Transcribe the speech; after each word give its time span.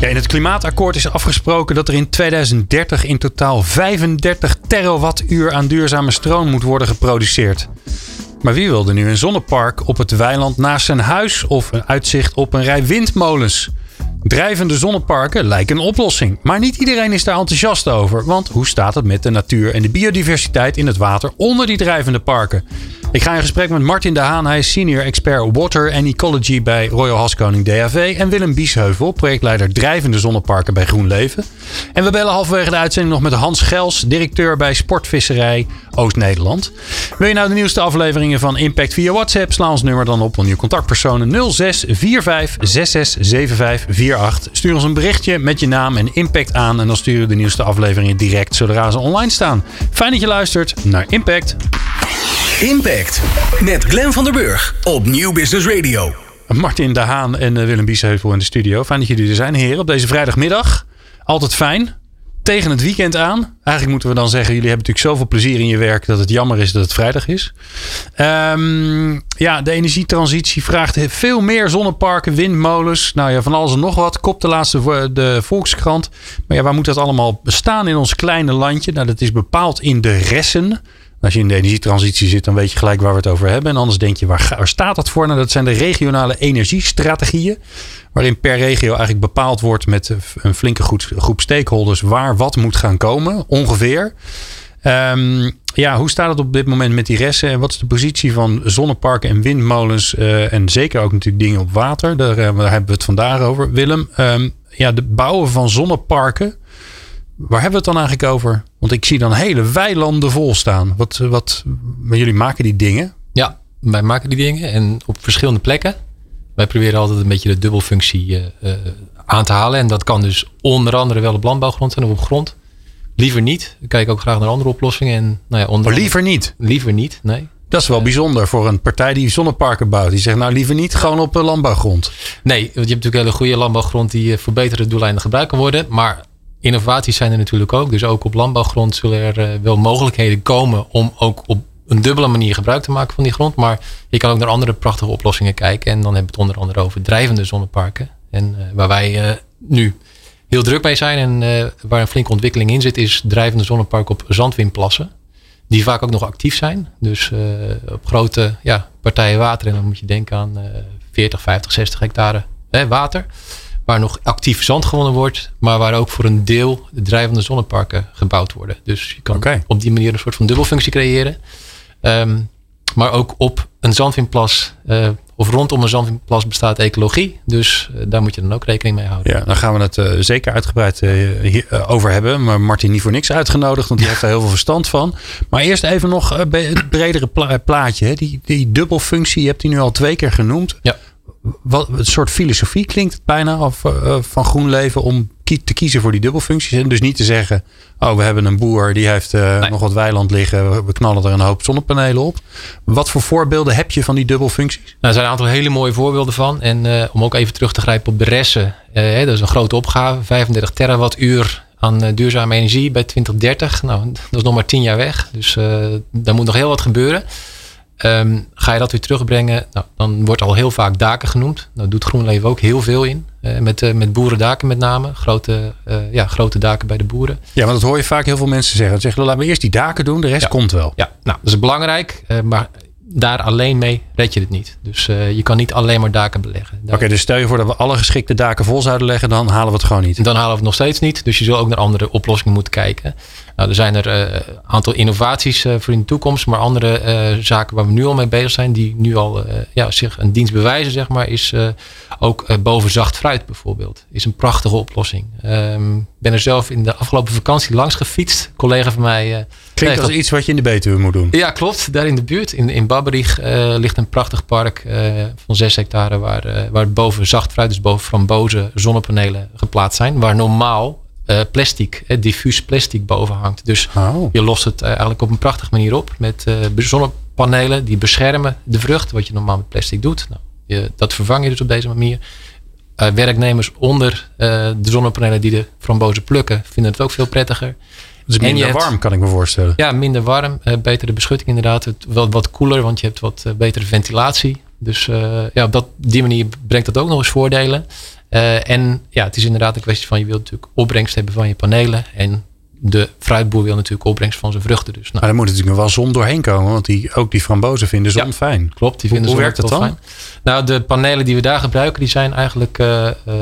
Ja, 0.00 0.08
in 0.08 0.16
het 0.16 0.26
klimaatakkoord 0.26 0.96
is 0.96 1.10
afgesproken 1.10 1.74
dat 1.74 1.88
er 1.88 1.94
in 1.94 2.08
2030 2.08 3.04
in 3.04 3.18
totaal 3.18 3.62
35 3.62 4.56
terawattuur 4.66 5.52
aan 5.52 5.66
duurzame 5.66 6.10
stroom 6.10 6.50
moet 6.50 6.62
worden 6.62 6.88
geproduceerd. 6.88 7.68
Maar 8.42 8.54
wie 8.54 8.68
wilde 8.68 8.92
nu 8.92 9.08
een 9.08 9.16
zonnepark 9.16 9.88
op 9.88 9.96
het 9.96 10.10
weiland 10.10 10.56
naast 10.56 10.86
zijn 10.86 11.00
huis 11.00 11.46
of 11.46 11.72
een 11.72 11.84
uitzicht 11.86 12.34
op 12.34 12.54
een 12.54 12.62
rij 12.62 12.86
windmolens? 12.86 13.70
Drijvende 14.24 14.78
zonneparken 14.78 15.44
lijken 15.44 15.76
een 15.76 15.82
oplossing, 15.82 16.38
maar 16.42 16.58
niet 16.58 16.76
iedereen 16.76 17.12
is 17.12 17.24
daar 17.24 17.38
enthousiast 17.38 17.88
over. 17.88 18.24
Want 18.24 18.48
hoe 18.48 18.66
staat 18.66 18.94
het 18.94 19.04
met 19.04 19.22
de 19.22 19.30
natuur 19.30 19.74
en 19.74 19.82
de 19.82 19.88
biodiversiteit 19.88 20.76
in 20.76 20.86
het 20.86 20.96
water 20.96 21.30
onder 21.36 21.66
die 21.66 21.76
drijvende 21.76 22.20
parken? 22.20 22.64
Ik 23.12 23.22
ga 23.22 23.34
in 23.34 23.40
gesprek 23.40 23.68
met 23.68 23.82
Martin 23.82 24.14
de 24.14 24.20
Haan. 24.20 24.46
Hij 24.46 24.58
is 24.58 24.72
senior 24.72 25.02
expert 25.02 25.56
water 25.56 25.90
en 25.90 26.06
ecology 26.06 26.62
bij 26.62 26.88
Royal 26.88 27.16
Haskoning 27.16 27.64
DAV. 27.64 28.14
En 28.18 28.28
Willem 28.28 28.54
Biesheuvel, 28.54 29.12
projectleider 29.12 29.72
drijvende 29.72 30.18
zonneparken 30.18 30.74
bij 30.74 30.86
GroenLeven. 30.86 31.44
En 31.92 32.04
we 32.04 32.10
bellen 32.10 32.32
halverwege 32.32 32.70
de 32.70 32.76
uitzending 32.76 33.14
nog 33.14 33.22
met 33.22 33.32
Hans 33.32 33.60
Gels, 33.60 34.00
directeur 34.00 34.56
bij 34.56 34.74
Sportvisserij 34.74 35.66
Oost-Nederland. 35.94 36.72
Wil 37.18 37.28
je 37.28 37.34
nou 37.34 37.48
de 37.48 37.54
nieuwste 37.54 37.80
afleveringen 37.80 38.40
van 38.40 38.56
Impact 38.56 38.94
via 38.94 39.12
WhatsApp? 39.12 39.52
Sla 39.52 39.70
ons 39.70 39.82
nummer 39.82 40.04
dan 40.04 40.22
op 40.22 40.38
onder 40.38 40.52
je 40.52 40.58
contactpersonen 40.58 41.52
06 41.52 41.84
45 41.88 42.68
66 42.68 43.26
75 43.26 44.16
48. 44.16 44.48
Stuur 44.52 44.74
ons 44.74 44.84
een 44.84 44.94
berichtje 44.94 45.38
met 45.38 45.60
je 45.60 45.68
naam 45.68 45.96
en 45.96 46.14
Impact 46.14 46.52
aan. 46.52 46.80
En 46.80 46.86
dan 46.86 46.96
sturen 46.96 47.20
we 47.20 47.26
de 47.26 47.34
nieuwste 47.34 47.62
afleveringen 47.62 48.16
direct 48.16 48.54
zodra 48.54 48.90
ze 48.90 48.98
online 48.98 49.30
staan. 49.30 49.64
Fijn 49.90 50.10
dat 50.10 50.20
je 50.20 50.26
luistert 50.26 50.84
naar 50.84 51.06
Impact. 51.08 51.56
Impact 52.60 53.20
met 53.60 53.84
Glenn 53.84 54.12
van 54.12 54.24
der 54.24 54.32
Burg 54.32 54.74
op 54.82 55.06
Nieuw 55.06 55.32
Business 55.32 55.66
Radio. 55.66 56.14
Martin 56.48 56.92
de 56.92 57.00
Haan 57.00 57.36
en 57.36 57.56
eh, 57.56 57.64
Willem 57.64 57.84
Biesheuvel 57.84 58.32
in 58.32 58.38
de 58.38 58.44
studio. 58.44 58.84
Fijn 58.84 58.98
dat 58.98 59.08
jullie 59.08 59.28
er 59.28 59.34
zijn, 59.34 59.54
heren, 59.54 59.78
op 59.78 59.86
deze 59.86 60.06
vrijdagmiddag. 60.06 60.86
Altijd 61.24 61.54
fijn. 61.54 61.94
Tegen 62.44 62.70
het 62.70 62.82
weekend 62.82 63.16
aan. 63.16 63.56
Eigenlijk 63.62 63.90
moeten 63.90 64.08
we 64.08 64.14
dan 64.14 64.28
zeggen: 64.28 64.54
jullie 64.54 64.68
hebben 64.68 64.86
natuurlijk 64.86 65.14
zoveel 65.14 65.28
plezier 65.28 65.60
in 65.60 65.66
je 65.66 65.76
werk 65.76 66.06
dat 66.06 66.18
het 66.18 66.28
jammer 66.28 66.58
is 66.58 66.72
dat 66.72 66.82
het 66.82 66.92
vrijdag 66.92 67.28
is. 67.28 67.52
Ehm, 68.14 69.12
ja, 69.28 69.62
de 69.62 69.70
energietransitie 69.70 70.64
vraagt 70.64 70.98
veel 71.08 71.40
meer 71.40 71.68
zonneparken, 71.68 72.34
windmolens. 72.34 73.14
Nou 73.14 73.30
ja, 73.30 73.42
van 73.42 73.54
alles 73.54 73.72
en 73.72 73.80
nog 73.80 73.94
wat. 73.94 74.20
Kop 74.20 74.40
de 74.40 74.48
laatste 74.48 75.10
de 75.12 75.38
Volkskrant. 75.42 76.10
Maar 76.46 76.56
ja, 76.56 76.62
waar 76.62 76.74
moet 76.74 76.84
dat 76.84 76.96
allemaal 76.96 77.40
bestaan 77.44 77.88
in 77.88 77.96
ons 77.96 78.14
kleine 78.14 78.52
landje? 78.52 78.92
Nou, 78.92 79.06
dat 79.06 79.20
is 79.20 79.32
bepaald 79.32 79.80
in 79.80 80.00
de 80.00 80.16
ressen. 80.16 80.80
Als 81.24 81.34
je 81.34 81.40
in 81.40 81.48
de 81.48 81.54
energietransitie 81.54 82.28
zit, 82.28 82.44
dan 82.44 82.54
weet 82.54 82.72
je 82.72 82.78
gelijk 82.78 83.00
waar 83.00 83.10
we 83.10 83.16
het 83.16 83.26
over 83.26 83.48
hebben. 83.48 83.70
En 83.70 83.76
anders 83.76 83.98
denk 83.98 84.16
je, 84.16 84.26
waar, 84.26 84.60
staat 84.62 84.96
dat 84.96 85.10
voor? 85.10 85.26
Nou, 85.26 85.38
dat 85.38 85.50
zijn 85.50 85.64
de 85.64 85.72
regionale 85.72 86.38
energiestrategieën. 86.38 87.58
Waarin 88.12 88.40
per 88.40 88.56
regio 88.56 88.88
eigenlijk 88.88 89.20
bepaald 89.20 89.60
wordt 89.60 89.86
met 89.86 90.14
een 90.42 90.54
flinke 90.54 90.82
groep 91.16 91.40
stakeholders 91.40 92.00
waar 92.00 92.36
wat 92.36 92.56
moet 92.56 92.76
gaan 92.76 92.96
komen, 92.96 93.44
ongeveer. 93.46 94.14
Ehm, 94.80 95.50
ja, 95.74 95.96
hoe 95.96 96.10
staat 96.10 96.28
het 96.28 96.38
op 96.38 96.52
dit 96.52 96.66
moment 96.66 96.94
met 96.94 97.06
die 97.06 97.16
resten? 97.16 97.50
En 97.50 97.60
wat 97.60 97.70
is 97.70 97.78
de 97.78 97.86
positie 97.86 98.32
van 98.32 98.60
zonneparken 98.64 99.30
en 99.30 99.42
windmolens? 99.42 100.14
Uh, 100.14 100.52
en 100.52 100.68
zeker 100.68 101.00
ook 101.00 101.12
natuurlijk 101.12 101.44
dingen 101.44 101.60
op 101.60 101.72
water. 101.72 102.16
Daar, 102.16 102.36
daar 102.36 102.44
hebben 102.44 102.86
we 102.86 102.92
het 102.92 103.04
vandaag 103.04 103.40
over. 103.40 103.72
Willem, 103.72 104.08
um, 104.16 104.52
ja, 104.68 104.92
de 104.92 105.02
bouwen 105.02 105.48
van 105.48 105.68
zonneparken 105.68 106.54
Waar 107.36 107.60
hebben 107.60 107.80
we 107.80 107.86
het 107.86 107.94
dan 107.94 107.96
eigenlijk 107.96 108.32
over? 108.32 108.62
Want 108.78 108.92
ik 108.92 109.04
zie 109.04 109.18
dan 109.18 109.32
hele 109.32 109.62
weilanden 109.62 110.30
vol 110.30 110.54
staan. 110.54 110.94
Wat, 110.96 111.16
wat, 111.16 111.64
maar 112.00 112.18
jullie 112.18 112.34
maken 112.34 112.64
die 112.64 112.76
dingen? 112.76 113.14
Ja, 113.32 113.60
wij 113.80 114.02
maken 114.02 114.28
die 114.28 114.38
dingen 114.38 114.72
en 114.72 114.98
op 115.06 115.16
verschillende 115.20 115.60
plekken. 115.60 115.94
Wij 116.54 116.66
proberen 116.66 117.00
altijd 117.00 117.20
een 117.20 117.28
beetje 117.28 117.48
de 117.48 117.58
dubbelfunctie 117.58 118.26
uh, 118.62 118.72
aan 119.24 119.44
te 119.44 119.52
halen. 119.52 119.78
En 119.78 119.86
dat 119.86 120.04
kan 120.04 120.20
dus 120.20 120.46
onder 120.60 120.96
andere 120.96 121.20
wel 121.20 121.34
op 121.34 121.44
landbouwgrond 121.44 121.92
zijn 121.92 122.04
of 122.04 122.10
op 122.10 122.20
grond. 122.20 122.56
Liever 123.16 123.42
niet. 123.42 123.76
Ik 123.80 123.88
kijk 123.88 124.08
ook 124.08 124.20
graag 124.20 124.38
naar 124.38 124.48
andere 124.48 124.68
oplossingen. 124.68 125.16
En, 125.16 125.40
nou 125.48 125.62
ja, 125.62 125.68
onder 125.68 125.90
maar 125.90 126.00
liever 126.00 126.22
niet? 126.22 126.54
Liever 126.58 126.92
niet, 126.92 127.20
nee. 127.22 127.48
Dat 127.68 127.82
is 127.82 127.88
wel 127.88 128.02
bijzonder 128.02 128.48
voor 128.48 128.68
een 128.68 128.80
partij 128.80 129.14
die 129.14 129.28
zonneparken 129.28 129.88
bouwt. 129.88 130.10
Die 130.10 130.20
zegt 130.20 130.36
nou 130.36 130.52
liever 130.52 130.74
niet 130.74 130.94
gewoon 130.94 131.18
op 131.18 131.34
landbouwgrond. 131.34 132.10
Nee, 132.42 132.60
want 132.60 132.72
je 132.72 132.80
hebt 132.80 132.88
natuurlijk 132.88 133.14
hele 133.14 133.32
goede 133.32 133.56
landbouwgrond 133.56 134.10
die 134.10 134.38
voor 134.38 134.52
betere 134.52 134.86
doeleinden 134.86 135.20
gebruikt 135.20 135.50
kan 135.50 135.58
worden. 135.58 135.86
Maar 135.88 136.24
innovaties 136.64 137.16
zijn 137.16 137.32
er 137.32 137.38
natuurlijk 137.38 137.72
ook. 137.72 137.90
Dus 137.90 138.04
ook 138.04 138.24
op 138.24 138.34
landbouwgrond 138.34 138.96
zullen 138.96 139.18
er 139.18 139.38
eh, 139.38 139.60
wel 139.62 139.76
mogelijkheden 139.76 140.42
komen 140.42 140.90
om 140.90 141.12
ook 141.18 141.42
op 141.46 141.64
een 141.86 142.02
dubbele 142.02 142.26
manier 142.26 142.54
gebruik 142.54 142.82
te 142.82 142.90
maken 142.90 143.14
van 143.14 143.24
die 143.24 143.32
grond. 143.32 143.54
Maar 143.54 143.78
je 144.08 144.18
kan 144.18 144.30
ook 144.30 144.38
naar 144.38 144.48
andere 144.48 144.72
prachtige 144.72 145.10
oplossingen 145.10 145.54
kijken. 145.54 145.92
En 145.92 146.00
dan 146.00 146.14
hebben 146.14 146.22
we 146.22 146.30
het 146.30 146.40
onder 146.40 146.56
andere 146.56 146.80
over 146.80 147.02
drijvende 147.02 147.44
zonneparken. 147.44 148.08
En 148.30 148.54
uh, 148.58 148.64
waar 148.72 148.88
wij 148.88 149.28
uh, 149.28 149.36
nu 149.58 149.96
heel 150.48 150.62
druk 150.62 150.82
mee 150.82 150.94
zijn 150.94 151.18
en 151.18 151.72
waar 151.82 152.00
een 152.00 152.06
flinke 152.06 152.30
ontwikkeling 152.30 152.70
in 152.70 152.80
zit, 152.80 152.96
is 152.96 153.22
drijvende 153.26 153.64
zonneparken 153.64 154.14
op 154.14 154.24
zandwindplassen. 154.28 155.10
Die 155.68 155.82
vaak 155.82 156.02
ook 156.02 156.10
nog 156.10 156.22
actief 156.22 156.56
zijn. 156.56 156.88
Dus 157.00 157.32
op 157.88 158.06
grote 158.06 158.54
ja, 158.62 158.88
partijen 159.00 159.38
water. 159.38 159.66
En 159.66 159.74
dan 159.74 159.84
moet 159.84 159.98
je 159.98 160.06
denken 160.06 160.36
aan 160.36 160.58
40, 161.12 161.40
50, 161.40 161.72
60 161.72 162.00
hectare 162.00 162.44
hè, 162.70 162.88
water 162.88 163.26
waar 163.84 164.00
nog 164.00 164.18
actief 164.22 164.62
zand 164.62 164.84
gewonnen 164.84 165.12
wordt, 165.12 165.52
maar 165.58 165.78
waar 165.78 165.94
ook 165.94 166.08
voor 166.08 166.24
een 166.24 166.44
deel 166.44 166.88
de 166.90 167.02
drijvende 167.02 167.40
zonneparken 167.40 168.08
gebouwd 168.12 168.52
worden. 168.52 168.76
Dus 168.84 169.12
je 169.12 169.20
kan 169.20 169.62
op 169.66 169.80
die 169.80 169.92
manier 169.92 170.12
een 170.12 170.18
soort 170.18 170.34
van 170.34 170.46
dubbelfunctie 170.46 170.92
creëren. 170.92 171.36
Um, 172.00 172.48
maar 172.94 173.12
ook 173.12 173.34
op 173.38 173.68
een 173.80 173.92
zandwindplas 173.92 174.74
uh, 174.86 175.08
of 175.36 175.50
rondom 175.50 175.82
een 175.82 175.88
zandwindplas 175.88 176.46
bestaat 176.46 176.78
ecologie. 176.78 177.40
Dus 177.46 177.90
uh, 177.94 178.02
daar 178.08 178.22
moet 178.22 178.34
je 178.34 178.40
dan 178.40 178.52
ook 178.52 178.64
rekening 178.64 178.96
mee 178.96 179.06
houden. 179.06 179.32
Ja, 179.36 179.44
dan 179.44 179.56
gaan 179.56 179.74
we 179.74 179.80
het 179.80 179.96
uh, 179.96 180.12
zeker 180.18 180.52
uitgebreid 180.52 181.00
hier, 181.00 181.86
over 181.86 182.10
hebben. 182.10 182.44
Maar 182.44 182.60
Martin 182.60 182.90
niet 182.90 183.02
voor 183.02 183.10
niks 183.10 183.32
uitgenodigd, 183.32 183.88
want 183.88 184.00
die 184.00 184.08
heeft 184.08 184.22
er 184.22 184.28
heel 184.28 184.40
veel 184.40 184.48
verstand 184.48 184.88
van. 184.88 185.14
Maar 185.48 185.60
eerst 185.60 185.84
even 185.84 186.08
nog 186.08 186.28
het 186.28 186.90
bredere 186.90 187.26
pla 187.26 187.58
plaatje. 187.58 188.06
Hè? 188.06 188.14
Die, 188.14 188.40
die 188.44 188.72
dubbelfunctie, 188.72 189.42
je 189.42 189.48
hebt 189.48 189.60
die 189.60 189.70
nu 189.70 189.78
al 189.78 189.90
twee 189.90 190.16
keer 190.16 190.32
genoemd. 190.32 190.78
Ja 190.82 190.96
wat 191.62 191.88
een 191.88 192.04
soort 192.04 192.30
filosofie 192.30 192.84
klinkt 192.84 193.12
het 193.12 193.24
bijna 193.24 193.58
of, 193.58 193.84
uh, 193.84 194.16
van 194.20 194.44
GroenLeven 194.44 195.02
om 195.02 195.30
te 195.64 195.74
kiezen 195.74 196.00
voor 196.00 196.12
die 196.12 196.20
dubbelfuncties. 196.20 196.72
En 196.72 196.88
dus 196.88 197.00
niet 197.00 197.16
te 197.16 197.24
zeggen, 197.24 197.64
oh 197.98 198.16
we 198.16 198.22
hebben 198.22 198.44
een 198.44 198.58
boer 198.58 198.94
die 198.94 199.08
heeft 199.08 199.34
uh, 199.34 199.68
nog 199.68 199.80
wat 199.80 199.92
weiland 199.92 200.30
liggen. 200.30 200.86
We 200.86 200.92
knallen 200.92 201.24
er 201.24 201.32
een 201.32 201.40
hoop 201.40 201.62
zonnepanelen 201.62 202.22
op. 202.22 202.38
Wat 202.84 203.10
voor 203.10 203.20
voorbeelden 203.20 203.74
heb 203.74 203.90
je 203.90 204.04
van 204.04 204.14
die 204.14 204.24
dubbelfuncties? 204.24 204.84
Nou, 204.84 204.96
er 205.00 205.12
zijn 205.12 205.24
een 205.24 205.30
aantal 205.30 205.46
hele 205.46 205.68
mooie 205.68 205.92
voorbeelden 205.92 206.34
van. 206.34 206.60
En 206.60 206.84
uh, 206.84 207.04
om 207.12 207.24
ook 207.24 207.34
even 207.34 207.54
terug 207.54 207.72
te 207.72 207.80
grijpen 207.80 208.12
op 208.12 208.18
de 208.18 208.24
resten. 208.24 208.74
dat 208.92 209.28
is 209.28 209.40
een 209.40 209.46
grote 209.46 209.76
opgave. 209.76 210.22
35 210.22 210.70
terawattuur 210.70 211.64
aan 211.78 212.14
duurzame 212.14 212.54
energie 212.54 212.90
bij 212.90 213.04
2030. 213.04 213.82
Nou, 213.82 214.12
dat 214.12 214.20
is 214.30 214.42
nog 214.42 214.54
maar 214.54 214.64
10 214.64 214.82
jaar 214.82 214.96
weg. 214.96 215.28
Dus 215.32 215.54
daar 216.10 216.34
moet 216.34 216.46
nog 216.46 216.54
heel 216.54 216.68
wat 216.68 216.80
gebeuren. 216.80 217.24
Ehm, 218.04 218.38
ga 218.54 218.72
je 218.72 218.78
dat 218.78 218.90
weer 218.90 219.00
terugbrengen, 219.00 219.66
nou, 219.72 219.86
dan 219.96 220.24
wordt 220.24 220.42
al 220.42 220.54
heel 220.54 220.70
vaak 220.70 220.98
daken 220.98 221.28
genoemd. 221.28 221.68
Daar 221.74 221.88
doet 221.88 222.04
GroenLeven 222.04 222.48
ook 222.48 222.60
heel 222.60 222.82
veel 222.82 223.04
in. 223.04 223.26
Uh, 223.40 223.58
met, 223.58 223.82
uh, 223.82 223.92
met 223.92 224.12
boerendaken 224.12 224.68
met 224.68 224.78
name. 224.78 225.14
Grote, 225.14 225.72
uh, 225.86 226.12
ja, 226.12 226.26
grote 226.26 226.58
daken 226.58 226.86
bij 226.86 226.96
de 226.96 227.04
boeren. 227.04 227.38
Ja, 227.52 227.64
maar 227.64 227.74
dat 227.74 227.82
hoor 227.82 227.96
je 227.96 228.04
vaak 228.04 228.26
heel 228.26 228.36
veel 228.36 228.46
mensen 228.46 228.76
zeggen. 228.76 228.96
Ze 228.96 229.02
zeggen, 229.02 229.24
laten 229.24 229.40
we 229.40 229.46
eerst 229.46 229.60
die 229.60 229.70
daken 229.70 230.04
doen, 230.04 230.20
de 230.20 230.28
rest 230.28 230.48
komt 230.48 230.72
wel. 230.72 230.92
Ja, 230.96 231.10
nou, 231.22 231.38
dat 231.42 231.52
is 231.52 231.58
belangrijk. 231.58 232.22
maar 232.44 232.68
daar 232.98 233.42
alleen 233.42 233.78
mee 233.78 234.02
red 234.14 234.34
je 234.34 234.40
het 234.40 234.50
niet. 234.50 234.78
Dus 234.82 235.06
je 235.06 235.42
kan 235.42 235.56
niet 235.56 235.72
alleen 235.72 236.00
maar 236.00 236.10
daken 236.10 236.40
beleggen. 236.40 236.80
Oké, 236.86 237.08
dus 237.08 237.20
stel 237.20 237.36
je 237.36 237.46
voor 237.46 237.56
dat 237.56 237.66
we 237.66 237.74
alle 237.74 237.96
geschikte 237.96 238.34
daken 238.34 238.64
vol 238.64 238.82
zouden 238.82 239.06
leggen, 239.06 239.28
dan 239.28 239.48
halen 239.48 239.66
we 239.66 239.72
het 239.78 239.84
gewoon 239.84 240.02
niet. 240.02 240.24
Dan 240.24 240.34
halen 240.34 240.50
we 240.50 240.56
het 240.56 240.64
nog 240.64 240.74
steeds 240.74 241.00
niet. 241.00 241.24
Dus 241.24 241.38
je 241.38 241.44
zult 241.44 241.58
ook 241.58 241.68
naar 241.68 241.78
andere 241.78 242.10
oplossingen 242.10 242.54
moeten 242.54 242.72
kijken. 242.72 243.14
Nou, 243.56 243.68
er 243.68 243.74
zijn 243.74 243.94
er 243.94 244.06
een 244.06 244.30
uh, 244.30 244.40
aantal 244.66 244.92
innovaties 244.92 245.64
uh, 245.64 245.74
voor 245.78 245.92
in 245.92 245.98
de 245.98 246.04
toekomst, 246.04 246.46
maar 246.46 246.58
andere 246.58 247.00
uh, 247.04 247.42
zaken 247.42 247.76
waar 247.76 247.86
we 247.86 247.92
nu 247.92 248.04
al 248.04 248.14
mee 248.14 248.26
bezig 248.26 248.50
zijn, 248.50 248.72
die 248.72 248.94
nu 248.98 249.16
al 249.16 249.44
ja, 249.72 249.90
zich 249.90 250.18
een 250.18 250.32
dienst 250.32 250.52
bewijzen, 250.52 250.92
zeg 250.92 251.08
maar, 251.08 251.28
is 251.28 251.54
ook 252.18 252.62
boven 252.62 252.90
zacht 252.90 253.16
fruit 253.16 253.46
bijvoorbeeld. 253.46 254.04
Is 254.10 254.24
een 254.24 254.36
prachtige 254.36 254.76
oplossing. 254.76 255.24
Ik 255.42 255.50
um, 255.50 256.06
ben 256.18 256.32
er 256.32 256.38
zelf 256.38 256.70
in 256.70 256.82
de 256.82 256.94
afgelopen 256.94 257.32
vakantie 257.32 257.74
langs 257.74 257.94
gefietst. 257.94 258.44
Een 258.46 258.56
collega 258.56 258.92
van 258.92 259.02
mij. 259.02 259.46
Klinkt 259.74 260.00
als 260.00 260.10
iets 260.10 260.30
wat 260.30 260.44
je 260.44 260.50
in 260.50 260.56
de 260.56 260.62
Betuwe 260.62 260.98
moet 260.98 261.12
doen. 261.12 261.28
Ja, 261.30 261.50
klopt. 261.50 261.92
Daar 261.92 262.06
in 262.06 262.14
de 262.14 262.22
buurt, 262.22 262.52
in, 262.52 262.68
in 262.68 262.86
Babberich, 262.86 263.40
ligt 263.78 263.96
een 263.96 264.08
prachtig 264.08 264.46
park 264.46 264.86
van 265.46 265.56
6 265.56 265.76
hectare, 265.76 266.18
waar, 266.18 266.68
waar 266.70 266.92
boven 266.92 267.26
zacht 267.26 267.52
fruit, 267.52 267.68
dus 267.68 267.80
boven 267.80 268.06
frambozen 268.06 268.70
zonnepanelen 268.74 269.50
geplaatst 269.56 269.96
zijn. 269.96 270.20
Waar 270.20 270.36
normaal 270.36 271.03
uh, 271.26 271.40
plastic, 271.50 272.04
uh, 272.08 272.20
diffuus 272.20 272.62
plastic 272.62 273.06
boven 273.06 273.34
hangt. 273.34 273.66
Dus 273.66 273.88
Oh. 273.96 274.28
je 274.32 274.42
lost 274.42 274.64
het 274.64 274.82
eigenlijk 274.82 275.22
op 275.22 275.30
een 275.30 275.38
prachtige 275.38 275.70
manier 275.70 275.94
op 275.94 276.14
met 276.18 276.44
uh, 276.48 276.56
zonnepanelen 276.76 277.84
die 277.84 277.96
beschermen 277.96 278.56
de 278.64 278.78
vrucht, 278.78 279.10
wat 279.12 279.26
je 279.26 279.32
normaal 279.32 279.56
met 279.56 279.68
plastic 279.68 280.02
doet. 280.02 280.26
Nou, 280.28 280.40
je, 280.66 280.90
dat 280.96 281.14
vervang 281.14 281.44
je 281.44 281.50
dus 281.50 281.60
op 281.60 281.68
deze 281.68 281.88
manier. 281.88 282.18
werknemers 283.14 283.70
onder 283.78 284.30
de 284.36 284.74
zonnepanelen 284.82 285.40
die 285.40 285.50
de 285.50 285.66
frambozen 285.78 286.24
plukken, 286.24 286.62
vinden 286.64 286.92
het 286.92 287.00
ook 287.00 287.10
veel 287.10 287.26
prettiger. 287.26 287.76
Dus 288.26 288.38
minder 288.38 288.66
hebt, 288.66 288.82
warm, 288.82 288.98
kan 288.98 289.12
ik 289.12 289.18
me 289.18 289.26
voorstellen. 289.26 289.72
Ja, 289.76 289.92
minder 289.92 290.22
warm. 290.22 290.60
betere 290.82 291.12
beschutting 291.12 291.48
inderdaad. 291.48 291.84
Het, 291.84 292.06
wel 292.08 292.30
wat 292.30 292.50
koeler, 292.50 292.82
want 292.82 293.00
je 293.00 293.06
hebt 293.06 293.20
wat 293.20 293.44
betere 293.56 293.84
ventilatie. 293.84 294.62
Dus 294.78 295.04
ja, 295.52 295.64
op 295.64 295.72
dat, 295.72 295.86
die 295.96 296.22
manier 296.22 296.46
brengt 296.66 296.86
dat 296.86 296.98
ook 296.98 297.08
nog 297.08 297.18
eens 297.18 297.28
voordelen. 297.28 297.86
Uh, 298.34 298.68
en 298.68 299.02
ja, 299.08 299.24
het 299.24 299.36
is 299.36 299.44
inderdaad 299.44 299.76
een 299.76 299.82
kwestie 299.82 300.06
van 300.06 300.18
je 300.18 300.24
wilt 300.24 300.38
natuurlijk 300.38 300.72
opbrengst 300.74 301.14
hebben 301.14 301.34
van 301.34 301.48
je 301.48 301.54
panelen. 301.54 302.04
En 302.14 302.44
de 302.70 303.08
fruitboer 303.18 303.62
wil 303.62 303.74
natuurlijk 303.74 304.04
opbrengst 304.04 304.38
van 304.38 304.50
zijn 304.50 304.62
vruchten. 304.62 304.92
Dus, 304.92 305.10
nou. 305.10 305.20
Maar 305.20 305.28
er 305.28 305.34
moet 305.34 305.46
natuurlijk 305.46 305.76
wel 305.76 305.88
zon 305.88 306.12
doorheen 306.12 306.40
komen. 306.40 306.72
Want 306.72 306.84
die, 306.84 307.14
ook 307.14 307.30
die 307.30 307.40
frambozen 307.40 307.88
vinden 307.88 308.12
zon 308.12 308.26
ja, 308.26 308.32
fijn. 308.32 308.72
Klopt, 308.74 309.00
die 309.00 309.10
vinden 309.10 309.28
Hoe, 309.28 309.34
zon 309.34 309.44
werkt 309.44 309.60
dat 309.60 309.70
dan? 309.70 309.80
Fijn. 309.80 309.98
Nou, 310.42 310.64
de 310.64 310.80
panelen 310.80 311.24
die 311.24 311.34
we 311.34 311.40
daar 311.40 311.60
gebruiken, 311.60 312.00
die 312.00 312.08
zijn 312.08 312.32
eigenlijk 312.32 312.78
uh, 312.78 313.10
uh, 313.28 313.34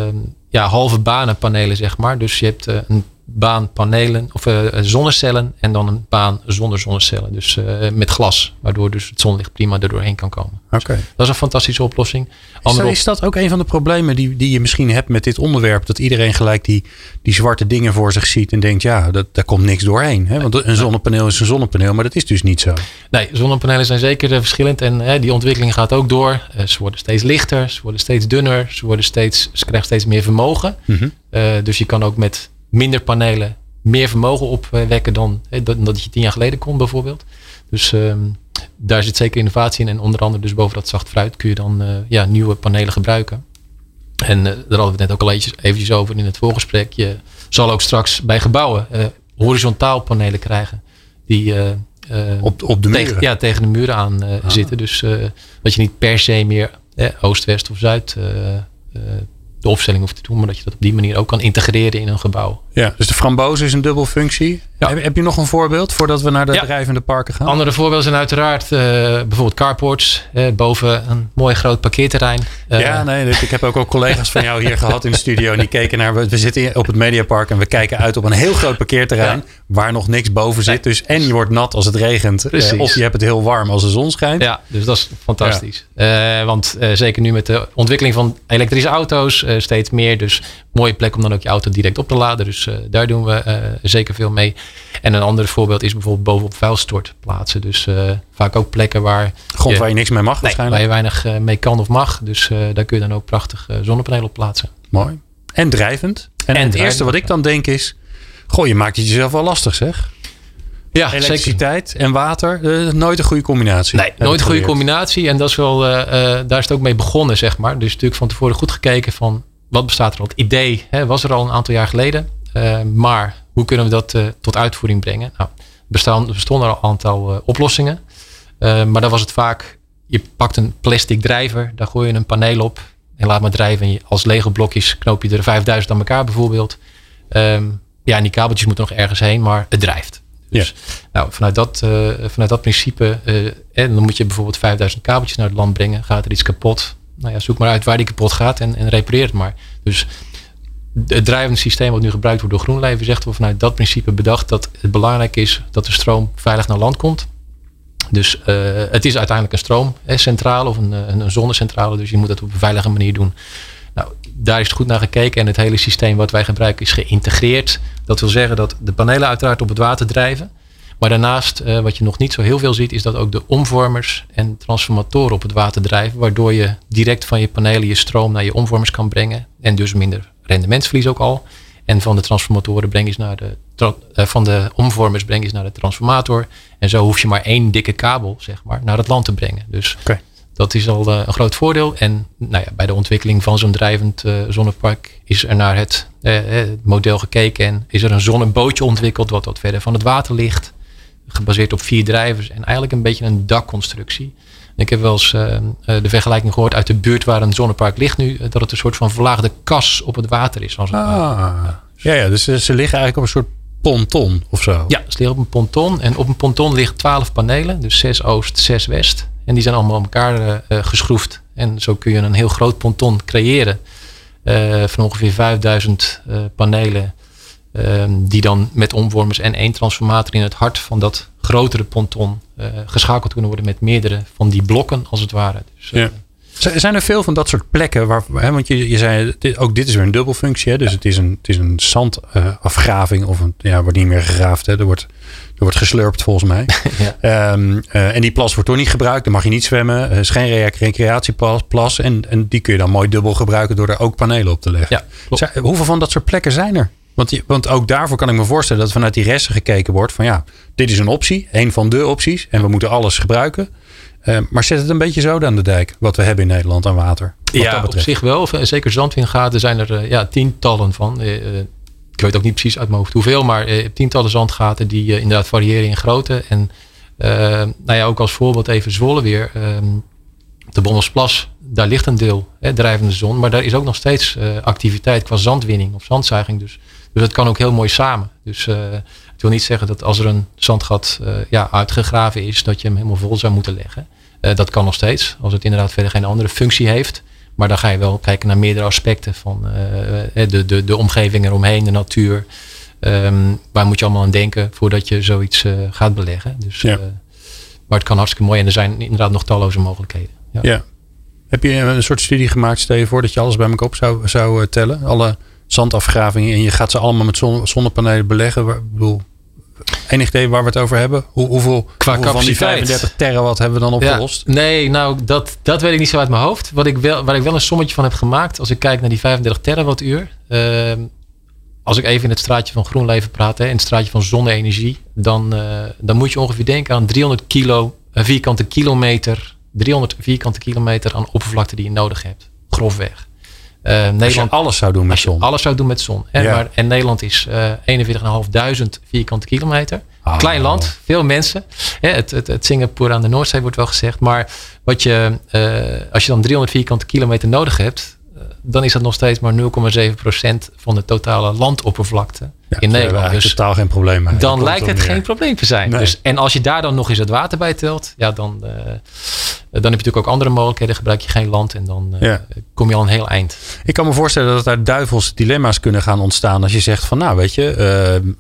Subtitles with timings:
[0.49, 2.19] ja, halve banenpanelen, zeg maar.
[2.19, 4.45] Dus je hebt uh, een baan panelen of
[4.81, 7.33] zonnecellen en dan een baan zonder zonnecellen.
[7.33, 7.59] Dus
[7.93, 10.61] met glas, waardoor dus het zonlicht prima er doorheen kan komen.
[10.67, 10.77] Oké.
[10.77, 10.97] Okay.
[10.97, 12.29] Dat is een fantastische oplossing.
[12.63, 15.25] Is, dat, is dat ook een van de problemen die, die je misschien hebt met
[15.25, 15.87] dit onderwerp?
[15.87, 16.85] Dat iedereen gelijk die,
[17.23, 20.27] die zwarte dingen voor zich ziet en denkt, ja, dat, daar komt niks doorheen.
[20.27, 20.41] Hè?
[20.41, 22.73] Want een zonnepaneel is een zonnepaneel, maar dat is dus niet zo.
[23.11, 26.41] Nee, zonnepanelen zijn zeker verschillend en hè, die ontwikkeling gaat ook door.
[26.67, 30.23] Ze worden steeds lichter, ze worden steeds dunner, ze, worden steeds, ze krijgen steeds meer
[30.23, 30.77] vermogen.
[30.85, 31.13] Mm -hmm.
[31.31, 36.11] uh, dus je kan ook met minder panelen meer vermogen opwekken dan, dan dat je
[36.11, 37.25] tien jaar geleden kon bijvoorbeeld.
[37.71, 38.37] Dus um,
[38.77, 39.91] daar zit zeker innovatie in.
[39.91, 42.93] En onder andere dus boven dat zacht fruit kun je dan uh, ja, nieuwe panelen
[42.93, 43.45] gebruiken.
[44.25, 46.93] En uh, daar hadden we het net ook al eventjes, eventjes over in het voorgesprek.
[46.93, 47.17] Je
[47.49, 49.05] zal ook straks bij gebouwen uh,
[49.37, 50.83] horizontaal panelen krijgen.
[51.27, 51.55] Die
[52.41, 53.07] op, op de muren?
[53.07, 54.51] Tegen, ja, tegen de muren aan ah.
[54.51, 54.77] zitten.
[54.77, 55.05] Dus
[55.63, 56.71] dat je niet per se meer
[57.21, 58.17] oost, west of zuid
[59.63, 62.01] de opstelling hoeft te doen, maar dat je dat op die manier ook kan integreren
[62.01, 62.63] in een gebouw.
[62.73, 64.63] Ja, dus de framboze is een dubbel functie.
[64.79, 64.89] Ja.
[64.89, 66.61] Heb, heb, je nog een voorbeeld voordat we naar de ja.
[66.61, 67.47] drijvende parken gaan?
[67.47, 72.41] Andere voorbeelden zijn uiteraard uh, bijvoorbeeld carports uh, boven een mooi groot parkeerterrein.
[72.69, 75.53] Uh, ja, nee, ik heb ook, ook collega's van jou hier gehad in de studio
[75.53, 76.15] en die keken naar.
[76.15, 79.53] We zitten op het Mediapark en we kijken uit op een heel groot parkeerterrein ja.
[79.67, 80.83] waar nog niks boven zit.
[80.83, 82.45] Dus en je wordt nat als het regent,
[82.79, 84.43] of je hebt het heel warm als de zon schijnt.
[84.43, 85.87] Ja, dus dat is fantastisch.
[86.45, 91.23] want zeker nu met de ontwikkeling van elektrische auto's steeds meer, dus mooie plek om
[91.23, 92.45] dan ook je auto direct op te laden.
[92.45, 94.55] Dus uh, daar doen we uh, zeker veel mee.
[95.03, 97.61] En een ander voorbeeld is bijvoorbeeld bovenop vuilstortplaatsen.
[97.61, 99.33] Dus uh, vaak ook plekken waar...
[99.47, 100.83] Grond je, waar je niks mee mag nee, waarschijnlijk.
[100.83, 102.21] Waar je weinig mee kan of mag.
[102.23, 104.69] Dus daar kun je dan ook prachtig zonnepanelen op plaatsen.
[104.89, 105.21] Mooi.
[105.53, 106.19] En drijvend.
[106.19, 107.97] En, en het drijvend, eerste wat ik dan denk is...
[108.47, 110.11] Goh, je maakt het jezelf wel lastig zeg.
[110.93, 112.07] Ja, Elektriciteit zeker.
[112.07, 112.61] en water,
[112.95, 113.99] nooit een goede combinatie.
[113.99, 115.29] Nee, nooit een goede combinatie.
[115.29, 117.79] En dat is wel, daar is het ook mee begonnen, zeg maar.
[117.79, 120.27] Dus natuurlijk van tevoren goed gekeken van wat bestaat er al?
[120.27, 122.29] Het idee hè, was er al een aantal jaar geleden.
[122.55, 125.33] Uh, maar hoe kunnen we dat tot uitvoering brengen?
[125.37, 125.51] Nou,
[125.87, 128.01] bestaan, er bestonden er al een aantal oplossingen.
[128.59, 132.61] maar dan was het vaak, je pakt een plastic drijver, daar gooi je een paneel
[132.61, 132.81] op
[133.17, 133.87] en laat maar drijven.
[133.87, 136.79] En als Lego blokjes knoop je er 5000 aan elkaar bijvoorbeeld.
[137.31, 140.22] Um, ja, en die kabeltjes moeten nog ergens heen, maar het drijft.
[140.53, 140.95] Dus ja.
[141.13, 141.79] nou, vanuit, dat,
[142.21, 143.19] vanuit dat principe,
[143.73, 146.05] en dan moet je bijvoorbeeld 5000 kabeltjes naar het land brengen.
[146.05, 146.97] Gaat er iets kapot?
[147.23, 149.55] nou ja, zoek maar uit waar die kapot gaat en, en repareer het maar.
[149.83, 150.07] Dus
[151.07, 154.49] het drijvende systeem wat nu gebruikt wordt door GroenLeven zegt we vanuit dat principe bedacht
[154.49, 157.27] dat het belangrijk is dat de stroom veilig naar land komt.
[158.11, 158.45] Dus uh,
[158.91, 161.97] het is uiteindelijk een stroomcentrale of een, een, een zonnecentrale.
[161.97, 163.33] Dus je moet dat op een veilige manier doen.
[163.95, 166.93] Nou, daar is het goed naar gekeken en het hele systeem wat wij gebruiken is
[166.93, 167.81] geïntegreerd.
[168.05, 170.51] Dat wil zeggen dat de panelen uiteraard op het water drijven.
[170.99, 173.47] Maar daarnaast, uh, wat je nog niet zo heel veel ziet, is dat ook de
[173.47, 176.19] omvormers en transformatoren op het water drijven.
[176.19, 179.47] Waardoor je direct van je panelen je stroom naar je omvormers kan brengen.
[179.61, 181.43] En dus minder rendementsverlies ook al.
[181.85, 183.57] En van de transformatoren breng je naar de,
[184.15, 186.47] uh, van de omvormers breng je naar de transformator.
[186.79, 189.65] En zo hoef je maar één dikke kabel, zeg maar, naar het land te brengen.
[189.69, 189.97] Dus.
[190.55, 191.95] Dat is al uh, een groot voordeel.
[191.97, 196.85] En nou ja, bij de ontwikkeling van zo'n drijvend zonnepark is er naar het, het
[196.85, 197.67] model gekeken.
[197.67, 200.73] En is er een zonnebootje ontwikkeld wat wat verder van het water ligt
[201.29, 204.35] gebaseerd op vier drijvers en eigenlijk een beetje een dakconstructie.
[204.77, 208.17] Ik heb wel eens uh, de vergelijking gehoord uit de buurt waar een zonnepark ligt
[208.17, 210.79] nu, dat het een soort van verlaagde kas op het water is.
[210.79, 211.69] Als het ah.
[211.97, 213.47] Ja, ja, dus ze liggen eigenlijk op een soort
[213.81, 214.85] ponton of zo.
[214.89, 218.23] Ja, ze liggen op een ponton en op een ponton liggen twaalf panelen, dus zes
[218.23, 219.29] oost, zes west.
[219.45, 221.43] En die zijn allemaal op elkaar uh, geschroefd.
[221.55, 223.81] En zo kun je een heel groot ponton creëren
[224.45, 226.21] uh, van ongeveer 5000
[226.57, 227.15] panelen.
[227.77, 232.41] Um, die dan met omvormers en één transformator in het hart van dat grotere ponton
[232.59, 235.63] uh, geschakeld kunnen worden met meerdere van die blokken als het ware.
[235.77, 236.11] Dus, ja.
[236.79, 239.75] zijn er veel van dat soort plekken waar, hè, want je, je zei, dit, ook
[239.75, 240.95] dit is weer een dubbelfunctie, hè, dus ja.
[240.95, 244.67] het is een, het is een zandafgraving uh, of een, ja, wordt niet meer gegraafd,
[244.67, 245.07] hè, er wordt,
[245.55, 246.67] er wordt geslurpt volgens mij.
[247.21, 247.53] ja.
[247.53, 250.31] um, en die plas wordt toch niet gebruikt, dan mag je niet zwemmen, er is
[250.31, 254.53] geen recreatieplas en, en die kun je dan mooi dubbel gebruiken door er ook panelen
[254.53, 255.05] op te leggen.
[255.29, 256.91] Ja, hoeveel van dat soort plekken zijn er?
[257.15, 260.25] Want, want ook daarvoor kan ik me voorstellen dat vanuit die resten gekeken wordt van
[260.25, 260.45] ja,
[260.75, 263.69] dit is een optie, een van de opties en we moeten alles gebruiken.
[264.25, 266.87] Uh, maar zet het een beetje zo aan de dijk, wat we hebben in Nederland
[266.87, 267.35] aan water.
[267.53, 268.49] Ja, op zich wel.
[268.63, 271.23] Zeker zandwingaten zijn er uh, ja, tientallen van.
[271.23, 271.61] Uh,
[272.13, 275.89] ik weet ook niet precies uit mijn hoofd hoeveel, maar tientallen zandgaten die inderdaad variëren
[275.89, 276.45] in grootte.
[276.49, 276.71] En
[277.85, 279.51] nou ja, ook als voorbeeld even Zwolle weer.
[279.55, 279.85] Ehm,
[280.71, 283.39] de Bommelsplas, daar ligt een deel, hè, drijvende zon.
[283.39, 286.61] Maar daar is ook nog steeds activiteit qua zandwinning of zandzuiging.
[286.61, 286.79] Dus,
[287.13, 288.31] dus het kan ook heel mooi samen.
[288.45, 288.67] Dus
[289.37, 292.97] ik wil niet zeggen dat als er een zandgat ja, uitgegraven is, dat je hem
[292.97, 294.07] helemaal vol zou moeten leggen.
[294.43, 297.23] Uh, dat kan nog steeds, als het inderdaad verder geen andere functie heeft.
[297.55, 301.45] Maar dan ga je wel kijken naar meerdere aspecten van uh, de, de, de omgeving
[301.45, 302.47] eromheen, de natuur.
[303.01, 306.57] Um, waar moet je allemaal aan denken voordat je zoiets uh, gaat beleggen.
[306.59, 306.99] Dus, ja.
[307.89, 310.31] maar het kan hartstikke mooi en er zijn inderdaad nog talloze mogelijkheden.
[310.53, 310.61] Ja.
[310.63, 310.85] ja.
[311.49, 313.95] Heb je een soort studie gemaakt, stel je voor dat je alles bij elkaar op
[313.95, 315.05] zou, zou tellen?
[315.05, 318.69] Alle zandafgravingen en je gaat ze allemaal met zon, zonnepanelen beleggen.
[318.69, 319.23] Ik bedoel,
[320.09, 321.25] Enig idee waar we het over hebben?
[321.29, 324.43] Hoe, hoeveel, Qua hoeveel van die 35 terawatt hebben we dan opgelost?
[324.47, 326.71] Ja, nee, nou dat, dat weet ik niet zo uit mijn hoofd.
[326.73, 328.61] Wat ik wel, waar ik wel een sommetje van heb gemaakt.
[328.61, 330.37] Als ik kijk naar die 35 terawattuur.
[330.49, 330.93] Uh,
[331.83, 333.59] als ik even in het straatje van GroenLeven praat.
[333.59, 334.99] Hè, in het straatje van zonne-energie.
[335.15, 339.57] Dan, uh, dan moet je ongeveer denken aan 300 kilo, uh, vierkante kilometer.
[339.73, 342.51] 300 vierkante kilometer aan oppervlakte die je nodig hebt.
[342.71, 343.29] Grofweg.
[343.85, 345.41] Uh, Nederland, alles zou doen met zon.
[345.41, 346.25] Alles zou doen met zon.
[346.31, 346.51] Hè?
[346.51, 350.03] Maar, en Nederland is uh, 41.500 vierkante kilometer.
[350.23, 351.65] Ah, Klein land, veel mensen.
[352.01, 354.21] het, het, het, Singapore aan de Noordzee wordt wel gezegd.
[354.21, 354.51] Maar
[354.85, 358.19] wat je, uh, als je dan 300 vierkante kilometer nodig hebt,
[358.63, 359.59] dan is dat nog steeds maar 0,7%
[360.77, 363.31] van de totale landoppervlakte in Nederland.
[363.31, 364.29] Dus totaal geen probleem.
[364.39, 365.91] Dan lijkt het geen probleem te zijn.
[365.91, 368.69] Dus, en als je daar dan nog eens het water bij telt, ja, dan, uh,
[368.69, 368.81] dan
[369.71, 370.95] heb je natuurlijk ook andere mogelijkheden.
[370.95, 372.35] Gebruik je geen land en dan uh,
[372.75, 373.57] kom je al een heel eind.
[373.85, 376.63] Ik kan me voorstellen dat daar duivels dilemma's kunnen gaan ontstaan.
[376.63, 377.75] Als je zegt van nou weet je,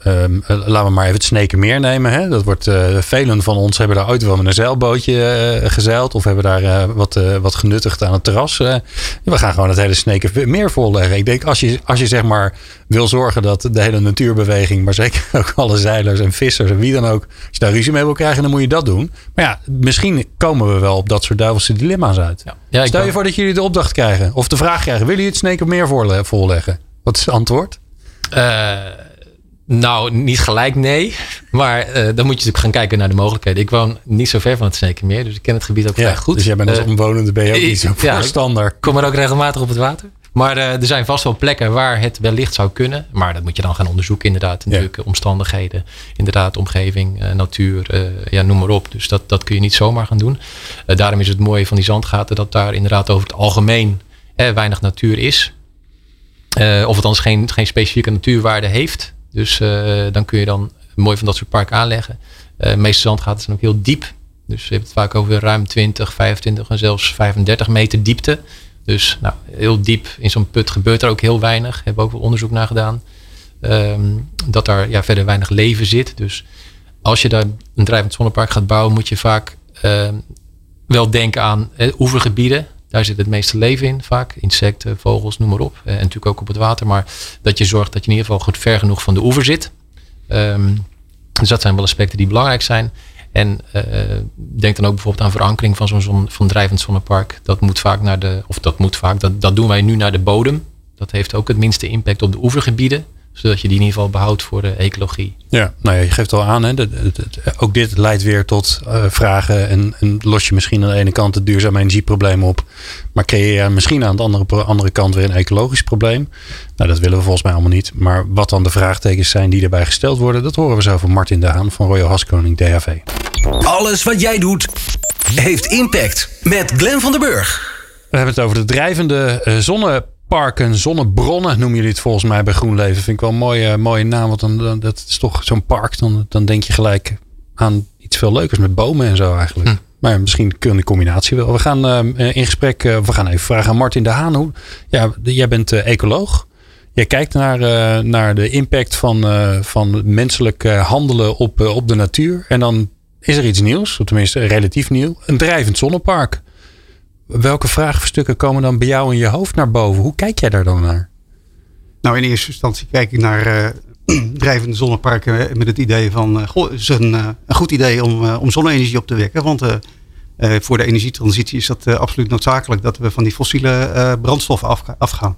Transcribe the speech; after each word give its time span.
uh, 0.05 0.57
laten 0.67 0.85
we 0.85 0.91
maar 0.91 1.05
even 1.05 1.15
het 1.15 1.25
sneken 1.25 1.59
meer 1.59 1.81
nemen. 1.81 2.13
Hè? 2.13 2.29
Dat 2.29 2.43
wordt, 2.43 2.71
velen 2.99 3.43
van 3.43 3.57
ons 3.57 3.79
hebben 3.79 3.97
daar 3.97 4.09
ooit 4.09 4.23
wel 4.23 4.37
met 4.37 4.47
een 4.47 4.53
zeilbootje 4.53 5.61
gezeild. 5.65 6.15
Of 6.15 6.25
hebben 6.25 6.45
daar 6.45 6.95
wat, 6.95 7.21
wat 7.41 7.55
genuttigd 7.55 8.03
aan 8.03 8.13
het 8.13 8.25
terras. 8.25 8.57
we 8.57 8.83
gaan 9.25 9.53
gewoon 9.53 9.69
het 9.69 9.79
hele 9.79 9.95
sneken 9.95 10.51
meer 10.51 10.71
volleggen. 10.71 11.17
Ik 11.17 11.27
denk 11.27 11.45
als 11.45 11.61
je, 11.61 11.81
als 11.85 12.01
je 12.01 12.07
zeg 12.07 12.23
maar 12.23 12.55
wil 12.87 13.09
zorgen 13.09 13.43
dat 13.43 13.69
de 13.73 13.83
hele 13.83 14.01
natuurbeweging, 14.23 14.85
maar 14.85 14.95
zeker 14.95 15.25
ook 15.39 15.53
alle 15.57 15.77
zeilers 15.77 16.21
en 16.21 16.33
vissers 16.33 16.71
en 16.71 16.79
wie 16.79 16.93
dan 16.93 17.07
ook, 17.07 17.23
als 17.23 17.49
je 17.51 17.59
daar 17.59 17.73
ruzie 17.73 17.93
mee 17.93 18.05
wil 18.05 18.13
krijgen, 18.13 18.43
dan 18.43 18.51
moet 18.51 18.61
je 18.61 18.69
dat 18.69 18.85
doen. 18.85 19.11
Maar 19.35 19.45
ja, 19.45 19.61
misschien 19.65 20.27
komen 20.37 20.75
we 20.75 20.81
wel 20.81 20.97
op 20.97 21.09
dat 21.09 21.25
soort 21.25 21.39
duivelse 21.39 21.73
dilemma's 21.73 22.19
uit. 22.19 22.45
Ja. 22.71 22.87
Stel 22.87 23.05
je 23.05 23.13
voor 23.13 23.25
dat 23.25 23.35
jullie 23.35 23.55
de 23.55 23.63
opdracht 23.63 23.93
krijgen 23.93 24.35
of 24.35 24.49
de 24.49 24.57
vraag 24.57 24.81
krijgen: 24.81 25.07
willen 25.07 25.23
jullie 25.23 25.27
het 25.27 25.37
Snake 25.37 25.67
meer 25.67 26.25
voorleggen? 26.25 26.79
Wat 27.03 27.17
is 27.17 27.27
het 27.27 27.35
antwoord? 27.35 27.81
Uh, 28.35 28.73
nou, 29.65 30.11
niet 30.11 30.41
gelijk 30.41 30.75
nee. 30.75 31.15
Maar 31.51 31.89
uh, 31.89 31.95
dan 31.95 32.05
moet 32.05 32.15
je 32.17 32.23
natuurlijk 32.25 32.59
gaan 32.59 32.71
kijken 32.71 32.99
naar 32.99 33.09
de 33.09 33.15
mogelijkheden. 33.15 33.63
Ik 33.63 33.71
woon 33.71 33.99
niet 34.03 34.29
zo 34.29 34.39
ver 34.39 34.57
van 34.57 34.67
het 34.67 34.77
Snake 34.77 35.07
meer, 35.07 35.25
dus 35.25 35.35
ik 35.35 35.43
ken 35.43 35.55
het 35.55 35.65
gebied 35.65 35.89
ook 35.89 35.97
ja, 35.97 36.03
vrij 36.03 36.17
goed. 36.17 36.35
Dus 36.35 36.45
jij 36.45 36.57
bent 36.57 36.69
als 36.69 36.79
uh, 36.79 36.87
omwonende 36.87 37.33
ben 37.33 37.45
je 37.45 37.55
ook 37.55 37.61
niet 37.61 37.81
zo 37.81 37.95
ja, 38.01 38.15
voorstander. 38.15 38.67
Ik 38.67 38.75
kom 38.81 38.97
er 38.97 39.05
ook 39.05 39.15
regelmatig 39.15 39.61
op 39.61 39.69
het 39.69 39.77
water. 39.77 40.09
Maar 40.33 40.57
uh, 40.57 40.73
er 40.73 40.87
zijn 40.87 41.05
vast 41.05 41.25
wel 41.25 41.37
plekken 41.37 41.73
waar 41.73 42.01
het 42.01 42.19
wellicht 42.19 42.55
zou 42.55 42.71
kunnen. 42.71 43.07
Maar 43.11 43.35
dat 43.35 43.43
moet 43.43 43.57
je 43.57 43.63
dan 43.63 43.75
gaan 43.75 43.87
onderzoeken 43.87 44.27
inderdaad. 44.27 44.67
Natuurlijk 44.67 44.97
ja. 44.97 45.03
omstandigheden, 45.07 45.85
inderdaad 46.17 46.57
omgeving, 46.57 47.23
uh, 47.23 47.33
natuur, 47.33 47.95
uh, 47.95 48.27
ja, 48.31 48.43
noem 48.43 48.59
maar 48.59 48.69
op. 48.69 48.91
Dus 48.91 49.09
dat, 49.09 49.29
dat 49.29 49.45
kun 49.45 49.55
je 49.55 49.61
niet 49.61 49.75
zomaar 49.75 50.07
gaan 50.07 50.19
doen. 50.19 50.39
daarom 50.87 51.21
is 51.21 51.29
het 51.29 51.39
mooie 51.39 51.67
van 51.67 51.77
die 51.77 51.85
zandgaten 51.87 52.37
dat 52.37 52.53
daar 52.53 52.75
inderdaad 52.75 53.11
over 53.11 53.29
het 53.29 53.37
algemeen 53.37 54.01
weinig 54.37 54.81
natuur 54.81 55.19
is. 55.19 55.53
of 56.87 56.97
het 56.97 57.05
anders 57.05 57.19
geen, 57.19 57.51
geen 57.51 57.67
specifieke 57.67 58.11
natuurwaarde 58.11 58.67
heeft. 58.67 59.13
Dus 59.33 59.59
dan 60.13 60.25
kun 60.25 60.39
je 60.39 60.45
dan 60.45 60.71
mooi 60.95 61.17
van 61.17 61.27
dat 61.27 61.37
soort 61.37 61.51
parken 61.51 61.77
aanleggen. 61.77 62.19
de 62.57 62.77
meeste 62.77 63.01
zandgaten 63.01 63.43
zijn 63.43 63.57
ook 63.57 63.63
heel 63.63 63.83
diep. 63.83 64.13
Dus 64.47 64.63
je 64.69 64.75
hebt 64.75 64.85
het 64.85 64.93
vaak 64.93 65.15
over 65.15 65.41
ruim 65.41 65.67
20, 65.67 66.13
25 66.13 66.69
en 66.69 66.79
zelfs 66.79 67.15
35 67.15 67.69
meter 67.69 68.03
diepte. 68.03 68.41
Dus 68.85 69.19
nou, 69.21 69.35
heel 69.51 69.83
diep 69.83 70.07
in 70.19 70.31
zo'n 70.31 70.51
put 70.51 70.71
gebeurt 70.71 71.03
er 71.03 71.09
ook 71.09 71.21
heel 71.21 71.41
weinig. 71.41 71.75
Hebben 71.75 71.95
we 71.95 72.03
ook 72.03 72.13
wel 72.13 72.21
onderzoek 72.21 72.51
naar 72.51 72.67
gedaan. 72.67 73.03
Um, 73.61 74.31
dat 74.47 74.65
daar 74.65 74.89
ja, 74.89 75.03
verder 75.03 75.25
weinig 75.25 75.49
leven 75.49 75.87
zit. 75.87 76.17
Dus 76.17 76.45
als 77.03 77.23
je 77.23 77.29
daar 77.29 77.45
een 77.75 77.85
drijvend 77.85 78.15
zonnepark 78.15 78.51
gaat 78.51 78.67
bouwen, 78.67 78.93
moet 78.93 79.09
je 79.09 79.17
vaak 79.17 79.57
um, 79.85 80.23
wel 80.87 81.11
denken 81.11 81.43
aan 81.43 81.71
eh, 81.77 81.93
oevergebieden. 81.99 82.67
Daar 82.89 83.05
zit 83.05 83.17
het 83.17 83.27
meeste 83.27 83.59
leven 83.59 83.87
in, 83.87 84.03
vaak. 84.03 84.35
Insecten, 84.35 84.99
vogels, 84.99 85.39
noem 85.39 85.49
maar 85.49 85.59
op. 85.59 85.81
Eh, 85.85 85.93
en 85.93 85.99
natuurlijk 85.99 86.27
ook 86.27 86.41
op 86.41 86.49
het 86.49 86.57
water. 86.57 86.87
Maar 86.87 87.05
dat 87.43 87.59
je 87.59 87.65
zorgt 87.65 87.93
dat 87.93 88.05
je 88.05 88.11
in 88.11 88.17
ieder 88.17 88.31
geval 88.31 88.45
goed 88.45 88.59
ver 88.59 88.79
genoeg 88.79 89.03
van 89.03 89.15
de 89.15 89.23
oever 89.23 89.45
zit. 89.45 89.71
Um, 90.29 90.85
dus 91.33 91.49
dat 91.49 91.61
zijn 91.61 91.75
wel 91.75 91.85
aspecten 91.85 92.19
die 92.19 92.27
belangrijk 92.27 92.63
zijn. 92.63 92.93
En 93.33 93.61
uh, 93.75 93.83
denk 94.37 94.77
dan 94.77 94.87
ook 94.87 94.95
bijvoorbeeld 94.95 95.25
aan 95.25 95.31
verankering 95.31 95.77
van 95.77 95.89
zo'n 95.89 96.03
zon, 96.03 96.31
van 96.31 96.47
drijvend 96.47 96.81
zonnepark. 96.81 97.41
Dat 97.43 97.61
moet 97.61 97.79
vaak 97.79 98.03
naar 98.03 98.19
de, 98.19 98.43
of 98.47 98.59
dat 98.59 98.79
moet 98.79 98.97
vaak, 98.97 99.21
dat, 99.21 99.41
dat 99.41 99.57
doen 99.57 99.69
wij 99.69 99.83
nu 99.83 99.97
naar 99.97 100.13
de 100.13 100.19
bodem. 100.19 100.65
Dat 100.95 101.11
heeft 101.11 101.35
ook 101.35 101.49
het 101.49 101.57
minste 101.57 101.89
impact 101.89 102.23
op 102.23 102.33
de 102.33 102.43
oevergebieden 102.43 103.05
zodat 103.33 103.61
je 103.61 103.69
die 103.69 103.77
in 103.77 103.83
ieder 103.83 103.95
geval 103.95 104.11
behoudt 104.11 104.43
voor 104.43 104.63
de 104.63 104.71
ecologie. 104.71 105.37
Ja, 105.49 105.75
nou 105.81 105.97
ja, 105.97 106.03
je 106.03 106.11
geeft 106.11 106.33
al 106.33 106.43
aan, 106.43 106.63
hè, 106.63 106.75
dat, 106.75 106.89
ook 107.57 107.75
dit 107.75 107.99
leidt 107.99 108.23
weer 108.23 108.45
tot 108.45 108.81
uh, 108.87 109.05
vragen. 109.09 109.69
En, 109.69 109.95
en, 110.01 110.19
los 110.21 110.49
je 110.49 110.55
misschien 110.55 110.85
aan 110.85 110.91
de 110.91 110.97
ene 110.97 111.13
kant 111.13 111.35
het 111.35 111.47
duurzame 111.47 111.79
energieprobleem 111.79 112.45
op. 112.45 112.65
Maar 113.13 113.25
creëer 113.25 113.63
je 113.63 113.69
misschien 113.69 114.05
aan 114.05 114.17
de 114.17 114.23
andere, 114.23 114.65
andere 114.65 114.91
kant 114.91 115.15
weer 115.15 115.25
een 115.25 115.33
ecologisch 115.33 115.83
probleem. 115.83 116.29
Nou, 116.77 116.91
dat 116.91 116.99
willen 116.99 117.17
we 117.17 117.23
volgens 117.23 117.43
mij 117.43 117.53
allemaal 117.53 117.71
niet. 117.71 117.91
Maar 117.95 118.25
wat 118.29 118.49
dan 118.49 118.63
de 118.63 118.71
vraagtekens 118.71 119.31
zijn 119.31 119.51
die 119.51 119.61
daarbij 119.61 119.85
gesteld 119.85 120.19
worden, 120.19 120.43
dat 120.43 120.55
horen 120.55 120.77
we 120.77 120.83
zo 120.83 120.97
van 120.97 121.11
Martin 121.11 121.41
de 121.41 121.47
Haan 121.47 121.71
van 121.71 121.87
Royal 121.87 122.09
Haskoning 122.09 122.57
DHV. 122.57 122.97
Alles 123.59 124.03
wat 124.03 124.21
jij 124.21 124.39
doet, 124.39 124.69
heeft 125.35 125.67
impact. 125.67 126.29
Met 126.43 126.73
Glenn 126.77 127.01
van 127.01 127.13
den 127.13 127.21
Burg. 127.21 127.71
We 128.11 128.17
hebben 128.17 128.35
het 128.35 128.45
over 128.45 128.57
de 128.57 128.65
drijvende 128.65 129.43
uh, 129.45 129.59
zonne 129.59 130.07
parken, 130.39 130.75
zonnebronnen 130.75 131.59
noemen 131.59 131.77
jullie 131.77 131.91
het 131.91 132.01
volgens 132.01 132.25
mij 132.25 132.43
bij 132.43 132.53
GroenLeven. 132.53 133.03
Vind 133.03 133.17
ik 133.17 133.21
wel 133.21 133.31
een 133.31 133.37
mooie, 133.37 133.77
mooie 133.77 134.05
naam. 134.05 134.29
Want 134.29 134.41
dan, 134.41 134.81
dat 134.81 135.05
is 135.09 135.19
toch 135.19 135.45
zo'n 135.45 135.65
park. 135.65 135.99
Dan, 135.99 136.27
dan 136.29 136.45
denk 136.45 136.63
je 136.63 136.73
gelijk 136.73 137.17
aan 137.55 137.87
iets 137.99 138.17
veel 138.17 138.33
leukers 138.33 138.59
met 138.59 138.75
bomen 138.75 139.07
en 139.07 139.17
zo 139.17 139.37
eigenlijk. 139.37 139.69
Hm. 139.69 139.77
Maar 139.99 140.21
misschien 140.21 140.59
kunnen 140.59 140.79
de 140.79 140.85
combinatie 140.85 141.37
wel. 141.37 141.53
We 141.53 141.59
gaan 141.59 141.87
uh, 141.87 142.37
in 142.37 142.45
gesprek. 142.45 142.85
Uh, 142.85 142.99
we 142.99 143.13
gaan 143.13 143.27
even 143.27 143.41
vragen 143.41 143.71
aan 143.71 143.77
Martin 143.77 144.03
de 144.03 144.11
Haan. 144.11 144.35
Hoe, 144.35 144.53
ja, 144.89 145.13
jij 145.23 145.49
bent 145.49 145.73
uh, 145.73 145.87
ecoloog. 145.87 146.47
Jij 146.93 147.07
kijkt 147.07 147.35
naar, 147.35 147.59
naar 148.05 148.35
de 148.35 148.49
impact 148.49 148.97
van, 148.97 149.25
van 149.65 150.03
menselijk 150.05 150.65
handelen 150.65 151.37
op, 151.37 151.61
op 151.61 151.89
de 151.89 151.95
natuur. 151.95 152.45
En 152.49 152.61
dan 152.61 152.91
is 153.21 153.37
er 153.37 153.45
iets 153.45 153.61
nieuws, 153.61 153.99
of 153.99 154.07
tenminste 154.07 154.47
relatief 154.47 154.91
nieuw. 154.91 155.17
Een 155.27 155.37
drijvend 155.37 155.79
zonnepark. 155.79 156.43
Welke 157.41 157.69
vraagstukken 157.69 158.37
komen 158.37 158.63
dan 158.63 158.79
bij 158.79 158.89
jou 158.89 159.13
in 159.13 159.19
je 159.19 159.27
hoofd 159.27 159.55
naar 159.55 159.71
boven? 159.71 160.03
Hoe 160.03 160.15
kijk 160.15 160.39
jij 160.39 160.51
daar 160.51 160.65
dan 160.65 160.81
naar? 160.81 161.11
Nou, 162.01 162.17
in 162.17 162.23
eerste 162.23 162.47
instantie 162.47 162.87
kijk 162.91 163.13
ik 163.13 163.21
naar 163.21 163.75
uh, 164.07 164.23
drijvende 164.35 164.77
zonneparken 164.77 165.59
met 165.59 165.67
het 165.67 165.79
idee 165.79 166.11
van... 166.11 166.41
Uh, 166.41 166.73
is 166.73 166.89
een, 166.89 167.13
uh, 167.13 167.29
een, 167.47 167.55
goed 167.55 167.71
idee 167.71 168.05
om, 168.05 168.35
om 168.35 168.51
zonne-energie 168.51 168.99
op 168.99 169.07
te 169.07 169.15
wekken. 169.15 169.43
Want 169.43 169.63
voor 170.39 170.79
de 170.79 170.85
energietransitie 170.85 171.59
is 171.59 171.67
dat 171.67 171.87
absoluut 171.87 172.29
noodzakelijk... 172.29 172.83
dat 172.83 172.99
we 172.99 173.11
van 173.11 173.23
die 173.23 173.33
fossiele 173.33 174.19
brandstoffen 174.23 174.69
af, 174.69 174.83
afgaan. 174.99 175.37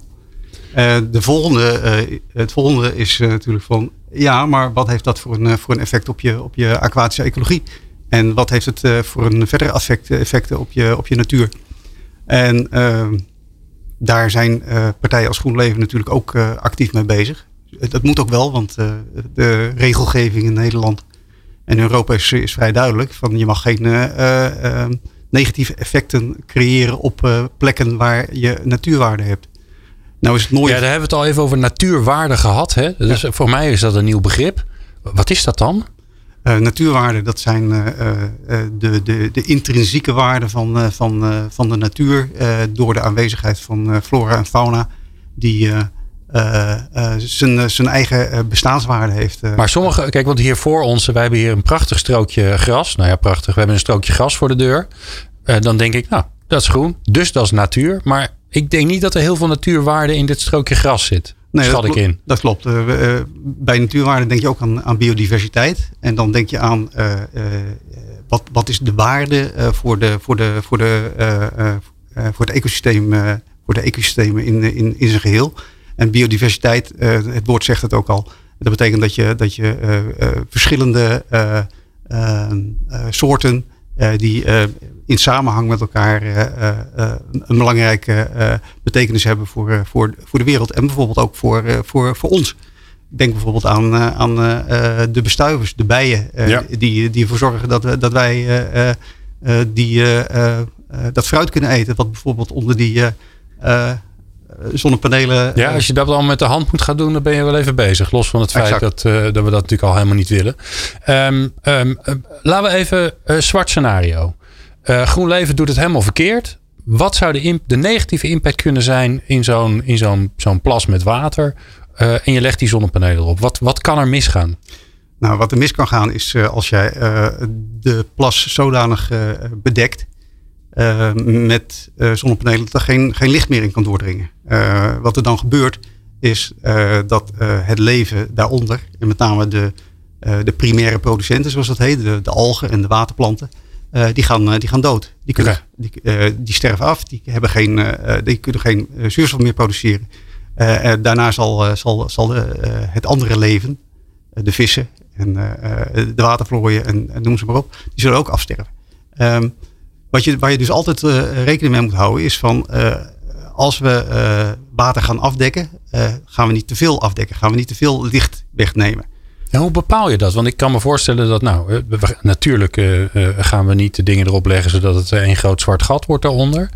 De 1.11 1.21
volgende, 1.21 2.19
het 2.33 2.51
volgende 2.51 2.95
is 2.95 3.17
natuurlijk 3.17 3.65
van, 3.65 3.91
ja, 4.11 4.45
maar 4.45 4.73
wat 4.73 4.87
heeft 4.87 5.03
dat 5.03 5.19
voor 5.19 5.35
een, 5.35 5.57
voor 5.57 5.73
een 5.73 5.81
effect 5.81 6.09
op 6.09 6.19
je, 6.19 6.43
op 6.43 6.55
je 6.55 6.79
aquatische 6.79 7.23
ecologie? 7.23 7.63
En 8.09 8.33
wat 8.33 8.49
heeft 8.49 8.65
het 8.65 9.05
voor 9.05 9.25
een 9.25 9.47
verdere 9.47 9.71
effect, 9.71 10.09
effecten 10.09 10.59
op 10.59 10.71
je, 10.71 10.97
op 10.97 11.07
je 11.07 11.15
natuur? 11.15 11.49
En 12.25 12.71
ehm, 12.71 13.17
daar 13.97 14.31
zijn 14.31 14.63
partijen 14.99 15.27
als 15.27 15.37
GroenLeven 15.37 15.79
natuurlijk 15.79 16.13
ook 16.13 16.35
actief 16.35 16.93
mee 16.93 17.05
bezig. 17.05 17.47
Dat 17.89 18.03
moet 18.03 18.19
ook 18.19 18.29
wel, 18.29 18.51
want 18.51 18.75
de 19.33 19.71
regelgeving 19.75 20.43
in 20.43 20.53
Nederland 20.53 21.03
en 21.65 21.79
Europa 21.79 22.13
is, 22.13 22.31
is 22.31 22.53
vrij 22.53 22.71
duidelijk. 22.71 23.13
Van 23.13 23.37
je 23.37 23.45
mag 23.45 23.61
geen 23.61 23.85
ehm, 23.85 24.93
negatieve 25.29 25.75
effecten 25.75 26.35
creëren 26.45 26.99
op 26.99 27.49
plekken 27.57 27.97
waar 27.97 28.35
je 28.35 28.59
natuurwaarde 28.63 29.23
hebt. 29.23 29.47
Nou 30.19 30.35
is 30.35 30.43
het 30.43 30.51
mooi. 30.51 30.73
Ja, 30.73 30.79
daar 30.79 30.89
hebben 30.91 31.09
we 31.09 31.15
het 31.15 31.23
al 31.23 31.29
even 31.29 31.43
over 31.43 31.57
natuurwaarde 31.57 32.37
gehad. 32.37 32.73
Hè? 32.73 32.91
Dus 32.97 33.25
voor 33.29 33.49
mij 33.49 33.71
is 33.71 33.79
dat 33.79 33.95
een 33.95 34.05
nieuw 34.05 34.21
begrip. 34.21 34.63
Wat 35.01 35.29
is 35.29 35.43
dat 35.43 35.57
dan? 35.57 35.85
Uh, 36.47 36.57
natuurwaarden, 36.57 37.23
dat 37.23 37.39
zijn 37.39 37.63
uh, 37.63 37.85
de, 38.79 39.03
de, 39.03 39.29
de 39.31 39.41
intrinsieke 39.41 40.11
waarden 40.11 40.49
van, 40.49 40.91
van, 40.91 41.47
van 41.49 41.69
de 41.69 41.75
natuur 41.75 42.29
door 42.69 42.93
de 42.93 43.01
aanwezigheid 43.01 43.59
van 43.59 44.01
flora 44.03 44.37
en 44.37 44.45
fauna, 44.45 44.89
die 45.35 45.71
zijn, 47.17 47.69
zijn 47.69 47.87
eigen 47.87 48.47
bestaanswaarde 48.47 49.13
heeft. 49.13 49.41
Maar 49.55 49.69
sommige, 49.69 50.09
kijk, 50.09 50.25
want 50.25 50.39
hier 50.39 50.55
voor 50.55 50.81
ons, 50.81 51.05
wij 51.05 51.21
hebben 51.21 51.39
hier 51.39 51.51
een 51.51 51.61
prachtig 51.61 51.99
strookje 51.99 52.57
gras. 52.57 52.95
Nou 52.95 53.09
ja, 53.09 53.15
prachtig. 53.15 53.53
We 53.53 53.59
hebben 53.59 53.75
een 53.75 53.81
strookje 53.81 54.13
gras 54.13 54.37
voor 54.37 54.47
de 54.47 54.55
deur. 54.55 54.87
dan 55.59 55.77
denk 55.77 55.93
ik, 55.93 56.09
nou, 56.09 56.23
dat 56.47 56.61
is 56.61 56.67
groen, 56.67 56.97
dus 57.01 57.31
dat 57.31 57.43
is 57.43 57.51
natuur. 57.51 58.01
Maar 58.03 58.29
ik 58.49 58.69
denk 58.69 58.87
niet 58.87 59.01
dat 59.01 59.15
er 59.15 59.21
heel 59.21 59.35
veel 59.35 59.47
natuurwaarde 59.47 60.15
in 60.15 60.25
dit 60.25 60.41
strookje 60.41 60.75
gras 60.75 61.05
zit. 61.05 61.35
Nee, 61.55 61.65
schat 61.65 61.85
ik 61.85 61.95
in. 61.95 62.19
Dat 62.25 62.39
klopt. 62.39 62.65
Uh, 62.65 63.19
bij 63.43 63.79
natuurwaarde 63.79 64.25
denk 64.25 64.41
je 64.41 64.47
ook 64.47 64.61
aan, 64.61 64.83
aan, 64.83 64.97
biodiversiteit. 64.97 65.89
En 65.99 66.15
dan 66.15 66.31
denk 66.31 66.49
je 66.49 66.59
aan 66.59 66.89
uh, 66.97 67.13
wat, 68.27 68.43
wat 68.51 68.69
is 68.69 68.79
de 68.79 68.93
waarde 68.93 69.51
voor, 69.73 69.99
de, 69.99 70.17
voor, 70.19 70.35
de, 70.35 70.57
voor, 70.61 70.77
de, 70.77 71.11
voor, 72.33 72.45
het 72.45 72.55
ecosysteem, 72.55 73.13
voor 73.65 73.73
de 73.73 73.81
ecosystemen 73.81 74.45
in, 74.45 74.63
in, 74.63 74.99
in 74.99 75.07
zijn 75.07 75.21
geheel. 75.21 75.53
En 75.95 76.11
biodiversiteit, 76.11 76.91
het 76.97 77.45
woord 77.45 77.63
zegt 77.63 77.81
het 77.81 77.93
ook 77.93 78.07
al. 78.07 78.27
Dat 78.59 78.69
betekent 78.77 79.01
dat 79.01 79.15
je, 79.15 79.35
dat 79.35 79.55
je 79.55 79.75
verschillende 80.49 81.25
soorten 83.09 83.65
die 84.17 84.43
in 85.05 85.17
samenhang 85.17 85.67
met 85.67 85.81
elkaar 85.81 86.21
eh, 86.21 86.41
eh, 86.41 86.79
eh, 86.95 87.15
een 87.31 87.57
belangrijke 87.57 88.59
betekenis 88.83 89.23
hebben 89.23 89.47
voor, 89.47 89.81
voor, 89.85 90.13
voor 90.23 90.39
de 90.39 90.45
wereld. 90.45 90.71
En 90.71 90.85
bijvoorbeeld 90.85 91.17
ook 91.17 91.35
voor, 91.35 91.63
voor, 91.85 92.15
voor 92.15 92.29
ons. 92.29 92.55
Denk 93.07 93.31
bijvoorbeeld 93.31 93.65
aan, 93.65 93.95
aan 93.95 94.35
de 95.11 95.21
bestuivers, 95.23 95.75
de 95.75 95.83
bijen, 95.83 96.29
die, 96.77 97.09
die 97.09 97.21
ervoor 97.21 97.37
zorgen 97.37 97.69
dat, 97.69 98.01
dat 98.01 98.11
wij 98.11 98.65
die, 99.73 100.03
dat 101.13 101.27
fruit 101.27 101.49
kunnen 101.49 101.69
eten. 101.69 101.95
Wat 101.95 102.11
bijvoorbeeld 102.11 102.51
onder 102.51 102.77
die 102.77 103.03
zonnepanelen. 104.73 105.51
Ja, 105.55 105.73
als 105.73 105.87
je 105.87 105.93
dat 105.93 106.07
dan 106.07 106.25
met 106.25 106.39
de 106.39 106.45
hand 106.45 106.71
moet 106.71 106.81
gaan 106.81 106.97
doen, 106.97 107.13
dan 107.13 107.23
ben 107.23 107.33
je 107.33 107.43
wel 107.43 107.57
even 107.57 107.75
bezig. 107.75 108.11
Los 108.11 108.29
van 108.29 108.41
het 108.41 108.51
feit 108.51 108.79
dat, 108.79 109.01
dat 109.01 109.03
we 109.03 109.31
dat 109.31 109.51
natuurlijk 109.51 109.83
al 109.83 109.93
helemaal 109.93 110.15
niet 110.15 110.29
willen. 110.29 110.55
Um, 111.09 111.53
um, 111.63 111.97
laten 112.41 112.71
we 112.71 112.77
even 112.77 113.13
uh, 113.25 113.37
zwart 113.37 113.69
scenario. 113.69 114.35
GroenLeven 114.83 115.55
doet 115.55 115.67
het 115.67 115.77
helemaal 115.77 116.01
verkeerd. 116.01 116.57
Wat 116.83 117.15
zou 117.15 117.33
de, 117.33 117.59
de 117.67 117.77
negatieve 117.77 118.27
impact 118.27 118.61
kunnen 118.61 118.81
zijn 118.81 119.21
in 119.25 119.43
zo'n 119.43 119.83
zo'n 119.85 120.31
zo'n 120.37 120.61
plas 120.61 120.85
met 120.85 121.03
water? 121.03 121.55
En 121.95 122.33
je 122.33 122.41
legt 122.41 122.59
die 122.59 122.67
zonnepanelen 122.67 123.17
erop. 123.17 123.39
Wat, 123.39 123.59
wat 123.59 123.81
kan 123.81 123.97
er 123.97 124.07
misgaan? 124.07 124.57
Nou, 125.19 125.37
wat 125.37 125.51
er 125.51 125.57
mis 125.57 125.71
kan 125.71 125.87
gaan 125.87 126.11
is 126.11 126.35
als 126.35 126.69
jij 126.69 126.91
de 127.79 128.05
plas 128.15 128.53
zodanig 128.53 129.11
bedekt 129.63 130.05
met 131.23 131.89
zonnepanelen 132.13 132.65
dat 132.65 132.73
er 132.73 132.79
geen, 132.81 133.15
geen 133.15 133.29
licht 133.29 133.49
meer 133.49 133.63
in 133.63 133.71
kan 133.71 133.83
doordringen. 133.83 134.29
wat 135.01 135.17
er 135.17 135.23
dan 135.23 135.39
gebeurt 135.39 135.79
is 136.19 136.51
dat 137.07 137.31
het 137.39 137.79
leven 137.79 138.35
daaronder, 138.35 138.83
en 138.99 139.07
met 139.07 139.17
name 139.17 139.47
de, 139.47 139.73
de 140.19 140.53
primaire 140.57 140.99
producenten 140.99 141.51
zoals 141.51 141.67
dat 141.67 141.77
heet, 141.77 142.03
de, 142.03 142.19
de 142.21 142.29
algen 142.29 142.69
en 142.69 142.81
de 142.81 142.87
waterplanten, 142.87 143.49
uh, 143.95 144.07
die, 144.13 144.23
gaan, 144.23 144.53
uh, 144.53 144.59
die 144.59 144.69
gaan 144.69 144.81
dood. 144.81 145.13
Die, 145.23 145.33
kunnen, 145.33 145.59
die, 145.75 145.91
uh, 146.03 146.25
die 146.37 146.53
sterven 146.53 146.85
af. 146.85 147.03
Die, 147.03 147.21
hebben 147.25 147.49
geen, 147.49 147.95
die 148.23 148.37
kunnen 148.37 148.61
geen 148.61 148.87
zuurstof 149.07 149.39
meer 149.39 149.53
produceren. 149.53 150.09
daarna 151.01 151.31
zal, 151.31 151.75
zal, 151.75 152.09
zal 152.09 152.33
het 152.69 153.05
andere 153.05 153.37
leven, 153.37 153.79
de 154.33 154.51
vissen 154.51 154.89
en 155.13 155.33
de 155.93 156.13
watervlooien 156.15 156.85
en, 156.85 157.09
en, 157.09 157.21
noem 157.21 157.37
ze 157.37 157.45
maar 157.45 157.55
op, 157.55 157.71
die 157.71 157.91
zullen 157.95 158.17
ook 158.17 158.29
afsterven. 158.29 158.67
Um, 159.17 159.53
wat 160.15 160.23
je, 160.23 160.37
waar 160.37 160.51
je 160.51 160.57
dus 160.57 160.71
altijd 160.71 161.01
rekening 161.43 161.73
mee 161.73 161.81
moet 161.81 161.93
houden 161.93 162.23
is 162.23 162.39
van 162.39 162.67
als 163.53 163.79
we 163.79 164.55
water 164.75 165.01
gaan 165.01 165.19
afdekken, 165.19 165.69
gaan 166.25 166.47
we 166.47 166.53
niet 166.53 166.67
te 166.67 166.75
veel 166.75 167.01
afdekken. 167.01 167.35
Gaan 167.35 167.51
we 167.51 167.57
niet 167.57 167.67
te 167.67 167.75
veel 167.75 168.05
licht 168.05 168.45
wegnemen. 168.51 169.05
En 169.49 169.59
hoe 169.59 169.71
bepaal 169.71 170.09
je 170.09 170.17
dat? 170.17 170.33
Want 170.33 170.47
ik 170.47 170.57
kan 170.57 170.71
me 170.71 170.79
voorstellen 170.79 171.27
dat, 171.27 171.41
nou, 171.41 171.83
natuurlijk 172.21 172.81
gaan 173.37 173.65
we 173.65 173.73
niet 173.73 173.95
de 173.95 174.03
dingen 174.03 174.27
erop 174.27 174.45
leggen 174.45 174.71
zodat 174.71 174.95
het 174.95 175.11
een 175.11 175.35
groot 175.35 175.61
zwart 175.61 175.83
gat 175.83 176.05
wordt 176.05 176.23
daaronder. 176.23 176.69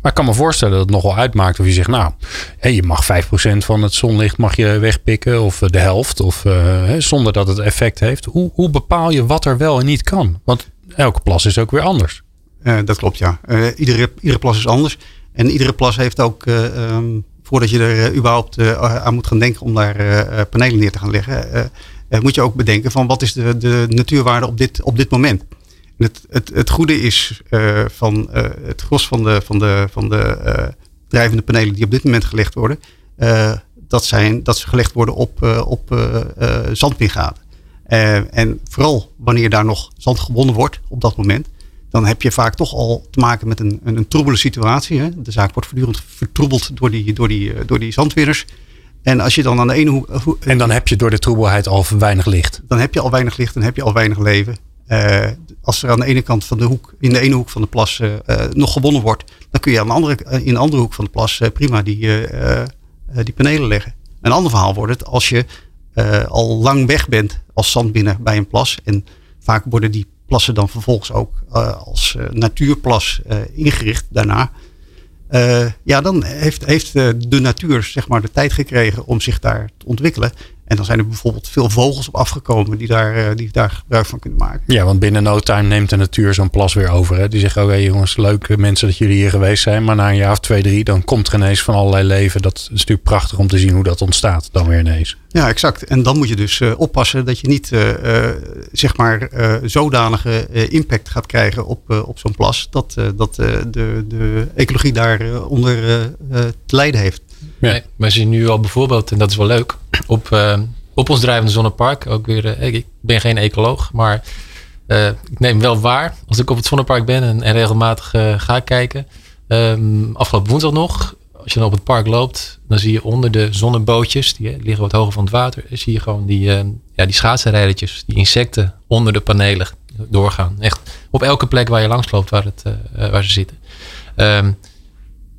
Maar 0.00 0.10
ik 0.10 0.16
kan 0.16 0.24
me 0.24 0.34
voorstellen 0.34 0.74
dat 0.74 0.82
het 0.82 0.90
nogal 0.90 1.16
uitmaakt 1.16 1.60
of 1.60 1.66
je 1.66 1.72
zegt, 1.72 1.88
nou, 1.88 2.12
hey, 2.58 2.74
je 2.74 2.82
mag 2.82 3.04
5% 3.04 3.08
van 3.58 3.82
het 3.82 3.94
zonlicht 3.94 4.36
mag 4.36 4.56
je 4.56 4.78
wegpikken 4.78 5.42
of 5.42 5.58
de 5.58 5.78
helft, 5.78 6.20
of, 6.20 6.44
zonder 6.98 7.32
dat 7.32 7.48
het 7.48 7.58
effect 7.58 8.00
heeft. 8.00 8.24
Hoe, 8.24 8.50
hoe 8.54 8.70
bepaal 8.70 9.10
je 9.10 9.26
wat 9.26 9.44
er 9.44 9.56
wel 9.56 9.80
en 9.80 9.86
niet 9.86 10.02
kan? 10.02 10.40
Want 10.44 10.68
elke 10.96 11.20
plas 11.20 11.46
is 11.46 11.58
ook 11.58 11.70
weer 11.70 11.82
anders. 11.82 12.22
Dat 12.84 12.96
klopt, 12.96 13.18
ja. 13.18 13.40
iedere, 13.76 14.10
iedere 14.20 14.38
plas 14.38 14.58
is 14.58 14.66
anders. 14.66 14.98
En 15.32 15.50
iedere 15.50 15.72
plas 15.72 15.96
heeft 15.96 16.20
ook, 16.20 16.46
um, 16.46 17.24
voordat 17.42 17.70
je 17.70 17.78
er 17.78 18.14
überhaupt 18.14 18.60
aan 18.78 19.14
moet 19.14 19.26
gaan 19.26 19.38
denken 19.38 19.60
om 19.60 19.74
daar 19.74 20.46
panelen 20.46 20.78
neer 20.78 20.90
te 20.90 20.98
gaan 20.98 21.10
leggen 21.10 21.70
uh, 22.08 22.20
moet 22.20 22.34
je 22.34 22.40
ook 22.40 22.54
bedenken 22.54 22.90
van 22.90 23.06
wat 23.06 23.22
is 23.22 23.32
de, 23.32 23.56
de 23.56 23.86
natuurwaarde 23.88 24.46
op 24.46 24.58
dit, 24.58 24.82
op 24.82 24.96
dit 24.96 25.10
moment. 25.10 25.44
het, 25.98 26.22
het, 26.30 26.50
het 26.54 26.70
goede 26.70 27.00
is 27.00 27.40
uh, 27.50 27.84
van 27.88 28.28
uh, 28.34 28.42
het 28.62 28.82
gros 28.82 29.06
van 29.08 29.22
de, 29.22 29.40
van 29.44 29.58
de, 29.58 29.86
van 29.90 30.08
de 30.08 30.74
drijvende 31.08 31.42
panelen 31.42 31.74
die 31.74 31.84
op 31.84 31.90
dit 31.90 32.04
moment 32.04 32.24
gelegd 32.24 32.54
worden, 32.54 32.80
dat, 33.88 34.04
zijn, 34.04 34.42
dat 34.42 34.58
ze 34.58 34.68
gelegd 34.68 34.92
worden 34.92 35.14
op, 35.14 35.42
op 35.66 35.98
zandpingaten. 36.72 37.42
en 38.30 38.60
vooral 38.70 39.12
wanneer 39.16 39.50
daar 39.50 39.64
nog 39.64 39.90
zand 39.96 40.20
gewonnen 40.20 40.54
wordt 40.54 40.80
op 40.88 41.00
dat 41.00 41.16
moment, 41.16 41.48
dan 41.90 42.06
heb 42.06 42.22
je 42.22 42.32
vaak 42.32 42.54
toch 42.54 42.72
al 42.72 43.06
te 43.10 43.20
maken 43.20 43.48
met 43.48 43.60
een, 43.60 43.80
een, 43.84 43.96
een 43.96 44.08
troebele 44.08 44.36
situatie. 44.36 45.00
Hè? 45.00 45.22
De 45.22 45.30
zaak 45.30 45.54
wordt 45.54 45.68
voortdurend 45.68 46.02
vertroebeld 46.06 46.76
door 46.76 46.90
die, 46.90 47.12
door 47.12 47.28
die, 47.28 47.64
door 47.64 47.78
die 47.78 47.92
zandwinners. 47.92 48.44
En 49.02 49.20
als 49.20 49.34
je 49.34 49.42
dan 49.42 49.60
aan 49.60 49.66
de 49.66 49.74
ene 49.74 49.90
hoek. 49.90 50.44
En 50.44 50.58
dan 50.58 50.70
heb 50.70 50.88
je 50.88 50.96
door 50.96 51.10
de 51.10 51.18
troebelheid 51.18 51.68
al 51.68 51.84
weinig 51.98 52.26
licht. 52.26 52.62
Dan 52.68 52.78
heb 52.78 52.94
je 52.94 53.00
al 53.00 53.10
weinig 53.10 53.36
licht 53.36 53.56
en 53.56 53.62
heb 53.62 53.76
je 53.76 53.82
al 53.82 53.92
weinig 53.92 54.18
leven. 54.18 54.56
Uh, 54.88 55.26
als 55.62 55.82
er 55.82 55.90
aan 55.90 56.00
de 56.00 56.06
ene 56.06 56.22
kant 56.22 56.44
van 56.44 56.58
de 56.58 56.64
hoek, 56.64 56.94
in 57.00 57.12
de 57.12 57.20
ene 57.20 57.34
hoek 57.34 57.48
van 57.48 57.62
de 57.62 57.68
plas 57.68 57.98
uh, 57.98 58.14
nog 58.50 58.72
gewonnen 58.72 59.02
wordt, 59.02 59.24
dan 59.50 59.60
kun 59.60 59.72
je 59.72 59.80
aan 59.80 59.86
de 59.86 59.92
andere, 59.92 60.42
in 60.42 60.52
de 60.52 60.58
andere 60.58 60.82
hoek 60.82 60.94
van 60.94 61.04
de 61.04 61.10
plas 61.10 61.40
prima 61.52 61.82
die, 61.82 61.98
die 63.24 63.34
panelen 63.34 63.68
leggen. 63.68 63.94
Een 64.20 64.32
ander 64.32 64.50
verhaal 64.50 64.74
wordt 64.74 64.92
het 64.92 65.04
als 65.04 65.28
je 65.28 65.44
al 66.28 66.56
lang 66.56 66.86
weg 66.86 67.08
bent 67.08 67.40
als 67.54 67.70
zandbinnen 67.70 68.16
bij 68.20 68.36
een 68.36 68.46
plas. 68.46 68.78
En 68.84 69.06
vaak 69.40 69.64
worden 69.68 69.90
die 69.90 70.06
plassen 70.26 70.54
dan 70.54 70.68
vervolgens 70.68 71.12
ook 71.12 71.32
als 71.84 72.16
natuurplas 72.30 73.20
ingericht 73.52 74.04
daarna. 74.08 74.50
Ja, 75.82 76.00
dan 76.00 76.24
heeft, 76.24 76.64
heeft 76.64 76.92
de 77.30 77.40
natuur 77.40 77.82
zeg 77.82 78.08
maar, 78.08 78.20
de 78.20 78.30
tijd 78.30 78.52
gekregen 78.52 79.06
om 79.06 79.20
zich 79.20 79.38
daar 79.38 79.70
te 79.76 79.86
ontwikkelen. 79.86 80.32
En 80.66 80.76
dan 80.76 80.84
zijn 80.84 80.98
er 80.98 81.06
bijvoorbeeld 81.06 81.48
veel 81.48 81.70
vogels 81.70 82.08
op 82.08 82.14
afgekomen 82.14 82.78
die 82.78 82.86
daar, 82.86 83.16
eh, 83.16 83.36
die 83.36 83.48
daar 83.52 83.70
gebruik 83.70 84.06
van 84.06 84.18
kunnen 84.18 84.38
maken. 84.38 84.60
Ja, 84.66 84.84
want 84.84 84.98
binnen 84.98 85.22
no 85.22 85.38
time 85.38 85.68
neemt 85.68 85.90
de 85.90 85.96
natuur 85.96 86.34
zo'n 86.34 86.50
plas 86.50 86.74
weer 86.74 86.88
over. 86.88 87.16
Hè? 87.16 87.28
Die 87.28 87.40
zeggen, 87.40 87.62
oké 87.62 87.74
jongens, 87.74 88.16
leuk 88.16 88.48
eh, 88.48 88.56
mensen 88.56 88.88
dat 88.88 88.96
jullie 88.96 89.16
hier 89.16 89.30
geweest 89.30 89.62
zijn. 89.62 89.84
Maar 89.84 89.96
na 89.96 90.08
een 90.08 90.16
jaar 90.16 90.30
of 90.30 90.40
twee, 90.40 90.62
drie, 90.62 90.84
dan 90.84 91.04
komt 91.04 91.28
er 91.28 91.34
ineens 91.34 91.62
van 91.62 91.74
allerlei 91.74 92.06
leven. 92.06 92.42
Dat 92.42 92.58
is 92.58 92.68
natuurlijk 92.70 93.02
prachtig 93.02 93.38
om 93.38 93.46
te 93.46 93.58
zien 93.58 93.72
hoe 93.72 93.84
dat 93.84 94.02
ontstaat 94.02 94.48
dan 94.52 94.68
weer 94.68 94.78
ineens. 94.78 95.16
Ja, 95.28 95.48
exact. 95.48 95.84
En 95.84 96.02
dan 96.02 96.18
moet 96.18 96.28
je 96.28 96.36
dus 96.36 96.60
uh, 96.60 96.72
oppassen 96.76 97.24
dat 97.24 97.38
je 97.38 97.48
niet 97.48 97.70
uh, 97.70 97.80
zeg 98.72 98.96
maar 98.96 99.28
zodanige 99.64 100.46
impact 100.68 101.08
gaat 101.08 101.26
krijgen 101.26 101.66
op, 101.66 102.04
op 102.06 102.18
zo'n 102.18 102.34
plas. 102.34 102.68
Dat, 102.70 102.94
dat 103.16 103.34
de, 103.34 104.04
de 104.08 104.46
ecologie 104.54 104.92
daaronder 104.92 105.76
te 106.66 106.76
lijden 106.76 107.00
heeft. 107.00 107.22
Ja. 107.58 107.70
Nee, 107.70 107.82
we 107.96 108.10
zien 108.10 108.28
nu 108.28 108.48
al 108.48 108.60
bijvoorbeeld, 108.60 109.12
en 109.12 109.18
dat 109.18 109.30
is 109.30 109.36
wel 109.36 109.46
leuk, 109.46 109.76
op, 110.06 110.28
uh, 110.32 110.58
op 110.94 111.10
ons 111.10 111.20
drijvende 111.20 111.52
zonnepark. 111.52 112.06
Ook 112.06 112.26
weer, 112.26 112.44
uh, 112.44 112.74
ik 112.74 112.86
ben 113.00 113.20
geen 113.20 113.38
ecoloog, 113.38 113.92
maar 113.92 114.24
uh, 114.86 115.06
ik 115.06 115.38
neem 115.38 115.60
wel 115.60 115.80
waar 115.80 116.14
als 116.28 116.38
ik 116.38 116.50
op 116.50 116.56
het 116.56 116.66
zonnepark 116.66 117.04
ben 117.04 117.22
en, 117.22 117.42
en 117.42 117.52
regelmatig 117.52 118.14
ga 118.36 118.60
kijken. 118.60 119.06
Um, 119.48 120.16
afgelopen 120.16 120.50
woensdag 120.50 120.72
nog 120.72 121.14
als 121.32 121.52
je 121.52 121.60
dan 121.60 121.68
op 121.68 121.74
het 121.74 121.84
park 121.84 122.06
loopt, 122.06 122.58
dan 122.68 122.78
zie 122.78 122.92
je 122.92 123.04
onder 123.04 123.30
de 123.30 123.48
zonnebootjes, 123.50 124.34
die 124.34 124.56
liggen 124.62 124.82
wat 124.82 124.92
hoger 124.92 125.12
van 125.12 125.22
het 125.22 125.32
water, 125.32 125.64
zie 125.70 125.92
je 125.92 126.00
gewoon 126.00 126.26
die, 126.26 126.40
ja, 126.94 127.04
die 127.04 127.12
schaatsenrijdertjes, 127.12 128.04
die 128.06 128.16
insecten 128.16 128.74
onder 128.86 129.12
de 129.12 129.20
panelen 129.20 129.68
doorgaan. 129.96 130.56
Echt 130.60 130.80
op 131.10 131.22
elke 131.22 131.46
plek 131.46 131.68
waar 131.68 131.82
je 131.82 131.88
langs 131.88 132.10
loopt 132.10 132.30
waar, 132.30 132.44
het, 132.44 132.62
waar 133.10 133.24
ze 133.24 133.32
zitten. 133.32 133.56
Um, 134.16 134.56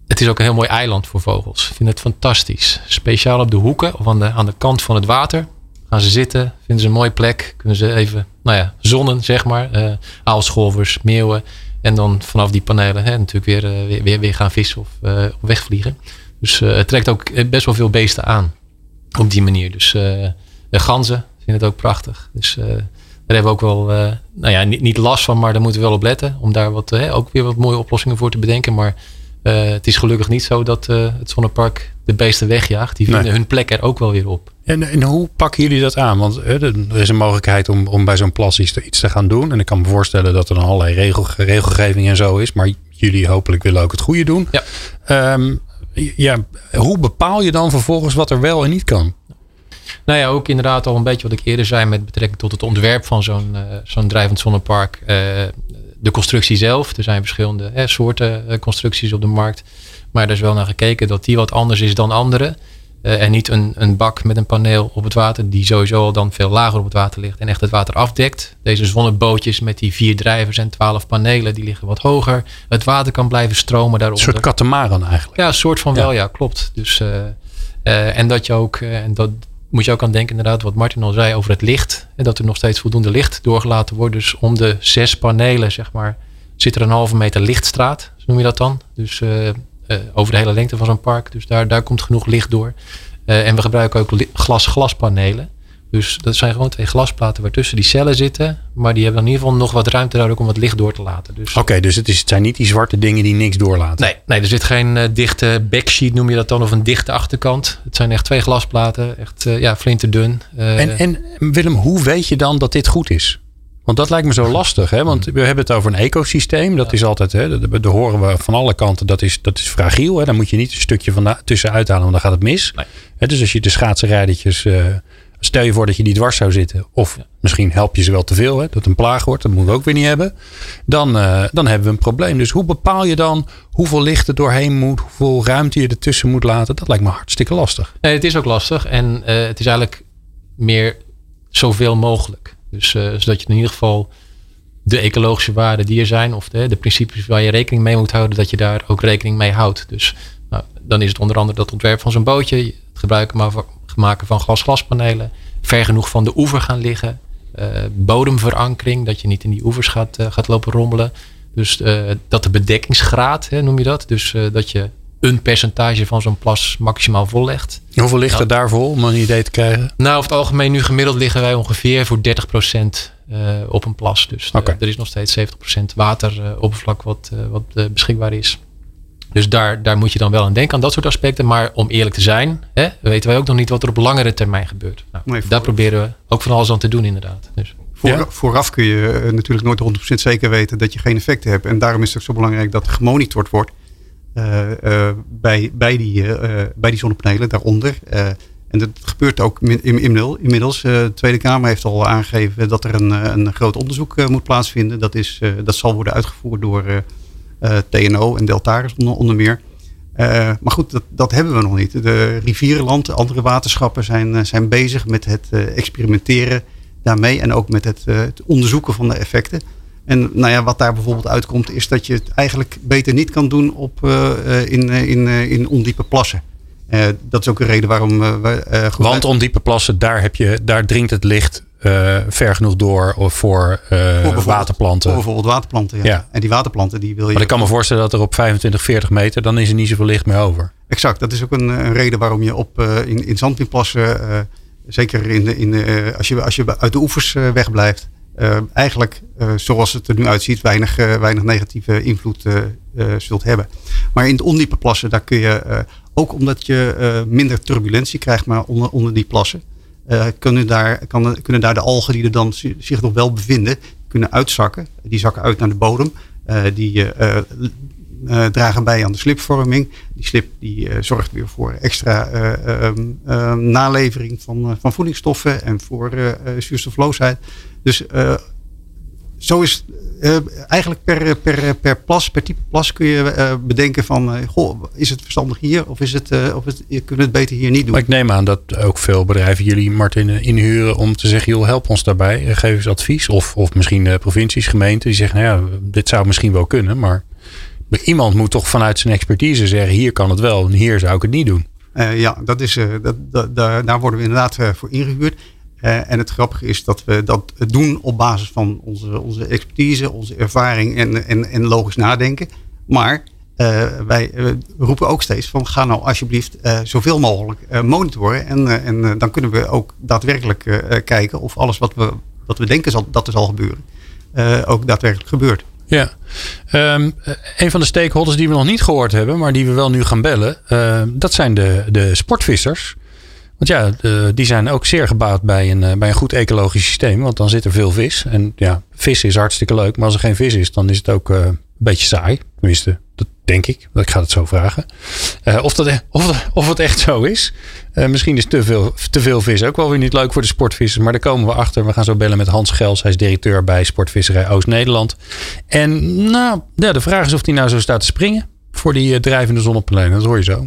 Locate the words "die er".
145.86-146.06, 262.14-262.32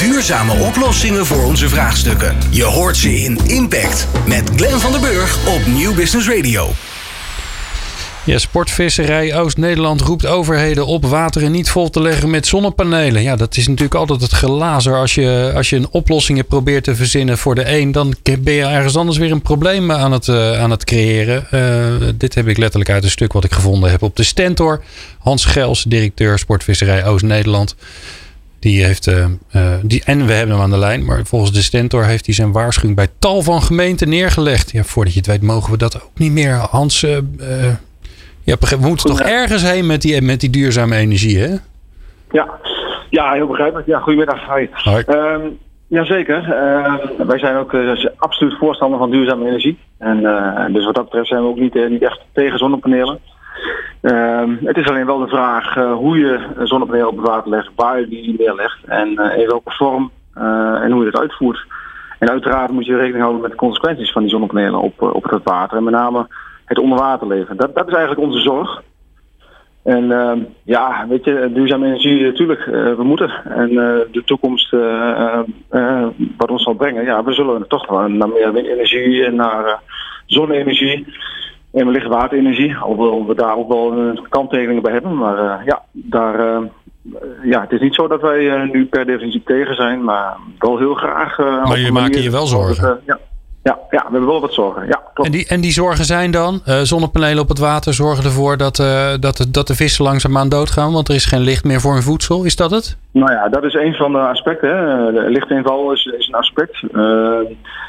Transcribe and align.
Duurzame 0.00 0.52
oplossingen 0.52 1.26
voor 1.26 1.44
onze 1.44 1.68
vraagstukken. 1.68 2.36
Je 2.50 2.64
hoort 2.64 2.96
ze 2.96 3.14
in 3.14 3.38
Impact 3.46 4.06
met 4.26 4.50
Glenn 4.56 4.80
van 4.80 4.92
der 4.92 5.00
Burg 5.00 5.48
op 5.48 5.66
Nieuw 5.66 5.94
Business 5.94 6.28
Radio. 6.28 6.70
Ja, 8.24 8.38
Sportvisserij 8.38 9.36
Oost-Nederland 9.36 10.00
roept 10.00 10.26
overheden 10.26 10.86
op 10.86 11.04
wateren 11.04 11.52
niet 11.52 11.70
vol 11.70 11.90
te 11.90 12.02
leggen 12.02 12.30
met 12.30 12.46
zonnepanelen. 12.46 13.22
Ja, 13.22 13.36
dat 13.36 13.56
is 13.56 13.66
natuurlijk 13.66 13.94
altijd 13.94 14.20
het 14.20 14.32
glazer. 14.32 14.96
Als 14.96 15.14
je, 15.14 15.52
als 15.54 15.70
je 15.70 15.76
een 15.76 15.90
oplossing 15.90 16.46
probeert 16.46 16.84
te 16.84 16.94
verzinnen 16.94 17.38
voor 17.38 17.54
de 17.54 17.78
een, 17.78 17.92
dan 17.92 18.14
ben 18.22 18.54
je 18.54 18.64
ergens 18.64 18.96
anders 18.96 19.18
weer 19.18 19.32
een 19.32 19.42
probleem 19.42 19.92
aan 19.92 20.12
het, 20.12 20.26
uh, 20.26 20.60
aan 20.60 20.70
het 20.70 20.84
creëren. 20.84 21.46
Uh, 21.50 22.08
dit 22.16 22.34
heb 22.34 22.48
ik 22.48 22.58
letterlijk 22.58 22.90
uit 22.90 23.04
een 23.04 23.10
stuk 23.10 23.32
wat 23.32 23.44
ik 23.44 23.52
gevonden 23.52 23.90
heb 23.90 24.02
op 24.02 24.16
de 24.16 24.22
Stentor. 24.22 24.82
Hans 25.18 25.44
Gels, 25.44 25.84
directeur 25.84 26.38
Sportvisserij 26.38 27.04
Oost-Nederland. 27.06 27.74
Die 28.60 28.84
heeft, 28.84 29.06
uh, 29.06 29.26
die, 29.82 30.02
en 30.04 30.26
we 30.26 30.32
hebben 30.32 30.54
hem 30.54 30.64
aan 30.64 30.70
de 30.70 30.78
lijn, 30.78 31.04
maar 31.04 31.24
volgens 31.24 31.52
de 31.52 31.62
Stentor 31.62 32.04
heeft 32.04 32.26
hij 32.26 32.34
zijn 32.34 32.52
waarschuwing 32.52 32.96
bij 32.96 33.08
tal 33.18 33.42
van 33.42 33.62
gemeenten 33.62 34.08
neergelegd. 34.08 34.70
Ja, 34.70 34.82
voordat 34.82 35.12
je 35.12 35.18
het 35.18 35.28
weet, 35.28 35.42
mogen 35.42 35.70
we 35.70 35.78
dat 35.78 36.02
ook 36.02 36.10
niet 36.14 36.32
meer. 36.32 36.52
Hans, 36.54 37.02
uh, 37.02 37.18
ja, 38.42 38.56
we 38.58 38.76
moeten 38.80 39.06
toch 39.06 39.20
ergens 39.20 39.62
heen 39.62 39.86
met 39.86 40.02
die, 40.02 40.22
met 40.22 40.40
die 40.40 40.50
duurzame 40.50 40.96
energie, 40.96 41.38
hè? 41.38 41.54
Ja, 42.30 42.48
ja 43.10 43.32
heel 43.32 43.46
begrijpelijk. 43.46 43.86
Ja, 43.86 43.98
goedemiddag. 43.98 44.44
Hoi. 44.46 44.68
Hoi. 44.72 45.04
Um, 45.06 45.58
jazeker. 45.86 46.42
Uh, 46.42 47.26
wij 47.26 47.38
zijn 47.38 47.56
ook 47.56 47.74
absoluut 48.16 48.58
voorstander 48.58 48.98
van 48.98 49.10
duurzame 49.10 49.46
energie. 49.46 49.78
En 49.98 50.20
dus 50.72 50.84
wat 50.84 50.94
dat 50.94 51.04
betreft 51.04 51.28
zijn 51.28 51.42
we 51.42 51.48
ook 51.48 51.58
niet, 51.58 51.88
niet 51.88 52.02
echt 52.02 52.20
tegen 52.32 52.58
zonnepanelen. 52.58 53.18
Ehm, 54.00 54.56
het 54.64 54.76
is 54.76 54.88
alleen 54.88 55.06
wel 55.06 55.18
de 55.18 55.28
vraag 55.28 55.76
uh, 55.76 55.92
hoe 55.92 56.18
je 56.18 56.40
zonnepanelen 56.62 57.08
op 57.08 57.16
het 57.16 57.26
water 57.26 57.50
legt, 57.50 57.70
waar 57.76 58.00
je 58.00 58.08
die 58.08 58.34
neerlegt 58.38 58.78
en 58.84 59.08
uh, 59.08 59.38
in 59.38 59.46
welke 59.46 59.70
vorm 59.70 60.10
uh, 60.38 60.82
en 60.82 60.90
hoe 60.90 61.04
je 61.04 61.10
dat 61.10 61.20
uitvoert. 61.20 61.66
En 62.18 62.30
uiteraard 62.30 62.70
moet 62.70 62.86
je 62.86 62.96
rekening 62.96 63.20
houden 63.20 63.42
met 63.42 63.50
de 63.50 63.56
consequenties 63.56 64.12
van 64.12 64.22
die 64.22 64.30
zonnepanelen 64.30 64.80
op, 64.80 65.02
op 65.02 65.30
het 65.30 65.44
water 65.44 65.76
en 65.76 65.84
met 65.84 65.92
name 65.92 66.26
het 66.64 66.78
onderwaterleven. 66.78 67.56
Dat, 67.56 67.74
dat 67.74 67.88
is 67.88 67.94
eigenlijk 67.94 68.26
onze 68.26 68.40
zorg. 68.40 68.82
En 69.82 70.12
ehm, 70.12 70.38
ja, 70.62 71.06
weet 71.08 71.24
je, 71.24 71.50
duurzame 71.54 71.86
energie 71.86 72.22
natuurlijk, 72.22 72.64
we 72.96 73.02
moeten. 73.02 73.30
En 73.44 73.68
de 74.10 74.22
toekomst 74.24 74.70
wat 76.36 76.50
ons 76.50 76.62
zal 76.62 76.74
brengen, 76.74 77.04
ja, 77.04 77.24
we 77.24 77.32
zullen 77.32 77.68
toch 77.68 77.90
naar 78.08 78.28
meer 78.28 78.52
windenergie 78.52 79.24
en 79.24 79.34
naar 79.34 79.80
zonne-energie. 80.26 81.06
En 81.72 81.84
wellicht 81.84 82.06
waterenergie, 82.06 82.76
alhoewel 82.76 83.26
we 83.26 83.34
daar 83.34 83.56
ook 83.56 83.68
wel 83.68 83.92
een 83.92 84.26
kanttekeningen 84.28 84.82
bij 84.82 84.92
hebben. 84.92 85.16
Maar 85.16 85.38
uh, 85.38 85.66
ja, 85.66 85.82
daar, 85.92 86.40
uh, 86.40 86.66
ja, 87.42 87.60
het 87.60 87.72
is 87.72 87.80
niet 87.80 87.94
zo 87.94 88.08
dat 88.08 88.20
wij 88.20 88.40
uh, 88.40 88.70
nu 88.72 88.86
per 88.86 89.06
definitie 89.06 89.42
tegen 89.44 89.74
zijn, 89.74 90.04
maar 90.04 90.36
wel 90.58 90.78
heel 90.78 90.94
graag. 90.94 91.38
maar 91.38 91.78
je 91.78 91.92
maakt 91.92 92.22
je 92.22 92.30
wel 92.30 92.46
zorgen? 92.46 93.00
ja, 93.06 93.18
ja, 93.62 93.78
ja, 93.90 94.04
we 94.04 94.10
hebben 94.10 94.26
wel 94.26 94.40
wat 94.40 94.52
zorgen. 94.52 94.86
Ja, 94.86 95.00
En, 95.14 95.30
die, 95.30 95.46
en 95.46 95.60
die 95.60 95.72
zorgen 95.72 96.04
zijn 96.04 96.30
dan? 96.30 96.60
Uh, 96.66 96.80
zonnepanelen 96.82 97.42
op 97.42 97.48
het 97.48 97.58
water 97.58 97.94
zorgen 97.94 98.24
ervoor 98.24 98.56
dat, 98.56 98.78
uh, 98.78 99.10
dat, 99.20 99.36
de, 99.36 99.50
dat 99.50 99.66
de 99.66 99.74
vissen 99.74 100.04
langzaamaan 100.04 100.48
doodgaan, 100.48 100.92
want 100.92 101.08
er 101.08 101.14
is 101.14 101.24
geen 101.24 101.40
licht 101.40 101.64
meer 101.64 101.80
voor 101.80 101.92
hun 101.92 102.02
voedsel. 102.02 102.44
Is 102.44 102.56
dat 102.56 102.70
het? 102.70 102.96
Nou 103.12 103.32
ja, 103.32 103.48
dat 103.48 103.64
is 103.64 103.74
een 103.74 103.94
van 103.94 104.12
de 104.12 104.18
aspecten. 104.18 104.68
Hè. 104.68 105.12
De 105.12 105.30
lichtinval 105.30 105.92
is, 105.92 106.04
is 106.04 106.28
een 106.28 106.34
aspect. 106.34 106.82
Uh, 106.92 107.38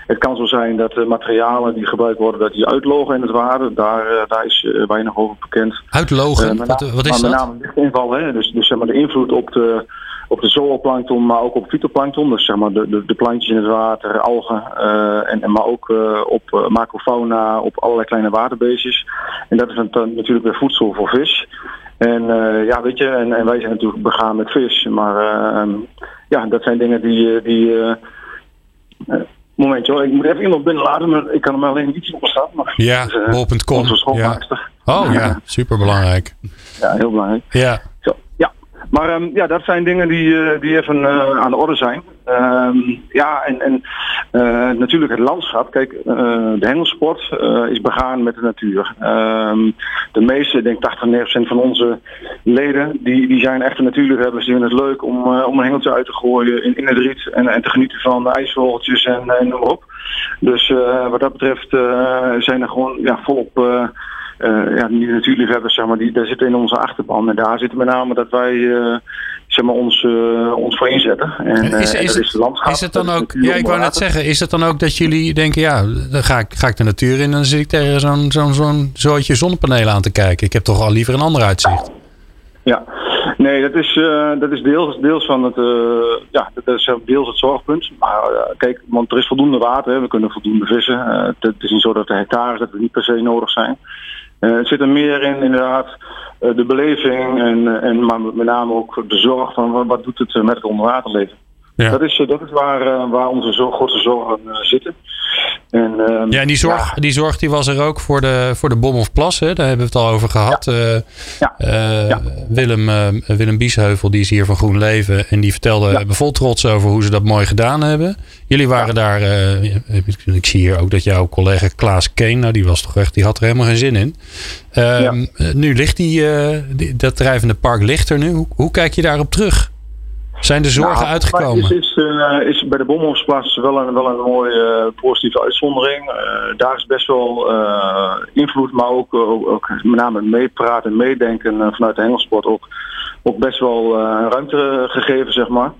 het 0.07 0.17
kan 0.17 0.35
zo 0.35 0.45
zijn 0.45 0.77
dat 0.77 0.91
de 0.91 1.05
materialen 1.05 1.73
die 1.73 1.87
gebruikt 1.87 2.19
worden, 2.19 2.39
dat 2.39 2.53
die 2.53 2.67
uitlogen 2.67 3.15
in 3.15 3.21
het 3.21 3.31
water. 3.31 3.73
Daar, 3.73 4.25
daar 4.27 4.45
is 4.45 4.67
weinig 4.87 5.17
over 5.17 5.35
bekend. 5.39 5.81
Uitlogen? 5.89 6.57
wat, 6.57 6.91
wat, 6.93 7.05
is 7.05 7.21
maar 7.21 7.31
dat? 7.31 7.39
Met 7.39 7.39
name 7.39 7.57
lichtinval, 7.61 8.11
hè. 8.11 8.31
Dus, 8.31 8.51
dus 8.51 8.67
zeg 8.67 8.77
maar 8.77 8.87
de 8.87 8.93
invloed 8.93 9.31
op 9.31 9.51
de 9.51 9.85
op 10.31 10.41
de 10.41 10.49
zooplankton, 10.49 11.25
maar 11.25 11.41
ook 11.41 11.55
op 11.55 11.69
fytoplankton. 11.69 12.29
Dus 12.29 12.45
zeg 12.45 12.55
maar 12.55 12.71
de, 12.71 12.89
de, 12.89 13.05
de 13.05 13.13
plantjes 13.13 13.49
in 13.49 13.55
het 13.55 13.65
water, 13.65 14.19
algen, 14.19 14.63
uh, 14.77 15.31
en, 15.31 15.41
en, 15.41 15.51
maar 15.51 15.65
ook 15.65 15.89
uh, 15.89 16.21
op 16.27 16.41
uh, 16.51 16.67
macrofauna, 16.67 17.59
op 17.59 17.79
allerlei 17.79 18.07
kleine 18.07 18.29
waterbeestjes. 18.29 19.07
En 19.49 19.57
dat 19.57 19.69
is 19.69 19.75
dan 19.75 20.13
natuurlijk 20.15 20.43
weer 20.43 20.55
voedsel 20.55 20.93
voor 20.93 21.09
vis. 21.09 21.47
En 21.97 22.25
ja, 22.65 22.81
weet 22.81 22.97
je, 22.97 23.07
en, 23.07 23.33
en, 23.33 23.45
wij 23.45 23.59
zijn 23.59 23.71
natuurlijk 23.71 24.01
begaan 24.01 24.35
met 24.35 24.51
vis. 24.51 24.85
Maar 24.85 25.15
ehm, 25.55 25.69
ja, 26.29 26.45
dat 26.45 26.63
zijn 26.63 26.77
dingen 26.77 27.01
die... 27.01 27.41
die 27.41 27.95
momentje 29.55 29.91
hoor, 29.91 30.03
ik 30.03 30.11
moet 30.11 30.25
even 30.25 30.41
iemand 30.41 30.63
binnenlaten, 30.63 31.09
maar 31.09 31.33
ik 31.33 31.41
kan 31.41 31.53
hem 31.53 31.63
alleen 31.63 31.91
niet 31.93 32.13
op 32.13 32.25
staan. 32.25 32.47
Maar, 32.53 32.73
ja, 32.75 33.05
dus, 33.05 33.29
bol.com. 33.29 34.17
Ja. 34.17 34.37
Oh 34.85 35.13
ja, 35.13 35.39
super 35.43 35.77
belangrijk. 35.77 36.35
Ja, 36.79 36.91
heel 36.97 37.09
belangrijk. 37.09 37.43
Ja. 37.49 37.81
Maar 38.91 39.15
um, 39.15 39.31
ja, 39.33 39.47
dat 39.47 39.63
zijn 39.63 39.83
dingen 39.83 40.07
die, 40.07 40.25
uh, 40.25 40.59
die 40.59 40.77
even 40.77 40.97
uh, 40.97 41.39
aan 41.39 41.51
de 41.51 41.57
orde 41.57 41.75
zijn. 41.75 42.01
Um, 42.25 43.01
ja, 43.09 43.43
en, 43.43 43.61
en 43.61 43.83
uh, 44.31 44.79
natuurlijk 44.79 45.11
het 45.11 45.19
landschap. 45.19 45.71
Kijk, 45.71 45.91
de 46.03 46.67
hengelsport 46.67 47.35
is 47.69 47.81
begaan 47.81 48.23
met 48.23 48.35
de 48.35 48.41
natuur. 48.41 48.95
Um, 49.01 49.75
de 50.11 50.21
meeste, 50.21 50.57
ik 50.57 50.63
denk 50.63 50.81
80, 50.81 51.43
90% 51.43 51.47
van 51.47 51.59
onze 51.59 51.99
leden, 52.43 52.97
die, 52.99 53.27
die 53.27 53.39
zijn 53.39 53.61
echte 53.61 53.81
natuurliefhebbers. 53.81 54.45
Die 54.45 54.53
vinden 54.53 54.71
het 54.71 54.81
leuk 54.81 55.03
om, 55.03 55.27
om 55.27 55.57
een 55.57 55.63
hengeltje 55.63 55.93
uit 55.93 56.05
te 56.05 56.13
gooien 56.13 56.63
in, 56.63 56.75
in 56.75 56.87
het 56.87 56.97
riet. 56.97 57.29
En, 57.33 57.47
en 57.47 57.61
te 57.61 57.69
genieten 57.69 57.99
van 57.99 58.31
ijsvogeltjes 58.31 59.03
en, 59.05 59.29
en 59.39 59.47
noem 59.47 59.59
maar 59.59 59.69
op. 59.69 59.83
Dus 60.39 60.73
wat 61.09 61.19
dat 61.19 61.31
betreft 61.31 61.69
zijn 62.39 62.61
er 62.61 62.69
gewoon 62.69 62.97
ja, 63.01 63.19
volop 63.23 63.59
ja, 64.75 64.87
die 64.87 65.07
natuurliefhebbers, 65.07 65.73
zeg 65.75 65.85
maar, 65.85 65.97
die, 65.97 66.11
daar 66.11 66.25
zitten 66.25 66.47
in 66.47 66.55
onze 66.55 66.75
achterban. 66.75 67.29
En 67.29 67.35
daar 67.35 67.59
zitten 67.59 67.77
met 67.77 67.87
name 67.87 68.13
dat 68.13 68.29
wij 68.29 68.53
uh, 68.53 68.95
zeg 69.47 69.65
maar, 69.65 69.75
ons, 69.75 70.03
uh, 70.03 70.53
ons 70.55 70.77
voor 70.77 70.89
inzetten. 70.89 71.33
En, 71.37 71.63
is, 71.63 71.93
is, 71.93 72.13
het, 72.13 72.23
is, 72.23 72.33
landschap, 72.33 72.73
is 72.73 72.81
het 72.81 72.93
dan 72.93 73.09
ook, 73.09 73.33
ja, 73.41 73.53
ik 73.53 73.67
wou 73.67 73.79
net 73.79 73.95
zeggen, 73.95 74.25
is 74.25 74.39
het 74.39 74.49
dan 74.49 74.63
ook 74.63 74.79
dat 74.79 74.97
jullie 74.97 75.33
denken, 75.33 75.61
ja, 75.61 75.83
dan 76.11 76.23
ga 76.23 76.39
ik, 76.39 76.53
ga 76.53 76.67
ik 76.67 76.77
de 76.77 76.83
natuur 76.83 77.15
in 77.15 77.23
en 77.23 77.31
dan 77.31 77.45
zit 77.45 77.59
ik 77.59 77.67
tegen 77.67 77.99
zo'n 77.99 78.31
zo'n 78.31 78.53
zo'n 78.53 78.91
zootje 78.93 79.35
zonnepanelen 79.35 79.93
aan 79.93 80.01
te 80.01 80.11
kijken. 80.11 80.47
Ik 80.47 80.53
heb 80.53 80.63
toch 80.63 80.81
al 80.81 80.91
liever 80.91 81.13
een 81.13 81.21
ander 81.21 81.41
uitzicht. 81.41 81.91
Ja, 82.63 82.83
nee, 83.37 83.61
dat 83.61 83.73
is, 83.73 83.95
uh, 83.95 84.39
dat 84.39 84.51
is 84.51 84.61
deels, 84.61 84.97
deels 84.99 85.25
van 85.25 85.43
het, 85.43 85.57
uh, 85.57 85.65
ja, 86.31 86.49
dat 86.53 86.75
is 86.75 86.91
deels 87.05 87.27
het 87.27 87.37
zorgpunt. 87.37 87.91
Maar 87.99 88.31
uh, 88.31 88.39
kijk, 88.57 88.81
want 88.87 89.11
er 89.11 89.17
is 89.17 89.27
voldoende 89.27 89.57
water, 89.57 89.93
hè. 89.93 89.99
we 89.99 90.07
kunnen 90.07 90.31
voldoende 90.31 90.65
vissen. 90.65 90.99
het 91.39 91.55
is 91.59 91.71
niet 91.71 91.81
zo 91.81 91.93
dat 91.93 92.07
de 92.07 92.13
hectares 92.13 92.59
dat 92.59 92.71
we 92.71 92.79
niet 92.79 92.91
per 92.91 93.03
se 93.03 93.21
nodig 93.21 93.49
zijn. 93.49 93.77
Uh, 94.41 94.57
het 94.57 94.67
zit 94.67 94.81
er 94.81 94.89
meer 94.89 95.23
in 95.23 95.41
inderdaad 95.41 95.87
uh, 96.41 96.55
de 96.55 96.65
beleving 96.65 97.39
en, 97.39 97.81
en 97.81 98.05
maar 98.05 98.21
met 98.21 98.45
name 98.45 98.73
ook 98.73 99.03
de 99.07 99.17
zorg 99.17 99.53
van 99.53 99.87
wat 99.87 100.03
doet 100.03 100.17
het 100.17 100.43
met 100.43 100.55
het 100.55 100.63
onderwaterleven. 100.63 101.37
Ja. 101.75 101.89
Dat 101.89 102.01
is, 102.01 102.23
dat 102.27 102.41
is 102.41 102.51
waar, 102.51 103.09
waar 103.09 103.27
onze 103.27 103.53
zo 103.53 103.71
grote 103.71 103.99
zorgen 103.99 104.39
zitten. 104.61 104.95
En, 105.69 105.93
ehm, 106.07 106.31
ja, 106.31 106.41
en 106.41 106.47
die 106.47 106.55
zorg, 106.57 106.93
die 106.93 107.11
zorg 107.11 107.37
die 107.37 107.49
was 107.49 107.67
er 107.67 107.81
ook 107.81 107.99
voor 107.99 108.21
de, 108.21 108.51
voor 108.55 108.69
de 108.69 108.75
Bom 108.75 108.95
of 108.95 109.13
Plas. 109.13 109.39
Hè? 109.39 109.53
Daar 109.53 109.67
hebben 109.67 109.87
we 109.87 109.91
het 109.93 110.03
al 110.03 110.13
over 110.13 110.29
gehad. 110.29 110.65
Ja. 111.39 111.55
Uh, 111.59 112.17
Willem, 112.49 112.89
Willem 113.27 113.57
Biesheuvel, 113.57 114.11
die 114.11 114.21
is 114.21 114.29
hier 114.29 114.45
van 114.45 114.55
Groen 114.55 114.77
Leven. 114.77 115.27
En 115.29 115.39
die 115.39 115.51
vertelde 115.51 116.03
vol 116.07 116.31
trots 116.31 116.65
over 116.65 116.89
hoe 116.89 117.03
ze 117.03 117.09
dat 117.09 117.23
mooi 117.23 117.45
gedaan 117.45 117.83
hebben. 117.83 118.15
Jullie 118.47 118.67
waren 118.67 118.95
daar, 118.95 119.21
ik 120.25 120.45
zie 120.45 120.59
hier 120.59 120.79
ook 120.79 120.91
dat 120.91 121.03
jouw 121.03 121.29
collega 121.29 121.67
Klaas 121.75 122.13
Keen, 122.13 122.39
nou 122.39 122.53
die 122.53 122.65
was 122.65 122.81
toch 122.81 122.95
echt, 122.95 123.13
die 123.13 123.23
had 123.23 123.37
er 123.37 123.43
helemaal 123.43 123.65
geen 123.65 123.77
zin 123.77 123.95
in. 123.95 124.15
Ehm, 124.71 125.25
nu 125.53 125.75
ligt 125.75 125.97
die, 125.97 126.25
die, 126.75 126.95
dat 126.95 127.15
drijvende 127.15 127.53
park 127.53 127.81
ligt 127.81 128.09
er 128.09 128.17
nu. 128.17 128.31
Hoe, 128.31 128.47
hoe 128.55 128.71
kijk 128.71 128.93
je 128.93 129.01
daarop 129.01 129.31
terug? 129.31 129.70
Zijn 130.41 130.61
de 130.61 130.69
zorgen 130.69 131.01
nou, 131.01 131.11
uitgekomen? 131.11 131.63
Is, 131.63 131.71
is, 131.71 131.95
uh, 131.95 132.41
is 132.41 132.67
bij 132.67 132.77
de 132.77 132.85
Bomhofsplaats 132.85 133.57
wel 133.57 133.77
een, 133.77 133.93
wel 133.93 134.07
een 134.09 134.17
mooie 134.17 134.91
uh, 134.95 135.01
positieve 135.01 135.41
uitzondering. 135.41 136.09
Uh, 136.09 136.57
daar 136.57 136.75
is 136.75 136.85
best 136.85 137.07
wel 137.07 137.51
invloed, 138.33 138.71
maar 138.71 138.89
ook, 138.89 139.13
ook, 139.13 139.69
met 139.83 139.95
name 139.95 140.21
meepraten 140.21 140.91
en 140.91 140.97
meedenken 140.97 141.73
vanuit 141.73 141.95
de 141.95 142.01
hengelsport 142.01 142.45
ook, 142.45 142.67
ook 143.23 143.37
best 143.37 143.59
wel 143.59 143.97
ruimte 144.29 144.85
gegeven, 144.87 145.33
zeg 145.33 145.47
maar. 145.47 145.71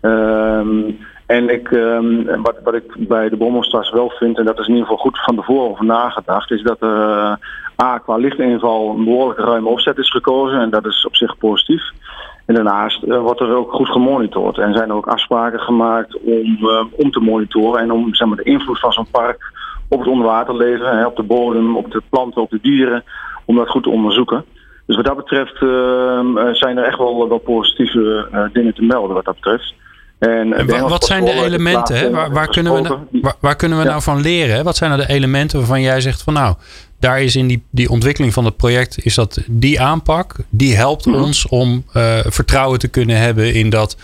Ehm, 0.00 0.90
en 1.26 1.48
ik, 1.48 1.70
um, 1.70 2.42
wat, 2.42 2.56
wat 2.64 2.74
ik 2.74 3.08
bij 3.08 3.28
de 3.28 3.36
Bommelstraat 3.36 3.90
wel 3.90 4.10
vind, 4.10 4.38
en 4.38 4.44
dat 4.44 4.58
is 4.58 4.66
in 4.66 4.72
ieder 4.74 4.88
geval 4.88 5.02
goed 5.02 5.20
van 5.24 5.36
tevoren 5.36 5.70
over 5.70 5.84
nagedacht, 5.84 6.50
is 6.50 6.62
dat 6.62 6.80
er 6.80 7.38
A, 7.82 7.98
qua 7.98 8.16
lichtinval 8.16 8.90
een 8.90 9.04
behoorlijk 9.04 9.38
ruime 9.38 9.68
opzet 9.68 9.98
is 9.98 10.10
gekozen. 10.10 10.60
En 10.60 10.70
dat 10.70 10.86
is 10.86 11.06
op 11.06 11.16
zich 11.16 11.38
positief. 11.38 11.82
En 12.50 12.56
daarnaast 12.56 13.02
uh, 13.02 13.20
wordt 13.20 13.40
er 13.40 13.56
ook 13.56 13.72
goed 13.72 13.88
gemonitord. 13.88 14.58
En 14.58 14.72
zijn 14.72 14.88
er 14.88 14.94
ook 14.94 15.06
afspraken 15.06 15.60
gemaakt 15.60 16.18
om, 16.20 16.58
uh, 16.60 16.84
om 16.96 17.10
te 17.10 17.20
monitoren 17.20 17.80
en 17.80 17.92
om 17.92 18.14
zeg 18.14 18.28
maar, 18.28 18.36
de 18.36 18.50
invloed 18.50 18.80
van 18.80 18.92
zo'n 18.92 19.10
park 19.10 19.52
op 19.88 19.98
het 19.98 20.08
onderwaterleven, 20.08 20.98
hè, 20.98 21.06
op 21.06 21.16
de 21.16 21.22
bodem, 21.22 21.76
op 21.76 21.90
de 21.90 22.02
planten, 22.08 22.42
op 22.42 22.50
de 22.50 22.58
dieren, 22.62 23.04
om 23.44 23.56
dat 23.56 23.68
goed 23.68 23.82
te 23.82 23.90
onderzoeken. 23.90 24.44
Dus 24.86 24.96
wat 24.96 25.04
dat 25.04 25.16
betreft 25.16 25.60
uh, 25.60 26.20
zijn 26.52 26.78
er 26.78 26.84
echt 26.84 26.98
wel, 26.98 27.28
wel 27.28 27.38
positieve 27.38 28.28
dingen 28.52 28.74
te 28.74 28.82
melden 28.82 29.14
wat 29.14 29.24
dat 29.24 29.34
betreft. 29.34 29.74
En, 30.20 30.52
en 30.52 30.88
wat 30.88 31.04
zijn 31.04 31.24
de 31.24 31.32
elementen? 31.32 31.96
Hè? 31.96 32.10
Waar, 32.10 32.30
waar, 32.30 32.48
kunnen 32.48 32.74
we, 32.74 32.80
nou- 32.80 32.98
waar, 33.22 33.34
waar, 33.40 33.56
kunnen 33.56 33.78
we 33.78 33.84
nou 33.84 34.02
van 34.02 34.20
leren? 34.20 34.64
Wat 34.64 34.76
zijn 34.76 34.90
nou 34.90 35.02
de 35.02 35.12
elementen 35.12 35.58
waarvan 35.58 35.82
jij 35.82 36.00
zegt 36.00 36.22
van 36.22 36.32
nou, 36.32 36.54
daar 36.98 37.22
is 37.22 37.36
in 37.36 37.46
die, 37.46 37.62
die 37.70 37.90
ontwikkeling 37.90 38.32
van 38.32 38.44
het 38.44 38.56
project, 38.56 39.04
is 39.04 39.14
dat 39.14 39.40
die 39.46 39.80
aanpak, 39.80 40.36
die 40.48 40.76
helpt 40.76 41.06
mhm. 41.06 41.16
ons 41.16 41.46
om 41.48 41.84
uh, 41.96 42.18
vertrouwen 42.26 42.78
te 42.78 42.88
kunnen 42.88 43.16
hebben 43.16 43.54
in 43.54 43.70
dat 43.70 43.96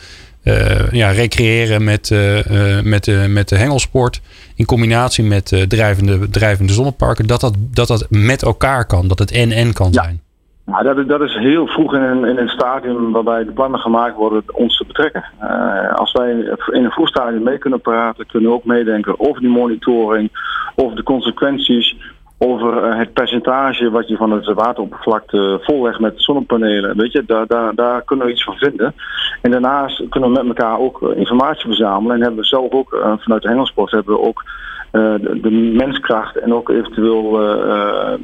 uh, 0.42 0.92
ja, 0.92 1.10
recreëren 1.10 1.84
met, 1.84 2.10
uh, 2.10 2.80
met, 2.82 3.04
de, 3.04 3.24
met 3.28 3.48
de 3.48 3.56
hengelsport. 3.56 4.20
In 4.54 4.64
combinatie 4.64 5.24
met 5.24 5.64
drijvende, 5.68 6.28
drijvende 6.28 6.72
zonneparken. 6.72 7.26
Dat 7.26 7.40
dat, 7.40 7.54
dat 7.58 7.88
dat 7.88 8.06
met 8.08 8.42
elkaar 8.42 8.86
kan. 8.86 9.08
Dat 9.08 9.18
het 9.18 9.30
en-en 9.30 9.72
kan 9.72 9.92
ja. 9.92 10.02
zijn. 10.02 10.20
Nou, 10.66 11.06
dat, 11.06 11.20
is 11.20 11.34
heel 11.34 11.66
vroeg 11.66 11.94
in 11.94 12.02
een, 12.02 12.24
in 12.24 12.38
een 12.38 12.48
stadium 12.48 13.12
waarbij 13.12 13.44
de 13.44 13.52
plannen 13.52 13.80
gemaakt 13.80 14.16
worden 14.16 14.42
ons 14.52 14.76
te 14.76 14.84
betrekken. 14.86 15.24
Uh, 15.42 15.92
als 15.92 16.12
wij 16.12 16.30
in 16.70 16.84
een 16.84 16.90
vroeg 16.90 17.08
stadium 17.08 17.42
mee 17.42 17.58
kunnen 17.58 17.80
praten, 17.80 18.26
kunnen 18.26 18.50
we 18.50 18.56
ook 18.56 18.64
meedenken 18.64 19.20
over 19.20 19.40
die 19.40 19.50
monitoring, 19.50 20.30
over 20.74 20.96
de 20.96 21.02
consequenties, 21.02 21.96
over 22.38 22.88
uh, 22.88 22.98
het 22.98 23.12
percentage 23.12 23.90
wat 23.90 24.08
je 24.08 24.16
van 24.16 24.30
het 24.30 24.52
wateroppervlakte 24.52 25.58
vollegt 25.62 26.00
met 26.00 26.14
zonnepanelen. 26.16 26.96
Weet 26.96 27.12
je, 27.12 27.24
daar, 27.26 27.46
daar, 27.46 27.74
daar 27.74 28.02
kunnen 28.02 28.26
we 28.26 28.32
iets 28.32 28.44
van 28.44 28.56
vinden. 28.56 28.94
En 29.42 29.50
daarnaast 29.50 30.08
kunnen 30.08 30.32
we 30.32 30.36
met 30.36 30.46
elkaar 30.46 30.78
ook 30.78 31.02
eh, 31.02 31.16
informatie 31.16 31.66
verzamelen. 31.66 32.16
En 32.16 32.22
hebben 32.22 32.40
we 32.40 32.46
zelf 32.46 32.72
ook 32.72 33.16
vanuit 33.18 33.42
de 33.42 33.48
Hengelsport 33.48 33.90
hebben 33.90 34.14
we 34.14 34.20
ook 34.20 34.44
de, 34.90 35.38
de, 35.42 35.50
menskracht 35.50 36.36
en 36.36 36.54
ook 36.54 36.68
eventueel 36.68 37.38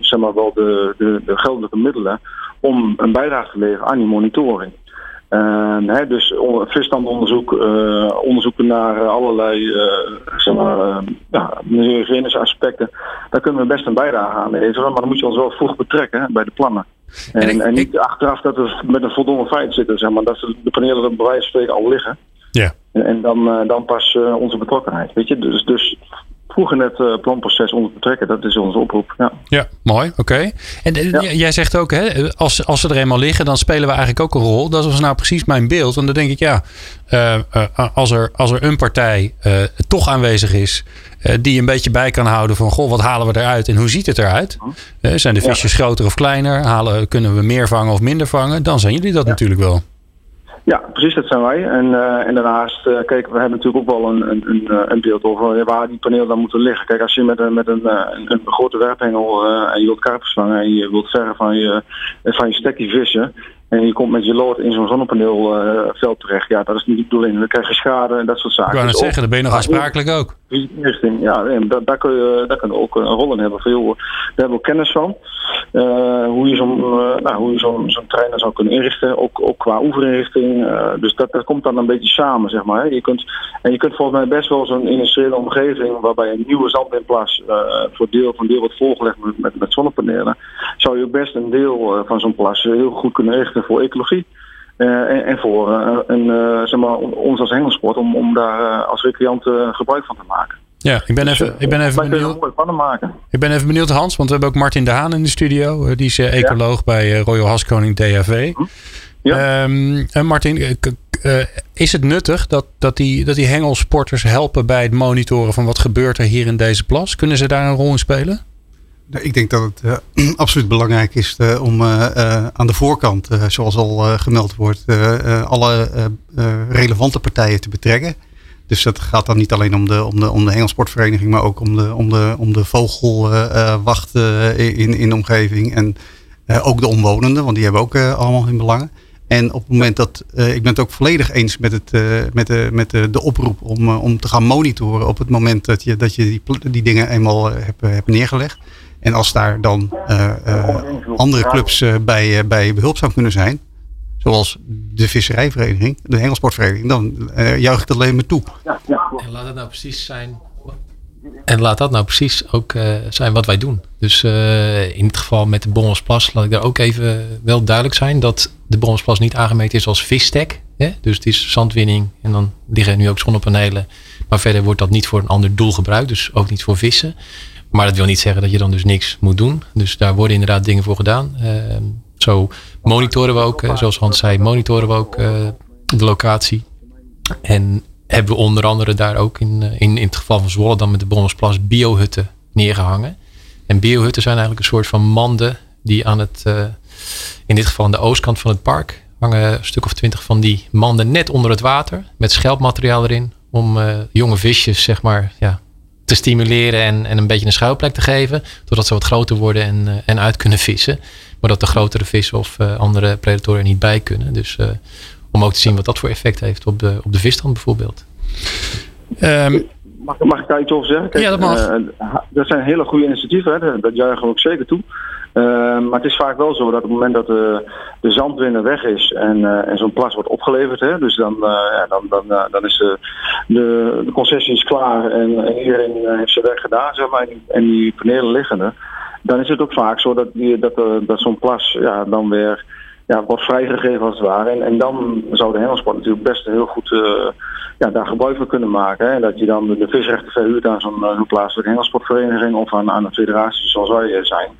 zeg 0.00 0.20
maar 0.20 0.34
wel 0.34 0.52
de, 0.54 0.94
de, 0.98 1.20
de 1.24 1.38
geldelijke 1.38 1.78
middelen 1.78 2.20
om 2.60 2.94
een 2.96 3.12
bijdrage 3.12 3.50
te 3.52 3.58
leveren 3.58 3.86
aan 3.86 3.98
die 3.98 4.06
monitoring. 4.06 4.72
Uh, 5.32 5.76
hè, 5.86 6.06
dus 6.06 6.34
visstandonderzoek, 6.64 7.52
uh, 7.52 8.10
onderzoeken 8.22 8.66
naar 8.66 9.08
allerlei 9.08 9.66
uh, 9.66 9.84
zeg 10.36 10.54
maar, 10.54 11.02
ja, 11.30 11.62
aspecten. 12.38 12.90
Daar 13.30 13.40
kunnen 13.40 13.60
we 13.60 13.66
best 13.66 13.86
een 13.86 13.94
bijdrage 13.94 14.36
aan 14.36 14.50
leveren, 14.50 14.92
maar 14.92 15.00
dan 15.00 15.08
moet 15.08 15.18
je 15.18 15.26
ons 15.26 15.36
wel 15.36 15.50
vroeg 15.50 15.76
betrekken 15.76 16.32
bij 16.32 16.44
de 16.44 16.50
plannen. 16.50 16.84
En, 17.32 17.60
en, 17.60 17.74
niet 17.74 17.98
achteraf 17.98 18.40
dat 18.40 18.56
we 18.56 18.82
met 18.86 19.02
een 19.02 19.10
voldoende 19.10 19.46
feit 19.46 19.74
zitten, 19.74 19.98
zeg 19.98 20.10
maar, 20.10 20.24
dat 20.24 20.54
de 20.62 20.70
panelen 20.70 21.04
er 21.04 21.16
bij 21.16 21.26
wijze 21.26 21.40
van 21.40 21.48
spreken 21.48 21.74
al 21.74 21.88
liggen. 21.88 22.18
Ja. 22.50 22.72
En, 22.92 23.04
en 23.04 23.20
dan, 23.20 23.66
dan 23.66 23.84
pas 23.84 24.18
onze 24.38 24.56
betrokkenheid. 24.56 25.12
Weet 25.12 25.28
je? 25.28 25.38
Dus, 25.38 25.64
dus 25.64 25.96
vroeg 26.52 26.72
in 26.72 26.80
het 26.80 26.98
uh, 26.98 27.18
planproces 27.20 27.72
onder 27.72 27.92
betrekken. 27.92 28.28
Dat 28.28 28.44
is 28.44 28.56
onze 28.56 28.78
oproep. 28.78 29.14
Ja, 29.18 29.32
ja 29.44 29.66
mooi. 29.82 30.12
Oké. 30.16 30.50
En 30.82 30.94
eh, 30.94 31.38
jij 31.38 31.52
zegt 31.52 31.76
ook, 31.76 31.90
hè, 31.90 32.32
als, 32.36 32.66
als 32.66 32.80
ze 32.80 32.88
er 32.88 32.96
eenmaal 32.96 33.18
liggen, 33.18 33.44
dan 33.44 33.56
spelen 33.56 33.82
we 33.82 33.94
eigenlijk 33.94 34.20
ook 34.20 34.34
een 34.34 34.48
rol. 34.48 34.68
Dat 34.68 34.84
was 34.84 35.00
nou 35.00 35.14
precies 35.14 35.44
mijn 35.44 35.68
beeld. 35.68 35.94
Want 35.94 36.06
dan 36.06 36.16
denk 36.16 36.30
ik, 36.30 36.38
ja, 36.38 36.62
uh, 37.10 37.34
als, 37.94 38.10
er, 38.10 38.30
als 38.34 38.50
er 38.50 38.62
een 38.62 38.76
partij 38.76 39.34
toch 39.88 40.08
aanwezig 40.08 40.52
is. 40.54 40.84
die 41.40 41.58
een 41.58 41.64
beetje 41.64 41.90
bij 41.90 42.10
kan 42.10 42.26
houden 42.26 42.56
van, 42.56 42.70
goh, 42.70 42.90
wat 42.90 43.00
halen 43.00 43.26
we 43.26 43.40
eruit 43.40 43.68
en 43.68 43.76
hoe 43.76 43.88
ziet 43.88 44.06
het 44.06 44.18
eruit? 44.18 44.56
Mhm. 45.00 45.18
zijn 45.18 45.34
de 45.34 45.40
visjes 45.40 45.74
groter 45.74 46.04
of 46.04 46.14
kleiner? 46.14 46.64
Halen, 46.64 47.08
kunnen 47.08 47.34
we 47.34 47.42
meer 47.42 47.68
vangen 47.68 47.92
of 47.92 48.00
minder 48.00 48.26
vangen? 48.26 48.62
Dan 48.62 48.80
zijn 48.80 48.94
jullie 48.94 49.12
dat 49.12 49.26
natuurlijk 49.26 49.60
wel. 49.60 49.82
Ja, 50.64 50.82
precies, 50.92 51.14
dat 51.14 51.26
zijn 51.26 51.42
wij. 51.42 51.64
En, 51.68 51.86
uh, 51.86 52.26
en 52.26 52.34
daarnaast, 52.34 52.86
uh, 52.86 52.98
kijk, 53.06 53.26
we 53.26 53.38
hebben 53.38 53.58
natuurlijk 53.58 53.76
ook 53.76 53.98
wel 53.98 54.10
een, 54.10 54.30
een, 54.30 54.42
een, 54.46 54.68
eh, 54.68 54.78
een 54.84 55.00
beeld 55.00 55.24
over 55.24 55.64
waar 55.64 55.88
die 55.88 55.98
panelen 55.98 56.28
dan 56.28 56.38
moeten 56.38 56.60
liggen. 56.60 56.86
Kijk, 56.86 57.00
als 57.00 57.14
je 57.14 57.22
met 57.22 57.40
een, 57.40 57.54
met 57.54 57.68
een, 57.68 57.86
een, 57.86 58.32
een 58.32 58.40
grote 58.44 58.78
werphengel 58.78 59.46
en 59.72 59.80
je 59.80 59.86
wilt 59.86 60.00
karpers 60.00 60.32
vangen 60.32 60.60
en 60.60 60.74
je 60.74 60.90
wilt 60.90 61.10
vergen 61.10 61.36
van 61.36 61.56
je, 61.56 61.82
van 62.22 62.48
je 62.48 62.54
stekkie 62.54 62.90
vissen, 62.90 63.34
en 63.72 63.86
je 63.86 63.92
komt 63.92 64.10
met 64.10 64.24
je 64.24 64.34
lood 64.34 64.58
in 64.58 64.72
zo'n 64.72 64.88
zonnepaneelveld 64.88 66.20
terecht. 66.20 66.48
Ja, 66.48 66.62
dat 66.62 66.76
is 66.76 66.84
niet 66.86 66.96
de 66.96 67.02
bedoeling. 67.02 67.38
Dan 67.38 67.48
krijg 67.48 67.68
je 67.68 67.74
schade 67.74 68.18
en 68.18 68.26
dat 68.26 68.38
soort 68.38 68.54
zaken. 68.54 68.72
Ik 68.72 68.78
wou 68.78 68.84
net 68.84 68.94
dus 68.94 69.02
zeggen, 69.02 69.20
dan 69.20 69.30
ben 69.30 69.38
je 69.38 69.44
nog 69.44 69.54
aansprakelijk 69.54 70.08
ook. 70.08 70.36
Ja, 71.20 71.42
daar, 71.42 71.84
daar, 71.84 71.98
kun 71.98 72.10
je, 72.10 72.44
daar 72.48 72.56
kun 72.56 72.68
je 72.68 72.78
ook 72.78 72.96
een 72.96 73.04
rol 73.04 73.32
in 73.32 73.38
hebben. 73.38 73.60
Veel, 73.60 73.94
daar 73.94 74.32
hebben 74.36 74.56
we 74.56 74.62
kennis 74.62 74.92
van. 74.92 75.16
Uh, 75.72 76.24
hoe 76.26 76.48
je 76.48 76.56
zo'n 76.56 76.78
uh, 76.78 77.16
nou, 77.16 77.58
zo'n 77.58 78.06
trainer 78.06 78.38
zou 78.38 78.52
kunnen 78.52 78.72
inrichten. 78.72 79.18
Ook, 79.18 79.54
qua 79.58 79.82
oefeninrichting. 79.82 80.64
Uh, 80.64 80.92
dus 81.00 81.14
dat, 81.14 81.32
dat 81.32 81.44
komt 81.44 81.62
dan 81.62 81.76
een 81.76 81.86
beetje 81.86 82.08
samen, 82.08 82.50
zeg 82.50 82.64
maar. 82.64 82.82
Hè. 82.82 82.88
Je 82.88 83.00
kunt, 83.00 83.24
en 83.62 83.72
je 83.72 83.78
kunt 83.78 83.96
volgens 83.96 84.18
mij 84.18 84.28
best 84.28 84.48
wel 84.48 84.66
zo'n 84.66 84.88
industriële 84.88 85.36
omgeving... 85.36 86.00
waarbij 86.00 86.32
een 86.32 86.44
nieuwe 86.46 86.68
zandwindplas 86.68 87.42
voor 87.92 88.06
deel 88.10 88.32
van 88.36 88.46
deel 88.46 88.58
wordt 88.58 88.76
volgelegd 88.76 89.16
met, 89.36 89.58
met, 89.58 89.72
zonnepanelen... 89.72 90.36
zou 90.76 90.98
je 90.98 91.04
ook 91.04 91.10
best 91.10 91.34
een 91.34 91.50
deel 91.50 92.04
van 92.06 92.20
zo'n 92.20 92.34
plas 92.34 92.62
heel 92.62 92.90
goed 92.90 93.12
kunnen 93.12 93.34
richten 93.34 93.62
voor 93.62 93.80
ecologie. 93.80 94.26
En, 94.76 95.24
en, 95.24 95.38
voor 95.38 95.68
een, 96.06 96.26
zeg 96.68 96.80
maar, 96.80 96.96
ons 96.96 97.40
als 97.40 97.50
hengelsport 97.50 97.96
om, 97.96 98.16
om 98.16 98.34
daar 98.34 98.84
als 98.84 99.02
recreant 99.02 99.42
gebruik 99.72 100.04
van 100.04 100.16
te 100.16 100.24
maken. 100.28 100.61
Ja, 100.82 101.02
ik 101.06 101.14
ben 101.14 101.24
dus, 101.24 101.40
even, 101.40 101.54
ik 101.58 101.68
ben 101.68 101.86
even 101.86 102.10
benieuwd. 102.10 102.66
maken. 102.66 103.14
Ik 103.30 103.40
ben 103.40 103.52
even 103.52 103.66
benieuwd, 103.66 103.88
Hans, 103.88 104.16
want 104.16 104.28
we 104.28 104.34
hebben 104.34 104.54
ook 104.54 104.62
Martin 104.62 104.84
de 104.84 104.90
Haan 104.90 105.14
in 105.14 105.22
de 105.22 105.28
studio. 105.28 105.94
die 105.94 106.06
is 106.06 106.18
ecoloog 106.18 106.84
bij 106.84 107.18
Royal 107.18 107.46
Haskoning 107.46 107.96
DHV. 107.96 108.52
Hm? 108.54 108.62
Ja. 109.22 109.62
Um, 109.62 110.06
en 110.10 110.26
Martin, 110.26 110.78
is 111.72 111.92
het 111.92 112.04
nuttig 112.04 112.46
dat, 112.46 112.66
dat, 112.78 112.96
die, 112.96 113.24
dat 113.24 113.34
die 113.34 113.46
hengelsporters 113.46 114.22
helpen 114.22 114.66
bij 114.66 114.82
het 114.82 114.92
monitoren 114.92 115.52
van 115.52 115.64
wat 115.64 115.78
gebeurt 115.78 116.18
er 116.18 116.24
hier 116.24 116.46
in 116.46 116.56
deze 116.56 116.84
plas? 116.84 117.16
Kunnen 117.16 117.36
ze 117.36 117.48
daar 117.48 117.66
een 117.66 117.76
rol 117.76 117.90
in 117.90 117.98
spelen? 117.98 118.40
Ik 119.10 119.34
denk 119.34 119.50
dat 119.50 119.62
het 119.62 119.80
uh, 120.14 120.30
absoluut 120.36 120.68
belangrijk 120.68 121.14
is 121.14 121.36
uh, 121.38 121.62
om 121.62 121.80
uh, 121.80 122.46
aan 122.52 122.66
de 122.66 122.72
voorkant, 122.72 123.28
zoals 123.46 123.76
al 123.76 124.18
gemeld 124.18 124.54
wordt, 124.54 124.84
alle 125.44 125.90
relevante 126.68 127.18
partijen 127.18 127.60
te 127.60 127.68
betrekken. 127.68 128.14
Dus 128.72 128.82
dat 128.82 129.00
gaat 129.00 129.26
dan 129.26 129.36
niet 129.36 129.52
alleen 129.52 129.74
om 129.74 129.88
de, 129.88 130.04
om 130.04 130.20
de, 130.20 130.30
om 130.30 130.44
de 130.44 130.50
hengelsportvereniging, 130.50 131.30
maar 131.30 131.42
ook 131.42 131.60
om 131.60 131.76
de, 131.76 131.94
om 131.94 132.08
de, 132.08 132.34
om 132.38 132.52
de 132.52 132.64
vogelwacht 132.64 134.14
in, 134.56 134.94
in 134.94 135.08
de 135.08 135.14
omgeving. 135.14 135.74
En 135.74 135.96
ook 136.62 136.80
de 136.80 136.86
omwonenden, 136.86 137.42
want 137.42 137.54
die 137.54 137.64
hebben 137.64 137.82
ook 137.82 137.96
allemaal 137.96 138.46
hun 138.46 138.56
belangen. 138.56 138.90
En 139.26 139.52
op 139.52 139.60
het 139.60 139.70
moment 139.72 139.96
dat, 139.96 140.24
ik 140.34 140.62
ben 140.62 140.66
het 140.66 140.78
ook 140.78 140.90
volledig 140.90 141.32
eens 141.32 141.58
met, 141.58 141.72
het, 141.72 141.90
met, 142.32 142.46
de, 142.46 142.68
met 142.72 142.90
de, 142.90 143.10
de 143.10 143.22
oproep 143.22 143.62
om, 143.62 143.88
om 143.88 144.20
te 144.20 144.28
gaan 144.28 144.44
monitoren 144.44 145.08
op 145.08 145.18
het 145.18 145.28
moment 145.28 145.64
dat 145.64 145.82
je, 145.82 145.96
dat 145.96 146.14
je 146.14 146.24
die, 146.24 146.42
die 146.70 146.82
dingen 146.82 147.08
eenmaal 147.08 147.50
hebt, 147.50 147.80
hebt 147.80 148.06
neergelegd. 148.06 148.58
En 149.00 149.14
als 149.14 149.32
daar 149.32 149.60
dan 149.60 149.90
andere 151.16 151.48
clubs 151.48 151.84
bij, 152.04 152.46
bij 152.46 152.74
behulpzaam 152.74 153.12
kunnen 153.12 153.32
zijn, 153.32 153.60
zoals 154.22 154.56
de 154.92 155.08
visserijvereniging, 155.08 155.98
de 156.02 156.18
hengelsportvereniging, 156.18 156.88
dan 156.88 157.30
juich 157.58 157.80
ik 157.80 157.86
dat 157.86 157.96
alleen 157.96 158.14
maar 158.14 158.26
toe. 158.26 158.42
En 159.16 159.30
laat 159.30 159.46
het 159.46 159.54
nou 159.54 159.68
precies 159.68 160.04
zijn. 160.04 160.38
En 161.44 161.60
laat 161.60 161.78
dat 161.78 161.90
nou 161.90 162.04
precies 162.04 162.52
ook 162.52 162.74
zijn 163.08 163.32
wat 163.32 163.46
wij 163.46 163.58
doen. 163.58 163.80
Dus 163.98 164.24
in 164.94 165.06
het 165.06 165.16
geval 165.16 165.46
met 165.46 165.62
de 165.62 165.68
Bommelsplas, 165.68 166.32
laat 166.32 166.44
ik 166.44 166.50
daar 166.50 166.62
ook 166.62 166.78
even 166.78 167.40
wel 167.42 167.64
duidelijk 167.64 167.96
zijn 167.96 168.20
dat 168.20 168.52
de 168.66 168.78
Bommelsplas 168.78 169.18
niet 169.18 169.34
aangemeten 169.34 169.78
is 169.78 169.86
als 169.86 170.04
visstek. 170.04 170.60
Hè? 170.76 170.94
Dus 171.00 171.16
het 171.16 171.26
is 171.26 171.50
zandwinning 171.50 172.08
en 172.22 172.32
dan 172.32 172.52
liggen 172.68 172.98
nu 172.98 173.08
ook 173.08 173.18
zonnepanelen 173.18 173.86
Maar 174.28 174.40
verder 174.40 174.62
wordt 174.62 174.78
dat 174.78 174.90
niet 174.90 175.06
voor 175.06 175.20
een 175.20 175.26
ander 175.26 175.54
doel 175.54 175.72
gebruikt. 175.72 176.08
Dus 176.08 176.30
ook 176.32 176.50
niet 176.50 176.62
voor 176.62 176.76
vissen. 176.76 177.14
Maar 177.70 177.86
dat 177.86 177.96
wil 177.96 178.04
niet 178.04 178.18
zeggen 178.18 178.42
dat 178.42 178.50
je 178.50 178.58
dan 178.58 178.70
dus 178.70 178.84
niks 178.84 179.16
moet 179.20 179.36
doen. 179.36 179.62
Dus 179.74 179.96
daar 179.96 180.14
worden 180.14 180.34
inderdaad 180.34 180.64
dingen 180.64 180.82
voor 180.82 180.96
gedaan. 180.96 181.36
Zo 182.22 182.48
monitoren 182.82 183.34
we 183.34 183.40
ook, 183.40 183.64
zoals 183.74 183.98
Hans 183.98 184.18
zei, 184.18 184.38
monitoren 184.38 184.88
we 184.88 184.94
ook 184.94 185.16
de 185.96 186.04
locatie. 186.04 186.62
En 187.42 187.82
hebben 188.06 188.34
we 188.34 188.40
onder 188.40 188.66
andere 188.66 188.94
daar 188.94 189.16
ook 189.16 189.40
in, 189.40 189.62
in, 189.62 189.96
in 189.96 190.06
het 190.06 190.16
geval 190.16 190.38
van 190.38 190.50
Zwolle 190.50 190.76
dan 190.76 190.90
met 190.90 191.00
de 191.00 191.06
Bommersplas 191.06 191.66
biohutten 191.66 192.30
neergehangen. 192.52 193.16
En 193.66 193.78
biohutten 193.78 194.22
zijn 194.22 194.36
eigenlijk 194.36 194.64
een 194.64 194.72
soort 194.72 194.86
van 194.86 195.02
manden 195.02 195.58
die 195.82 196.06
aan 196.06 196.18
het, 196.18 196.42
uh, 196.46 196.64
in 197.46 197.54
dit 197.54 197.66
geval 197.66 197.84
aan 197.84 197.90
de 197.90 197.98
oostkant 197.98 198.38
van 198.38 198.50
het 198.50 198.62
park, 198.62 199.02
hangen 199.18 199.52
een 199.52 199.64
stuk 199.64 199.84
of 199.84 199.92
twintig 199.92 200.22
van 200.22 200.40
die 200.40 200.68
manden 200.70 201.10
net 201.10 201.30
onder 201.30 201.50
het 201.50 201.60
water 201.60 202.04
met 202.16 202.32
schelpmateriaal 202.32 203.04
erin. 203.04 203.32
Om 203.50 203.78
jonge 204.12 204.36
visjes, 204.36 204.82
zeg 204.82 205.02
maar, 205.02 205.32
ja, 205.40 205.60
te 206.04 206.14
stimuleren 206.14 206.82
en, 206.82 207.06
en 207.06 207.18
een 207.18 207.26
beetje 207.26 207.46
een 207.46 207.52
schuilplek 207.52 207.94
te 207.94 208.00
geven. 208.00 208.42
Totdat 208.64 208.86
ze 208.86 208.94
wat 208.94 209.04
groter 209.04 209.36
worden 209.36 209.62
en, 209.62 210.02
en 210.06 210.20
uit 210.20 210.36
kunnen 210.36 210.58
vissen. 210.58 211.00
Maar 211.42 211.50
dat 211.50 211.60
de 211.60 211.66
grotere 211.66 212.04
vissen 212.04 212.38
of 212.38 212.56
andere 212.78 213.16
predatoren 213.16 213.60
er 213.60 213.66
niet 213.66 213.78
bij 213.78 214.00
kunnen. 214.00 214.32
Dus 214.32 214.58
om 215.32 215.44
ook 215.44 215.52
te 215.52 215.60
zien 215.60 215.76
wat 215.76 215.84
dat 215.84 215.98
voor 215.98 216.08
effect 216.08 216.40
heeft 216.40 216.66
op 216.66 216.78
de, 216.78 217.00
op 217.04 217.12
de 217.12 217.18
visstand 217.18 217.52
bijvoorbeeld. 217.52 218.04
Um, 219.20 219.68
mag, 220.04 220.18
mag 220.18 220.40
ik 220.40 220.48
daar 220.48 220.60
iets 220.60 220.72
over 220.72 220.86
zeggen? 220.86 221.08
Kijk, 221.08 221.24
ja, 221.24 221.30
dat 221.30 221.40
mag. 221.40 221.70
Uh, 221.70 222.14
dat 222.28 222.46
zijn 222.46 222.62
hele 222.62 222.84
goede 222.84 223.04
initiatieven, 223.04 223.60
hè? 223.60 223.80
dat 223.80 223.94
juichen 223.94 224.22
we 224.22 224.28
ook 224.28 224.40
zeker 224.40 224.66
toe. 224.66 224.80
Uh, 225.34 225.42
maar 225.78 226.00
het 226.00 226.10
is 226.10 226.16
vaak 226.16 226.36
wel 226.36 226.54
zo 226.54 226.64
dat 226.70 226.82
op 226.82 226.82
het 226.82 226.92
moment 226.92 227.14
dat 227.14 227.26
de, 227.26 227.70
de 228.00 228.10
zandwinner 228.10 228.62
weg 228.62 228.84
is 228.84 229.12
en, 229.12 229.38
uh, 229.38 229.68
en 229.68 229.76
zo'n 229.76 229.92
plas 229.92 230.14
wordt 230.14 230.28
opgeleverd, 230.28 230.80
hè, 230.80 230.98
dus 230.98 231.16
dan, 231.16 231.36
ja, 231.40 231.86
dan, 231.88 232.06
dan, 232.08 232.48
dan 232.50 232.64
is 232.64 232.78
de, 232.78 232.98
de, 233.46 234.02
de 234.04 234.12
concessie 234.12 234.54
is 234.54 234.64
klaar 234.64 235.10
en, 235.10 235.46
en 235.46 235.58
iedereen 235.58 236.18
heeft 236.18 236.32
zijn 236.32 236.44
werk 236.44 236.60
gedaan, 236.60 236.94
zeg 236.94 237.10
maar, 237.10 237.20
en 237.20 237.28
die, 237.28 237.42
en 237.48 237.62
die 237.62 237.94
panelen 237.96 238.30
liggen 238.30 238.60
er. 238.60 238.74
Dan 239.22 239.40
is 239.40 239.48
het 239.48 239.60
ook 239.60 239.72
vaak 239.72 240.00
zo 240.00 240.14
dat, 240.14 240.28
die, 240.32 240.58
dat, 240.58 240.74
dat 241.00 241.20
zo'n 241.20 241.38
plas 241.38 241.72
ja, 241.80 242.04
dan 242.04 242.28
weer 242.28 242.64
ja, 243.06 243.24
wordt 243.24 243.42
vrijgegeven 243.42 244.06
als 244.06 244.18
het 244.18 244.26
ware. 244.26 244.50
En, 244.50 244.62
en 244.62 244.78
dan 244.78 245.24
zou 245.30 245.52
de 245.52 245.58
hengelsport 245.58 245.96
natuurlijk 245.96 246.24
best 246.24 246.44
heel 246.44 246.66
goed 246.66 246.90
uh, 246.90 247.28
ja, 247.78 247.90
daar 247.90 248.06
gebruik 248.06 248.36
van 248.36 248.46
kunnen 248.46 248.70
maken. 248.70 249.12
Hè. 249.12 249.20
Dat 249.20 249.38
je 249.38 249.46
dan 249.46 249.66
de, 249.66 249.88
visrechten 249.88 250.30
verhuurt 250.30 250.66
aan 250.66 250.80
zo'n 250.80 251.00
uh, 251.00 251.20
plaatselijke 251.26 251.70
hengelsportvereniging 251.70 252.54
of 252.54 252.74
aan, 252.74 252.90
aan 252.90 253.04
een 253.04 253.14
federatie 253.14 253.68
zoals 253.68 253.88
wij 253.88 254.24
zijn. 254.24 254.50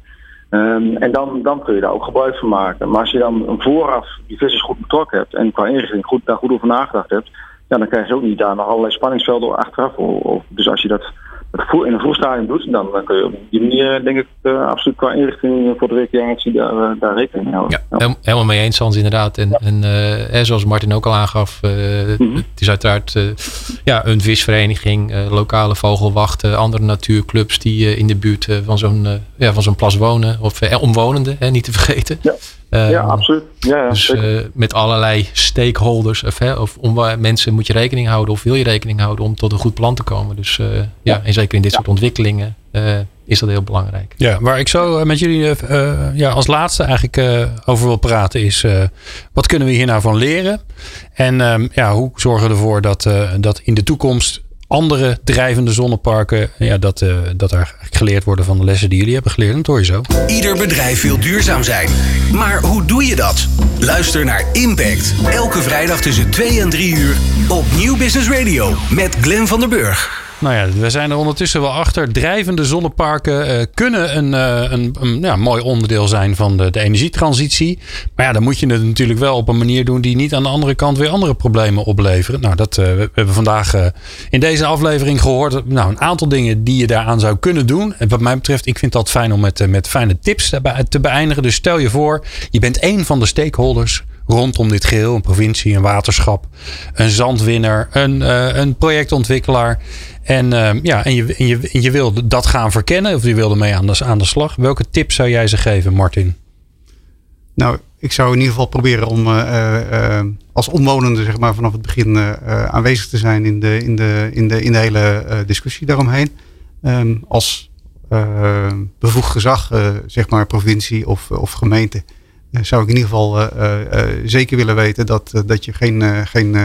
Um, 0.51 0.97
en 0.97 1.13
dan, 1.13 1.43
dan 1.43 1.63
kun 1.63 1.75
je 1.75 1.81
daar 1.81 1.93
ook 1.93 2.05
gebruik 2.05 2.37
van 2.37 2.49
maken. 2.49 2.89
Maar 2.89 3.01
als 3.01 3.11
je 3.11 3.19
dan 3.19 3.57
vooraf 3.59 4.07
die 4.27 4.39
vissers 4.39 4.63
goed 4.63 4.79
betrokken 4.79 5.19
hebt 5.19 5.35
en 5.35 5.53
qua 5.53 5.67
inrichting 5.67 6.05
goed, 6.07 6.21
daar 6.25 6.37
goed 6.37 6.53
over 6.53 6.67
nagedacht 6.67 7.11
hebt, 7.11 7.31
ja, 7.69 7.79
dan 7.79 7.89
krijg 7.89 8.09
je 8.09 8.15
ook 8.15 8.23
niet 8.23 8.39
daar 8.39 8.57
nog 8.57 8.67
allerlei 8.67 8.93
spanningsvelden 8.93 9.57
achteraf. 9.57 9.97
Of, 9.97 10.43
dus 10.49 10.69
als 10.69 10.83
je 10.83 10.89
dat 10.89 11.13
in 11.87 11.93
een 11.93 11.99
vroegstadium 12.01 12.47
doet, 12.47 12.67
dan 12.71 12.89
kun 13.05 13.17
je 13.17 13.25
op 13.25 13.35
die 13.51 13.61
manier 13.61 14.05
denk 14.05 14.19
ik 14.19 14.27
uh, 14.43 14.67
absoluut 14.67 14.99
qua 14.99 15.13
inrichting 15.13 15.75
voor 15.79 15.89
de 15.89 15.95
recreatie 15.95 16.53
daar, 16.53 16.75
uh, 16.75 17.01
daar 17.01 17.15
rekening 17.15 17.45
mee 17.45 17.55
houden. 17.55 17.81
Ja, 17.91 17.99
ja. 17.99 18.15
helemaal 18.23 18.45
mee 18.45 18.61
eens 18.61 18.79
Hans 18.79 18.97
inderdaad. 18.97 19.39
En, 19.39 19.51
en 19.53 19.83
uh, 20.35 20.43
zoals 20.43 20.65
Martin 20.65 20.93
ook 20.93 21.07
al 21.07 21.15
aangaf, 21.15 21.59
-hmm. 21.61 22.35
het 22.35 22.61
is 22.61 22.69
uiteraard 22.69 23.19
ja, 23.85 24.07
een 24.07 24.21
visvereniging, 24.21 25.13
lokale 25.31 25.77
vogelwachten, 25.77 26.59
andere 26.59 26.83
natuurclubs 26.83 27.59
die 27.59 27.97
in 27.97 28.07
de 28.07 28.17
buurt 28.17 28.49
van 28.65 28.79
zo'n 28.79 29.07
ja, 29.37 29.53
van 29.53 29.63
zo'n 29.63 29.77
plas 29.77 29.97
wonen. 29.97 30.39
Of 30.41 30.61
omwonenden, 30.81 31.37
hè, 31.39 31.51
niet 31.51 31.65
te 31.65 31.73
vergeten. 31.73 32.19
Ja. 32.23 32.33
Um, 32.75 32.91
ja, 32.91 33.01
absoluut. 33.01 33.43
Ja, 33.59 33.77
ja, 33.77 33.89
dus 33.89 34.09
uh, 34.09 34.41
met 34.53 34.75
allerlei 34.75 35.29
stakeholders 35.33 36.23
of, 36.23 36.39
hè, 36.39 36.53
of 36.53 36.77
om, 36.81 37.01
mensen 37.19 37.55
moet 37.55 37.67
je 37.67 37.73
rekening 37.73 38.09
houden 38.09 38.35
of 38.35 38.43
wil 38.43 38.55
je 38.55 38.65
rekening 38.65 39.01
houden 39.01 39.25
om 39.25 39.35
tot 39.35 39.53
een 39.53 39.59
goed 39.59 39.75
plan 39.75 39.95
te 39.95 40.03
komen. 40.03 40.37
Dus 40.37 40.59
uh, 40.59 40.77
ja. 40.77 40.85
ja, 41.03 41.21
en 41.25 41.33
zeker 41.33 41.57
in 41.57 41.63
dit 41.63 41.73
soort 41.73 41.89
ontwikkelingen 41.89 42.57
uh, 42.73 42.99
is 43.25 43.39
dat 43.39 43.49
heel 43.49 43.63
belangrijk. 43.63 44.15
Ja, 44.17 44.39
waar 44.41 44.59
ik 44.59 44.69
zo 44.69 45.05
met 45.05 45.19
jullie 45.19 45.55
ja, 46.15 46.31
als 46.31 46.47
laatste 46.47 46.83
eigenlijk 46.83 47.49
over 47.65 47.87
wil 47.87 47.97
praten 47.97 48.43
is 48.43 48.67
wat 49.33 49.47
kunnen 49.47 49.69
we 49.69 49.75
hier 49.75 49.87
nou 49.87 50.01
van 50.01 50.17
leren? 50.17 50.61
En 51.15 51.41
um, 51.41 51.69
ja, 51.73 51.93
hoe 51.93 52.11
zorgen 52.15 52.49
we 52.49 52.55
ervoor 52.55 52.81
dat, 52.81 53.11
dat 53.41 53.61
in 53.65 53.75
de 53.75 53.83
toekomst 53.83 54.43
andere 54.73 55.19
drijvende 55.25 55.73
zonneparken, 55.73 56.51
ja, 56.59 56.79
dat, 56.79 57.01
uh, 57.01 57.17
dat 57.37 57.53
er 57.53 57.75
geleerd 57.91 58.25
worden 58.25 58.45
van 58.45 58.59
de 58.59 58.65
lessen 58.65 58.89
die 58.89 58.99
jullie 58.99 59.15
hebben 59.15 59.33
geleerd. 59.33 59.55
Dat 59.55 59.67
hoor 59.67 59.79
je 59.79 59.85
zo. 59.85 60.03
Ieder 60.27 60.57
bedrijf 60.57 61.03
wil 61.03 61.21
duurzaam 61.21 61.63
zijn. 61.63 61.89
Maar 62.33 62.61
hoe 62.61 62.85
doe 62.85 63.07
je 63.07 63.17
dat? 63.17 63.47
Luister 63.79 64.25
naar 64.25 64.45
Impact. 64.53 65.15
Elke 65.31 65.63
vrijdag 65.63 66.01
tussen 66.01 66.31
2 66.31 66.61
en 66.61 66.71
3 66.71 66.95
uur 66.95 67.17
op 67.49 67.65
Nieuw 67.77 67.97
Business 67.97 68.29
Radio 68.29 68.77
met 68.91 69.17
Glenn 69.21 69.47
van 69.47 69.61
der 69.61 69.69
Burg. 69.69 70.22
Nou 70.43 70.55
ja, 70.55 70.69
we 70.69 70.91
zijn 70.91 71.11
er 71.11 71.17
ondertussen 71.17 71.61
wel 71.61 71.71
achter. 71.71 72.13
Drijvende 72.13 72.65
zonneparken 72.65 73.51
uh, 73.51 73.65
kunnen 73.75 74.17
een, 74.17 74.33
uh, 74.33 74.71
een, 74.71 74.97
een 75.01 75.21
ja, 75.21 75.37
mooi 75.37 75.63
onderdeel 75.63 76.09
zijn 76.09 76.37
van 76.37 76.57
de, 76.57 76.71
de, 76.71 76.81
energietransitie. 76.81 77.79
Maar 78.17 78.27
ja, 78.27 78.33
dan 78.33 78.43
moet 78.43 78.59
je 78.59 78.67
het 78.67 78.85
natuurlijk 78.85 79.19
wel 79.19 79.37
op 79.37 79.49
een 79.49 79.59
manier 79.59 79.85
doen 79.85 80.01
die 80.01 80.17
niet 80.17 80.35
aan 80.35 80.43
de 80.43 80.49
andere 80.49 80.75
kant 80.75 80.99
weer 80.99 81.09
andere 81.09 81.35
problemen 81.35 81.85
opleveren. 81.85 82.41
Nou, 82.41 82.55
dat, 82.55 82.77
uh, 82.77 82.85
we 82.87 83.11
hebben 83.15 83.35
vandaag 83.35 83.91
in 84.31 84.41
deze 84.41 84.65
aflevering 84.65 85.21
gehoord. 85.21 85.69
Nou, 85.69 85.91
een 85.91 86.01
aantal 86.01 86.29
dingen 86.29 86.65
die 86.65 86.77
je 86.77 86.87
daaraan 86.87 87.21
zou 87.21 87.37
kunnen 87.37 87.67
doen. 87.67 87.95
En 87.95 88.09
wat 88.09 88.21
mij 88.21 88.35
betreft, 88.35 88.67
ik 88.67 88.79
vind 88.79 88.93
dat 88.93 89.11
fijn 89.11 89.33
om 89.33 89.41
met, 89.41 89.69
met 89.69 89.89
fijne 89.89 90.19
tips 90.19 90.55
te, 90.89 91.01
beëindigen. 91.01 91.43
Dus 91.43 91.55
stel 91.55 91.79
je 91.79 91.91
voor, 91.91 92.25
je 92.51 92.59
bent 92.59 92.83
een 92.83 93.05
van 93.05 93.21
de 93.21 93.27
stakeholders 93.27 94.05
rondom 94.27 94.69
dit 94.69 94.85
geheel. 94.85 95.15
Een 95.15 95.21
provincie, 95.21 95.77
een 95.77 95.83
waterschap, 95.83 96.47
een 96.95 97.11
zandwinner, 97.11 97.89
een, 97.93 98.21
een 98.61 98.77
projectontwikkelaar. 98.77 99.83
En, 100.23 100.53
uh, 100.53 100.71
ja, 100.83 101.05
en, 101.05 101.15
je, 101.15 101.35
en, 101.35 101.47
je, 101.47 101.69
je 101.73 101.91
wilde 101.91 102.27
dat 102.27 102.47
gaan 102.47 102.73
verkennen 102.73 103.15
of 103.15 103.25
je 103.25 103.35
wilde 103.35 103.57
mee 103.57 103.75
aan 103.75 103.87
de, 103.87 104.05
aan 104.05 104.19
de 104.19 104.25
slag. 104.25 104.57
Welke 104.57 104.85
tips 104.91 105.15
zou 105.15 105.29
jij 105.29 105.47
ze 105.47 105.57
geven, 105.57 105.93
Martin? 105.93 106.37
Nou, 107.55 107.79
ik 107.99 108.13
zou 108.13 108.29
in 108.29 108.39
ieder 108.39 108.53
geval 108.53 108.67
proberen 108.67 109.07
om 109.07 109.27
uh, 109.27 109.81
uh, 109.93 110.21
als 110.53 110.69
omwonende 110.69 111.25
zeg 111.25 111.39
maar, 111.39 111.55
vanaf 111.55 111.73
het 111.73 111.83
begin 111.83 112.19
aanwezig 112.47 113.09
te 113.09 113.19
zijn 113.19 113.45
in 113.45 113.61
de, 113.61 113.79
in 113.85 113.97
de, 113.97 114.31
in 114.33 114.49
de, 114.49 114.63
in 114.63 114.73
de 114.73 114.79
hele 114.79 115.25
discussie 115.47 115.87
daaromheen. 115.87 116.31
Um, 116.83 117.25
als 117.29 117.71
bevoegd 118.99 119.31
gezag, 119.31 119.71
zeg 120.07 120.29
maar 120.29 120.47
provincie 120.47 121.09
of, 121.09 121.31
of 121.31 121.53
gemeente, 121.53 122.05
zou 122.61 122.83
ik 122.83 122.89
in 122.89 122.97
ieder 122.97 123.11
geval 123.11 123.49
zeker 124.25 124.57
willen 124.57 124.75
weten 124.75 125.07
dat, 125.07 125.43
dat 125.47 125.65
je 125.65 125.73
geen, 125.73 126.27
geen 126.27 126.57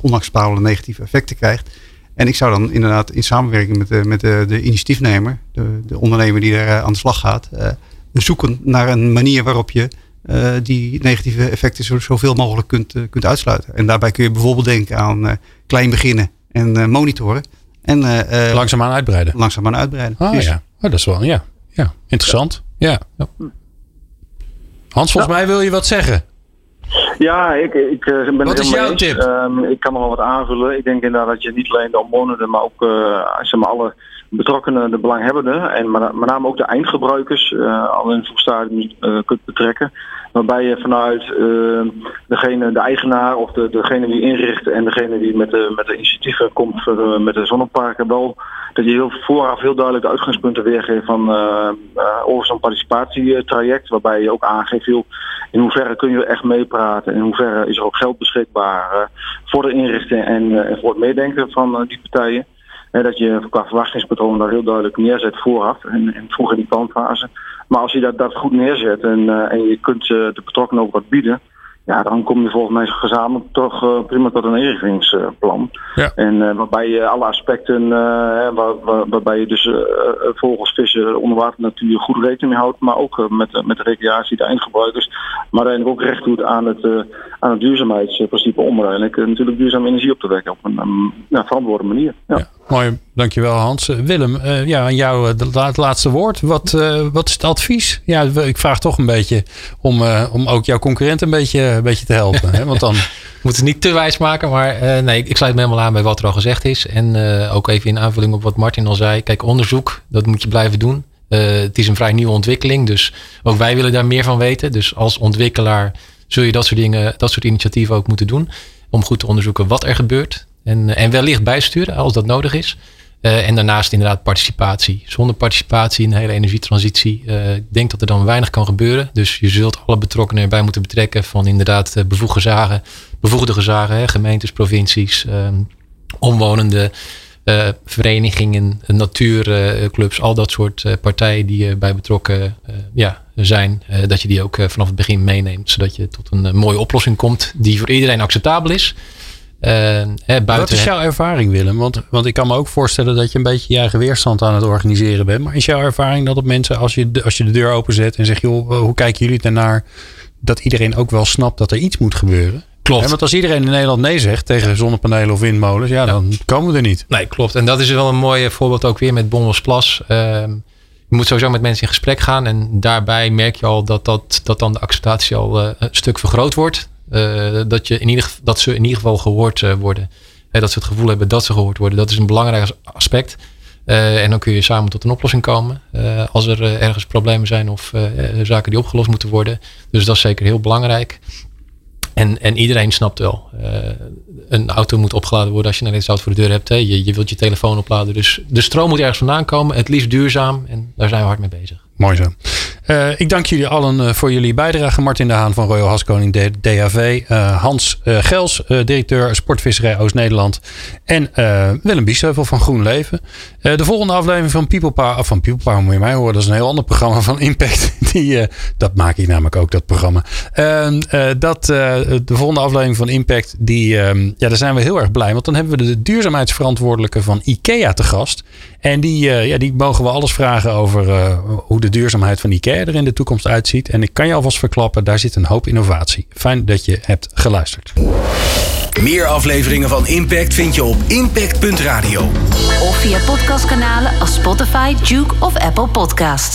onacceptabele 0.00 0.60
negatieve 0.60 1.02
effecten 1.02 1.36
krijgt. 1.36 1.70
En 2.16 2.28
ik 2.28 2.34
zou 2.34 2.50
dan 2.50 2.72
inderdaad 2.72 3.10
in 3.10 3.22
samenwerking 3.22 3.76
met 3.76 3.88
de, 3.88 4.02
met 4.04 4.20
de, 4.20 4.44
de 4.48 4.62
initiatiefnemer, 4.62 5.38
de, 5.52 5.80
de 5.86 6.00
ondernemer 6.00 6.40
die 6.40 6.58
eh, 6.58 6.82
aan 6.82 6.92
de 6.92 6.98
slag 6.98 7.20
gaat, 7.20 7.48
zoeken 8.12 8.58
naar 8.62 8.88
een 8.88 9.12
manier 9.12 9.44
waarop 9.44 9.70
je 9.70 9.88
uh, 10.26 10.52
die 10.62 11.02
negatieve 11.02 11.48
effecten 11.48 11.84
zo, 11.84 11.98
zoveel 11.98 12.34
mogelijk 12.34 12.68
kunt, 12.68 12.94
uh, 12.94 13.02
kunt 13.10 13.26
uitsluiten. 13.26 13.76
En 13.76 13.86
daarbij 13.86 14.10
kun 14.10 14.24
je 14.24 14.30
bijvoorbeeld 14.30 14.66
denken 14.66 14.96
aan 14.96 15.38
klein 15.66 15.90
beginnen 15.90 16.30
en 16.50 16.90
monitoren. 16.90 17.42
En, 17.82 17.98
langzaamaan 18.54 18.92
uitbreiden. 18.92 19.36
Langzaamaan 19.36 19.76
uitbreiden. 19.76 20.18
Ah, 20.18 20.42
ja. 20.42 20.62
Oh, 20.76 20.82
dat 20.82 20.92
is 20.92 21.04
wel, 21.04 21.24
ja. 21.24 21.44
ja. 21.72 21.92
Interessant. 22.06 22.62
Ja. 22.78 23.00
ja. 23.16 23.28
Hans, 24.96 25.12
volgens 25.12 25.34
mij 25.34 25.46
wil 25.46 25.60
je 25.60 25.70
wat 25.70 25.86
zeggen. 25.86 26.24
Ja, 27.18 27.54
ik, 27.54 27.74
ik 27.74 28.06
uh, 28.06 28.36
ben 28.36 28.46
Wat 28.46 28.58
is 28.58 28.70
jouw 28.70 28.94
tip? 28.94 29.18
Um, 29.18 29.64
ik 29.64 29.80
kan 29.80 29.92
nog 29.92 30.00
wel 30.00 30.16
wat 30.16 30.26
aanvullen. 30.26 30.78
Ik 30.78 30.84
denk 30.84 31.02
inderdaad 31.02 31.28
dat 31.28 31.42
je 31.42 31.52
niet 31.52 31.70
alleen 31.70 31.90
de 31.90 32.00
omwonenden, 32.00 32.50
maar 32.50 32.62
ook 32.62 32.82
uh, 32.82 33.26
zeg 33.40 33.60
maar 33.60 33.68
alle 33.68 33.94
betrokkenen, 34.28 34.90
de 34.90 34.98
belanghebbenden 34.98 35.70
en 35.74 35.90
met 35.90 36.26
name 36.26 36.46
ook 36.46 36.56
de 36.56 36.64
eindgebruikers 36.64 37.50
uh, 37.50 37.88
al 37.88 38.10
in 38.10 38.18
het 38.18 38.30
stadium 38.34 38.90
kunt 39.24 39.44
betrekken. 39.44 39.92
Waarbij 40.36 40.64
je 40.64 40.76
vanuit 40.76 41.24
degene, 42.26 42.72
de 42.72 42.78
eigenaar 42.78 43.36
of 43.36 43.52
de, 43.52 43.68
degene 43.70 44.06
die 44.06 44.20
inricht 44.20 44.66
en 44.66 44.84
degene 44.84 45.18
die 45.18 45.36
met 45.36 45.50
de, 45.50 45.72
met 45.76 45.86
de 45.86 45.94
initiatieven 45.94 46.52
komt 46.52 46.86
met 47.18 47.34
de 47.34 47.46
zonneparken 47.46 48.08
wel 48.08 48.36
dat 48.76 48.84
je 48.84 48.90
heel 48.90 49.10
vooraf 49.10 49.60
heel 49.60 49.74
duidelijk 49.74 50.04
de 50.04 50.10
uitgangspunten 50.10 50.62
weergeeft 50.62 51.04
van 51.04 51.30
uh, 51.30 51.70
over 52.24 52.46
zo'n 52.46 52.60
participatietraject. 52.60 53.88
Waarbij 53.88 54.22
je 54.22 54.32
ook 54.32 54.44
aangeeft 54.44 54.86
in 54.86 55.60
hoeverre 55.60 55.96
kun 55.96 56.10
je 56.10 56.24
echt 56.24 56.44
meepraten. 56.44 57.14
In 57.14 57.20
hoeverre 57.20 57.66
is 57.66 57.76
er 57.76 57.84
ook 57.84 57.96
geld 57.96 58.18
beschikbaar 58.18 58.94
uh, 58.94 59.00
voor 59.44 59.62
de 59.62 59.72
inrichting 59.72 60.24
en, 60.24 60.66
en 60.66 60.78
voor 60.78 60.90
het 60.90 60.98
meedenken 60.98 61.50
van 61.50 61.84
die 61.88 62.00
partijen. 62.10 62.46
dat 62.90 63.18
je 63.18 63.46
qua 63.50 63.64
verwachtingspatroon 63.64 64.38
daar 64.38 64.50
heel 64.50 64.62
duidelijk 64.62 64.96
neerzet 64.96 65.40
vooraf 65.40 65.84
en, 65.84 66.14
en 66.14 66.26
vroeg 66.28 66.50
in 66.50 66.56
die 66.56 66.66
planfase. 66.66 67.28
Maar 67.66 67.80
als 67.80 67.92
je 67.92 68.00
dat, 68.00 68.18
dat 68.18 68.34
goed 68.34 68.52
neerzet 68.52 69.00
en, 69.00 69.50
en 69.50 69.62
je 69.62 69.78
kunt 69.80 70.06
de 70.06 70.42
betrokkenen 70.44 70.82
ook 70.82 70.92
wat 70.92 71.08
bieden 71.08 71.40
ja, 71.86 72.02
dan 72.02 72.22
kom 72.22 72.42
je 72.42 72.50
volgens 72.50 72.74
mij 72.74 72.86
gezamenlijk 72.86 73.52
toch 73.52 73.82
uh, 73.82 74.04
prima 74.06 74.30
tot 74.30 74.44
een 74.44 74.56
inrichtingsplan. 74.56 75.70
Ja. 75.94 76.12
En 76.14 76.34
uh, 76.34 76.52
waarbij 76.56 76.88
je 76.88 77.06
alle 77.06 77.24
aspecten, 77.24 77.82
uh, 77.82 77.90
waar, 78.54 78.80
waar, 78.82 79.08
waarbij 79.08 79.38
je 79.38 79.46
dus 79.46 79.70
volgens 80.34 80.72
vissen, 80.72 81.20
onderwater 81.20 81.60
natuur 81.60 81.98
goed 81.98 82.24
rekening 82.24 82.52
mee 82.52 82.62
houdt, 82.62 82.80
maar 82.80 82.96
ook 82.96 83.26
met, 83.28 83.62
met 83.66 83.76
de 83.76 83.82
recreatie, 83.82 84.36
de 84.36 84.44
eindgebruikers, 84.44 85.10
maar 85.50 85.66
eigenlijk 85.66 86.00
ook 86.00 86.06
recht 86.06 86.24
doet 86.24 86.42
aan 86.42 86.66
het, 86.66 87.06
aan 87.38 87.50
het 87.50 87.60
duurzaamheidsprincipe 87.60 88.60
om 88.60 88.80
uiteindelijk 88.80 89.16
natuurlijk 89.16 89.58
duurzame 89.58 89.88
energie 89.88 90.12
op 90.12 90.20
te 90.20 90.28
wekken 90.28 90.52
op 90.52 90.58
een, 90.62 90.78
een 91.30 91.46
verantwoorde 91.46 91.84
manier. 91.84 92.14
Ja. 92.26 92.36
ja. 92.36 92.55
Mooi, 92.68 92.98
dankjewel 93.14 93.54
Hans. 93.54 93.86
Willem, 93.86 94.46
ja, 94.66 94.84
aan 94.84 94.94
jou 94.94 95.28
het 95.28 95.76
laatste 95.76 96.10
woord. 96.10 96.40
Wat, 96.40 96.70
wat 97.12 97.28
is 97.28 97.32
het 97.32 97.44
advies? 97.44 98.00
Ja, 98.04 98.22
ik 98.22 98.58
vraag 98.58 98.78
toch 98.78 98.98
een 98.98 99.06
beetje 99.06 99.44
om, 99.80 100.02
om 100.30 100.48
ook 100.48 100.64
jouw 100.64 100.78
concurrent 100.78 101.22
een 101.22 101.30
beetje, 101.30 101.60
een 101.60 101.82
beetje 101.82 102.06
te 102.06 102.12
helpen. 102.12 102.54
hè? 102.54 102.64
Want 102.64 102.80
dan... 102.80 102.94
We 102.94 103.42
moeten 103.42 103.64
het 103.64 103.72
niet 103.74 103.82
te 103.82 103.92
wijs 103.92 104.18
maken, 104.18 104.50
maar 104.50 105.02
nee, 105.02 105.22
ik 105.22 105.36
sluit 105.36 105.54
me 105.54 105.60
helemaal 105.60 105.84
aan 105.84 105.92
bij 105.92 106.02
wat 106.02 106.18
er 106.18 106.26
al 106.26 106.32
gezegd 106.32 106.64
is. 106.64 106.86
En 106.86 107.16
ook 107.50 107.68
even 107.68 107.90
in 107.90 107.98
aanvulling 107.98 108.34
op 108.34 108.42
wat 108.42 108.56
Martin 108.56 108.86
al 108.86 108.94
zei. 108.94 109.22
Kijk, 109.22 109.42
onderzoek, 109.42 110.00
dat 110.08 110.26
moet 110.26 110.42
je 110.42 110.48
blijven 110.48 110.78
doen. 110.78 111.04
het 111.28 111.78
is 111.78 111.88
een 111.88 111.96
vrij 111.96 112.12
nieuwe 112.12 112.32
ontwikkeling, 112.32 112.86
dus 112.86 113.12
ook 113.42 113.56
wij 113.56 113.76
willen 113.76 113.92
daar 113.92 114.06
meer 114.06 114.24
van 114.24 114.38
weten. 114.38 114.72
Dus 114.72 114.94
als 114.94 115.18
ontwikkelaar 115.18 115.92
zul 116.26 116.42
je 116.42 116.52
dat 116.52 116.66
soort 116.66 116.80
dingen, 116.80 117.14
dat 117.16 117.30
soort 117.32 117.44
initiatieven 117.44 117.94
ook 117.94 118.06
moeten 118.06 118.26
doen. 118.26 118.50
Om 118.90 119.04
goed 119.04 119.18
te 119.18 119.26
onderzoeken 119.26 119.66
wat 119.66 119.84
er 119.84 119.94
gebeurt. 119.94 120.45
En, 120.66 120.96
en 120.96 121.10
wellicht 121.10 121.42
bijsturen 121.42 121.96
als 121.96 122.12
dat 122.12 122.26
nodig 122.26 122.52
is. 122.52 122.76
Uh, 123.20 123.48
en 123.48 123.54
daarnaast 123.54 123.92
inderdaad 123.92 124.22
participatie. 124.22 125.02
Zonder 125.06 125.36
participatie 125.36 126.04
in 126.04 126.10
de 126.10 126.16
hele 126.16 126.32
energietransitie. 126.32 127.22
Uh, 127.26 127.56
ik 127.56 127.64
denk 127.68 127.90
dat 127.90 128.00
er 128.00 128.06
dan 128.06 128.24
weinig 128.24 128.50
kan 128.50 128.64
gebeuren. 128.64 129.10
Dus 129.12 129.38
je 129.38 129.48
zult 129.48 129.78
alle 129.86 129.98
betrokkenen 129.98 130.42
erbij 130.42 130.62
moeten 130.62 130.82
betrekken. 130.82 131.24
Van 131.24 131.46
inderdaad 131.46 132.04
bevoegde 132.06 132.40
zagen, 132.40 132.82
bevoegde 133.20 133.52
gezagen, 133.52 133.96
hè, 133.96 134.08
gemeentes, 134.08 134.52
provincies, 134.52 135.24
um, 135.28 135.68
omwonenden, 136.18 136.90
verenigingen, 137.84 138.80
natuurclubs. 138.86 140.20
al 140.20 140.34
dat 140.34 140.50
soort 140.50 140.84
partijen 141.00 141.46
die 141.46 141.66
erbij 141.66 141.94
betrokken 141.94 142.56
ja, 142.94 143.22
zijn. 143.34 143.82
dat 144.06 144.22
je 144.22 144.28
die 144.28 144.42
ook 144.42 144.58
vanaf 144.66 144.86
het 144.86 144.96
begin 144.96 145.24
meeneemt. 145.24 145.70
Zodat 145.70 145.96
je 145.96 146.08
tot 146.08 146.28
een 146.30 146.56
mooie 146.56 146.78
oplossing 146.78 147.16
komt 147.16 147.52
die 147.56 147.78
voor 147.78 147.90
iedereen 147.90 148.20
acceptabel 148.20 148.70
is. 148.70 148.94
Hè, 149.60 150.04
buiten, 150.26 150.56
Wat 150.56 150.70
is 150.70 150.84
jouw 150.84 151.00
ervaring, 151.00 151.50
Willem? 151.50 151.76
Want, 151.76 152.02
want 152.10 152.26
ik 152.26 152.34
kan 152.34 152.46
me 152.46 152.54
ook 152.54 152.68
voorstellen 152.68 153.16
dat 153.16 153.32
je 153.32 153.38
een 153.38 153.44
beetje 153.44 153.74
je 153.74 153.80
eigen 153.80 153.98
weerstand 153.98 154.42
aan 154.42 154.54
het 154.54 154.64
organiseren 154.64 155.26
bent. 155.26 155.44
Maar 155.44 155.56
is 155.56 155.64
jouw 155.64 155.80
ervaring 155.80 156.26
dat 156.26 156.36
op 156.36 156.44
mensen, 156.44 156.78
als 156.78 156.94
je, 156.94 157.10
de, 157.10 157.22
als 157.22 157.36
je 157.36 157.44
de 157.44 157.50
deur 157.50 157.70
openzet 157.70 158.16
en 158.16 158.26
zegt, 158.26 158.40
joh, 158.40 158.78
hoe 158.80 158.94
kijken 158.94 159.24
jullie 159.24 159.40
daarnaar? 159.40 159.84
Dat 160.40 160.58
iedereen 160.58 160.96
ook 160.96 161.10
wel 161.10 161.24
snapt 161.24 161.58
dat 161.58 161.70
er 161.70 161.78
iets 161.78 161.98
moet 161.98 162.14
gebeuren? 162.14 162.64
Klopt. 162.82 163.08
want 163.08 163.22
als 163.22 163.34
iedereen 163.34 163.62
in 163.64 163.70
Nederland 163.70 164.00
nee 164.00 164.18
zegt 164.18 164.46
tegen 164.46 164.76
zonnepanelen 164.76 165.30
of 165.30 165.40
windmolens, 165.40 165.90
ja, 165.90 166.06
dan 166.06 166.32
komen 166.44 166.70
we 166.70 166.76
er 166.76 166.82
niet. 166.82 167.04
Nee, 167.08 167.26
klopt. 167.26 167.54
En 167.54 167.64
dat 167.64 167.80
is 167.80 167.90
wel 167.90 168.08
een 168.08 168.16
mooi 168.16 168.50
voorbeeld 168.50 168.84
ook 168.84 168.98
weer 168.98 169.12
met 169.12 169.28
Bommelsplas. 169.28 170.00
Uh, 170.08 170.18
je 171.08 171.16
moet 171.16 171.26
sowieso 171.26 171.50
met 171.50 171.60
mensen 171.60 171.82
in 171.82 171.88
gesprek 171.88 172.20
gaan. 172.20 172.46
En 172.46 172.68
daarbij 172.80 173.30
merk 173.30 173.56
je 173.56 173.66
al 173.66 173.84
dat, 173.84 174.04
dat, 174.04 174.40
dat 174.44 174.58
dan 174.58 174.72
de 174.72 174.80
acceptatie 174.80 175.36
al 175.36 175.62
uh, 175.62 175.70
een 175.78 175.88
stuk 175.90 176.18
vergroot 176.18 176.54
wordt. 176.54 176.88
Uh, 177.10 177.62
dat, 177.68 177.88
je 177.88 177.98
in 177.98 178.08
ieder, 178.08 178.30
dat 178.42 178.60
ze 178.60 178.74
in 178.74 178.82
ieder 178.82 178.96
geval 178.96 179.16
gehoord 179.18 179.60
uh, 179.60 179.72
worden. 179.72 180.10
Dat 180.50 180.72
ze 180.72 180.78
het 180.78 180.88
gevoel 180.88 181.08
hebben 181.08 181.28
dat 181.28 181.44
ze 181.44 181.52
gehoord 181.52 181.78
worden. 181.78 181.98
Dat 181.98 182.10
is 182.10 182.16
een 182.16 182.26
belangrijk 182.26 182.70
aspect. 182.82 183.36
Uh, 183.86 184.22
en 184.22 184.30
dan 184.30 184.38
kun 184.38 184.52
je 184.52 184.62
samen 184.62 184.90
tot 184.90 185.04
een 185.04 185.10
oplossing 185.10 185.42
komen. 185.42 185.82
als 186.32 186.46
er 186.46 186.62
ergens 186.62 187.06
problemen 187.06 187.46
zijn 187.46 187.68
of 187.68 187.92
zaken 188.42 188.70
die 188.70 188.80
opgelost 188.80 189.08
moeten 189.08 189.28
worden. 189.28 189.60
Dus 189.90 190.04
dat 190.04 190.14
is 190.14 190.20
zeker 190.20 190.46
heel 190.46 190.60
belangrijk. 190.60 191.18
En, 192.14 192.40
en 192.40 192.56
iedereen 192.56 192.92
snapt 192.92 193.18
wel. 193.18 193.50
een 194.48 194.70
auto 194.70 194.98
moet 194.98 195.14
opgeladen 195.14 195.52
worden 195.52 195.70
als 195.70 195.80
je 195.80 195.86
een 195.86 195.92
auto 195.92 196.16
voor 196.16 196.34
de 196.34 196.40
deur 196.40 196.50
hebt. 196.50 196.68
Hè. 196.68 196.74
Je, 196.74 197.04
je 197.04 197.12
wilt 197.12 197.28
je 197.28 197.36
telefoon 197.36 197.78
opladen. 197.78 198.14
Dus 198.14 198.40
de 198.48 198.60
stroom 198.60 198.88
moet 198.88 198.98
ergens 198.98 199.18
vandaan 199.18 199.44
komen. 199.44 199.76
Het 199.76 199.88
liefst 199.88 200.10
duurzaam. 200.10 200.64
En 200.68 200.92
daar 200.96 201.08
zijn 201.08 201.20
we 201.20 201.26
hard 201.26 201.38
mee 201.38 201.48
bezig. 201.48 201.85
Mooi 201.96 202.16
zo. 202.16 202.24
Uh, 202.86 203.20
ik 203.20 203.28
dank 203.28 203.46
jullie 203.46 203.66
allen 203.66 204.00
uh, 204.00 204.12
voor 204.12 204.32
jullie 204.32 204.54
bijdrage. 204.54 205.00
Martin 205.00 205.28
de 205.28 205.34
Haan 205.34 205.54
van 205.54 205.66
Royal 205.66 205.88
Haskoning 205.88 206.32
DHV. 206.60 207.22
Uh, 207.28 207.62
Hans 207.62 208.00
Gels, 208.04 208.62
directeur 208.66 209.34
Sportvisserij 209.34 209.98
Oost-Nederland. 209.98 210.60
En 211.04 211.30
Willem 211.82 212.04
Biesheuvel 212.04 212.44
van 212.44 212.60
Groen 212.60 212.82
Leven. 212.82 213.20
de 213.60 213.84
volgende 213.84 214.12
aflevering 214.12 214.50
van 214.50 214.66
People 214.66 214.90
Power. 214.90 215.24
Van 215.24 215.40
People 215.40 215.62
Power 215.64 215.82
moet 215.82 215.92
je 215.92 215.98
mij 215.98 216.14
horen. 216.14 216.32
Dat 216.32 216.42
is 216.42 216.48
een 216.48 216.54
heel 216.54 216.68
ander 216.68 216.84
programma 216.84 217.20
van 217.20 217.40
Impact. 217.40 217.94
Die, 218.12 218.46
dat 218.76 218.96
maak 218.96 219.16
ik 219.16 219.26
namelijk 219.26 219.56
ook, 219.56 219.70
dat 219.70 219.86
programma. 219.86 220.24
Ehm, 220.52 221.00
dat, 221.38 221.64
de 221.66 222.22
volgende 222.26 222.60
aflevering 222.60 222.96
van 222.96 223.08
Impact. 223.08 223.54
Die, 223.58 224.00
ehm, 224.00 224.24
ja, 224.36 224.48
daar 224.48 224.56
zijn 224.56 224.74
we 224.74 224.80
heel 224.80 225.00
erg 225.00 225.10
blij. 225.10 225.32
Want 225.32 225.44
dan 225.44 225.54
hebben 225.54 225.78
we 225.78 225.84
de 225.84 226.02
duurzaamheidsverantwoordelijke 226.02 227.22
van 227.22 227.40
IKEA 227.44 227.92
te 227.92 228.02
gast. 228.02 228.44
En 228.86 229.00
die, 229.00 229.30
ja, 229.30 229.58
die 229.58 229.74
mogen 229.74 230.04
we 230.04 230.10
alles 230.10 230.32
vragen 230.32 230.72
over 230.72 231.34
hoe 231.66 231.80
de 231.80 231.88
duurzaamheid 231.88 232.40
van 232.40 232.50
IKEA 232.50 232.74
er 232.74 232.94
in 232.94 233.04
de 233.04 233.12
toekomst 233.12 233.46
uitziet. 233.46 233.88
En 233.88 234.02
ik 234.02 234.10
kan 234.12 234.26
je 234.26 234.34
alvast 234.34 234.58
verklappen, 234.58 235.04
daar 235.04 235.18
zit 235.18 235.34
een 235.34 235.46
hoop 235.46 235.66
innovatie. 235.66 236.26
Fijn 236.34 236.64
dat 236.64 236.84
je 236.84 236.98
hebt 237.02 237.28
geluisterd. 237.34 237.92
Meer 239.00 239.26
afleveringen 239.26 239.88
van 239.88 240.06
Impact 240.06 240.54
vind 240.54 240.74
je 240.74 240.84
op 240.84 240.96
impact.radio. 241.06 242.20
Of 242.82 242.96
via 242.96 243.18
podcastkanalen 243.26 244.20
als 244.20 244.34
Spotify, 244.34 244.94
Duke 245.08 245.34
of 245.40 245.56
Apple 245.56 245.88
Podcast. 245.88 246.54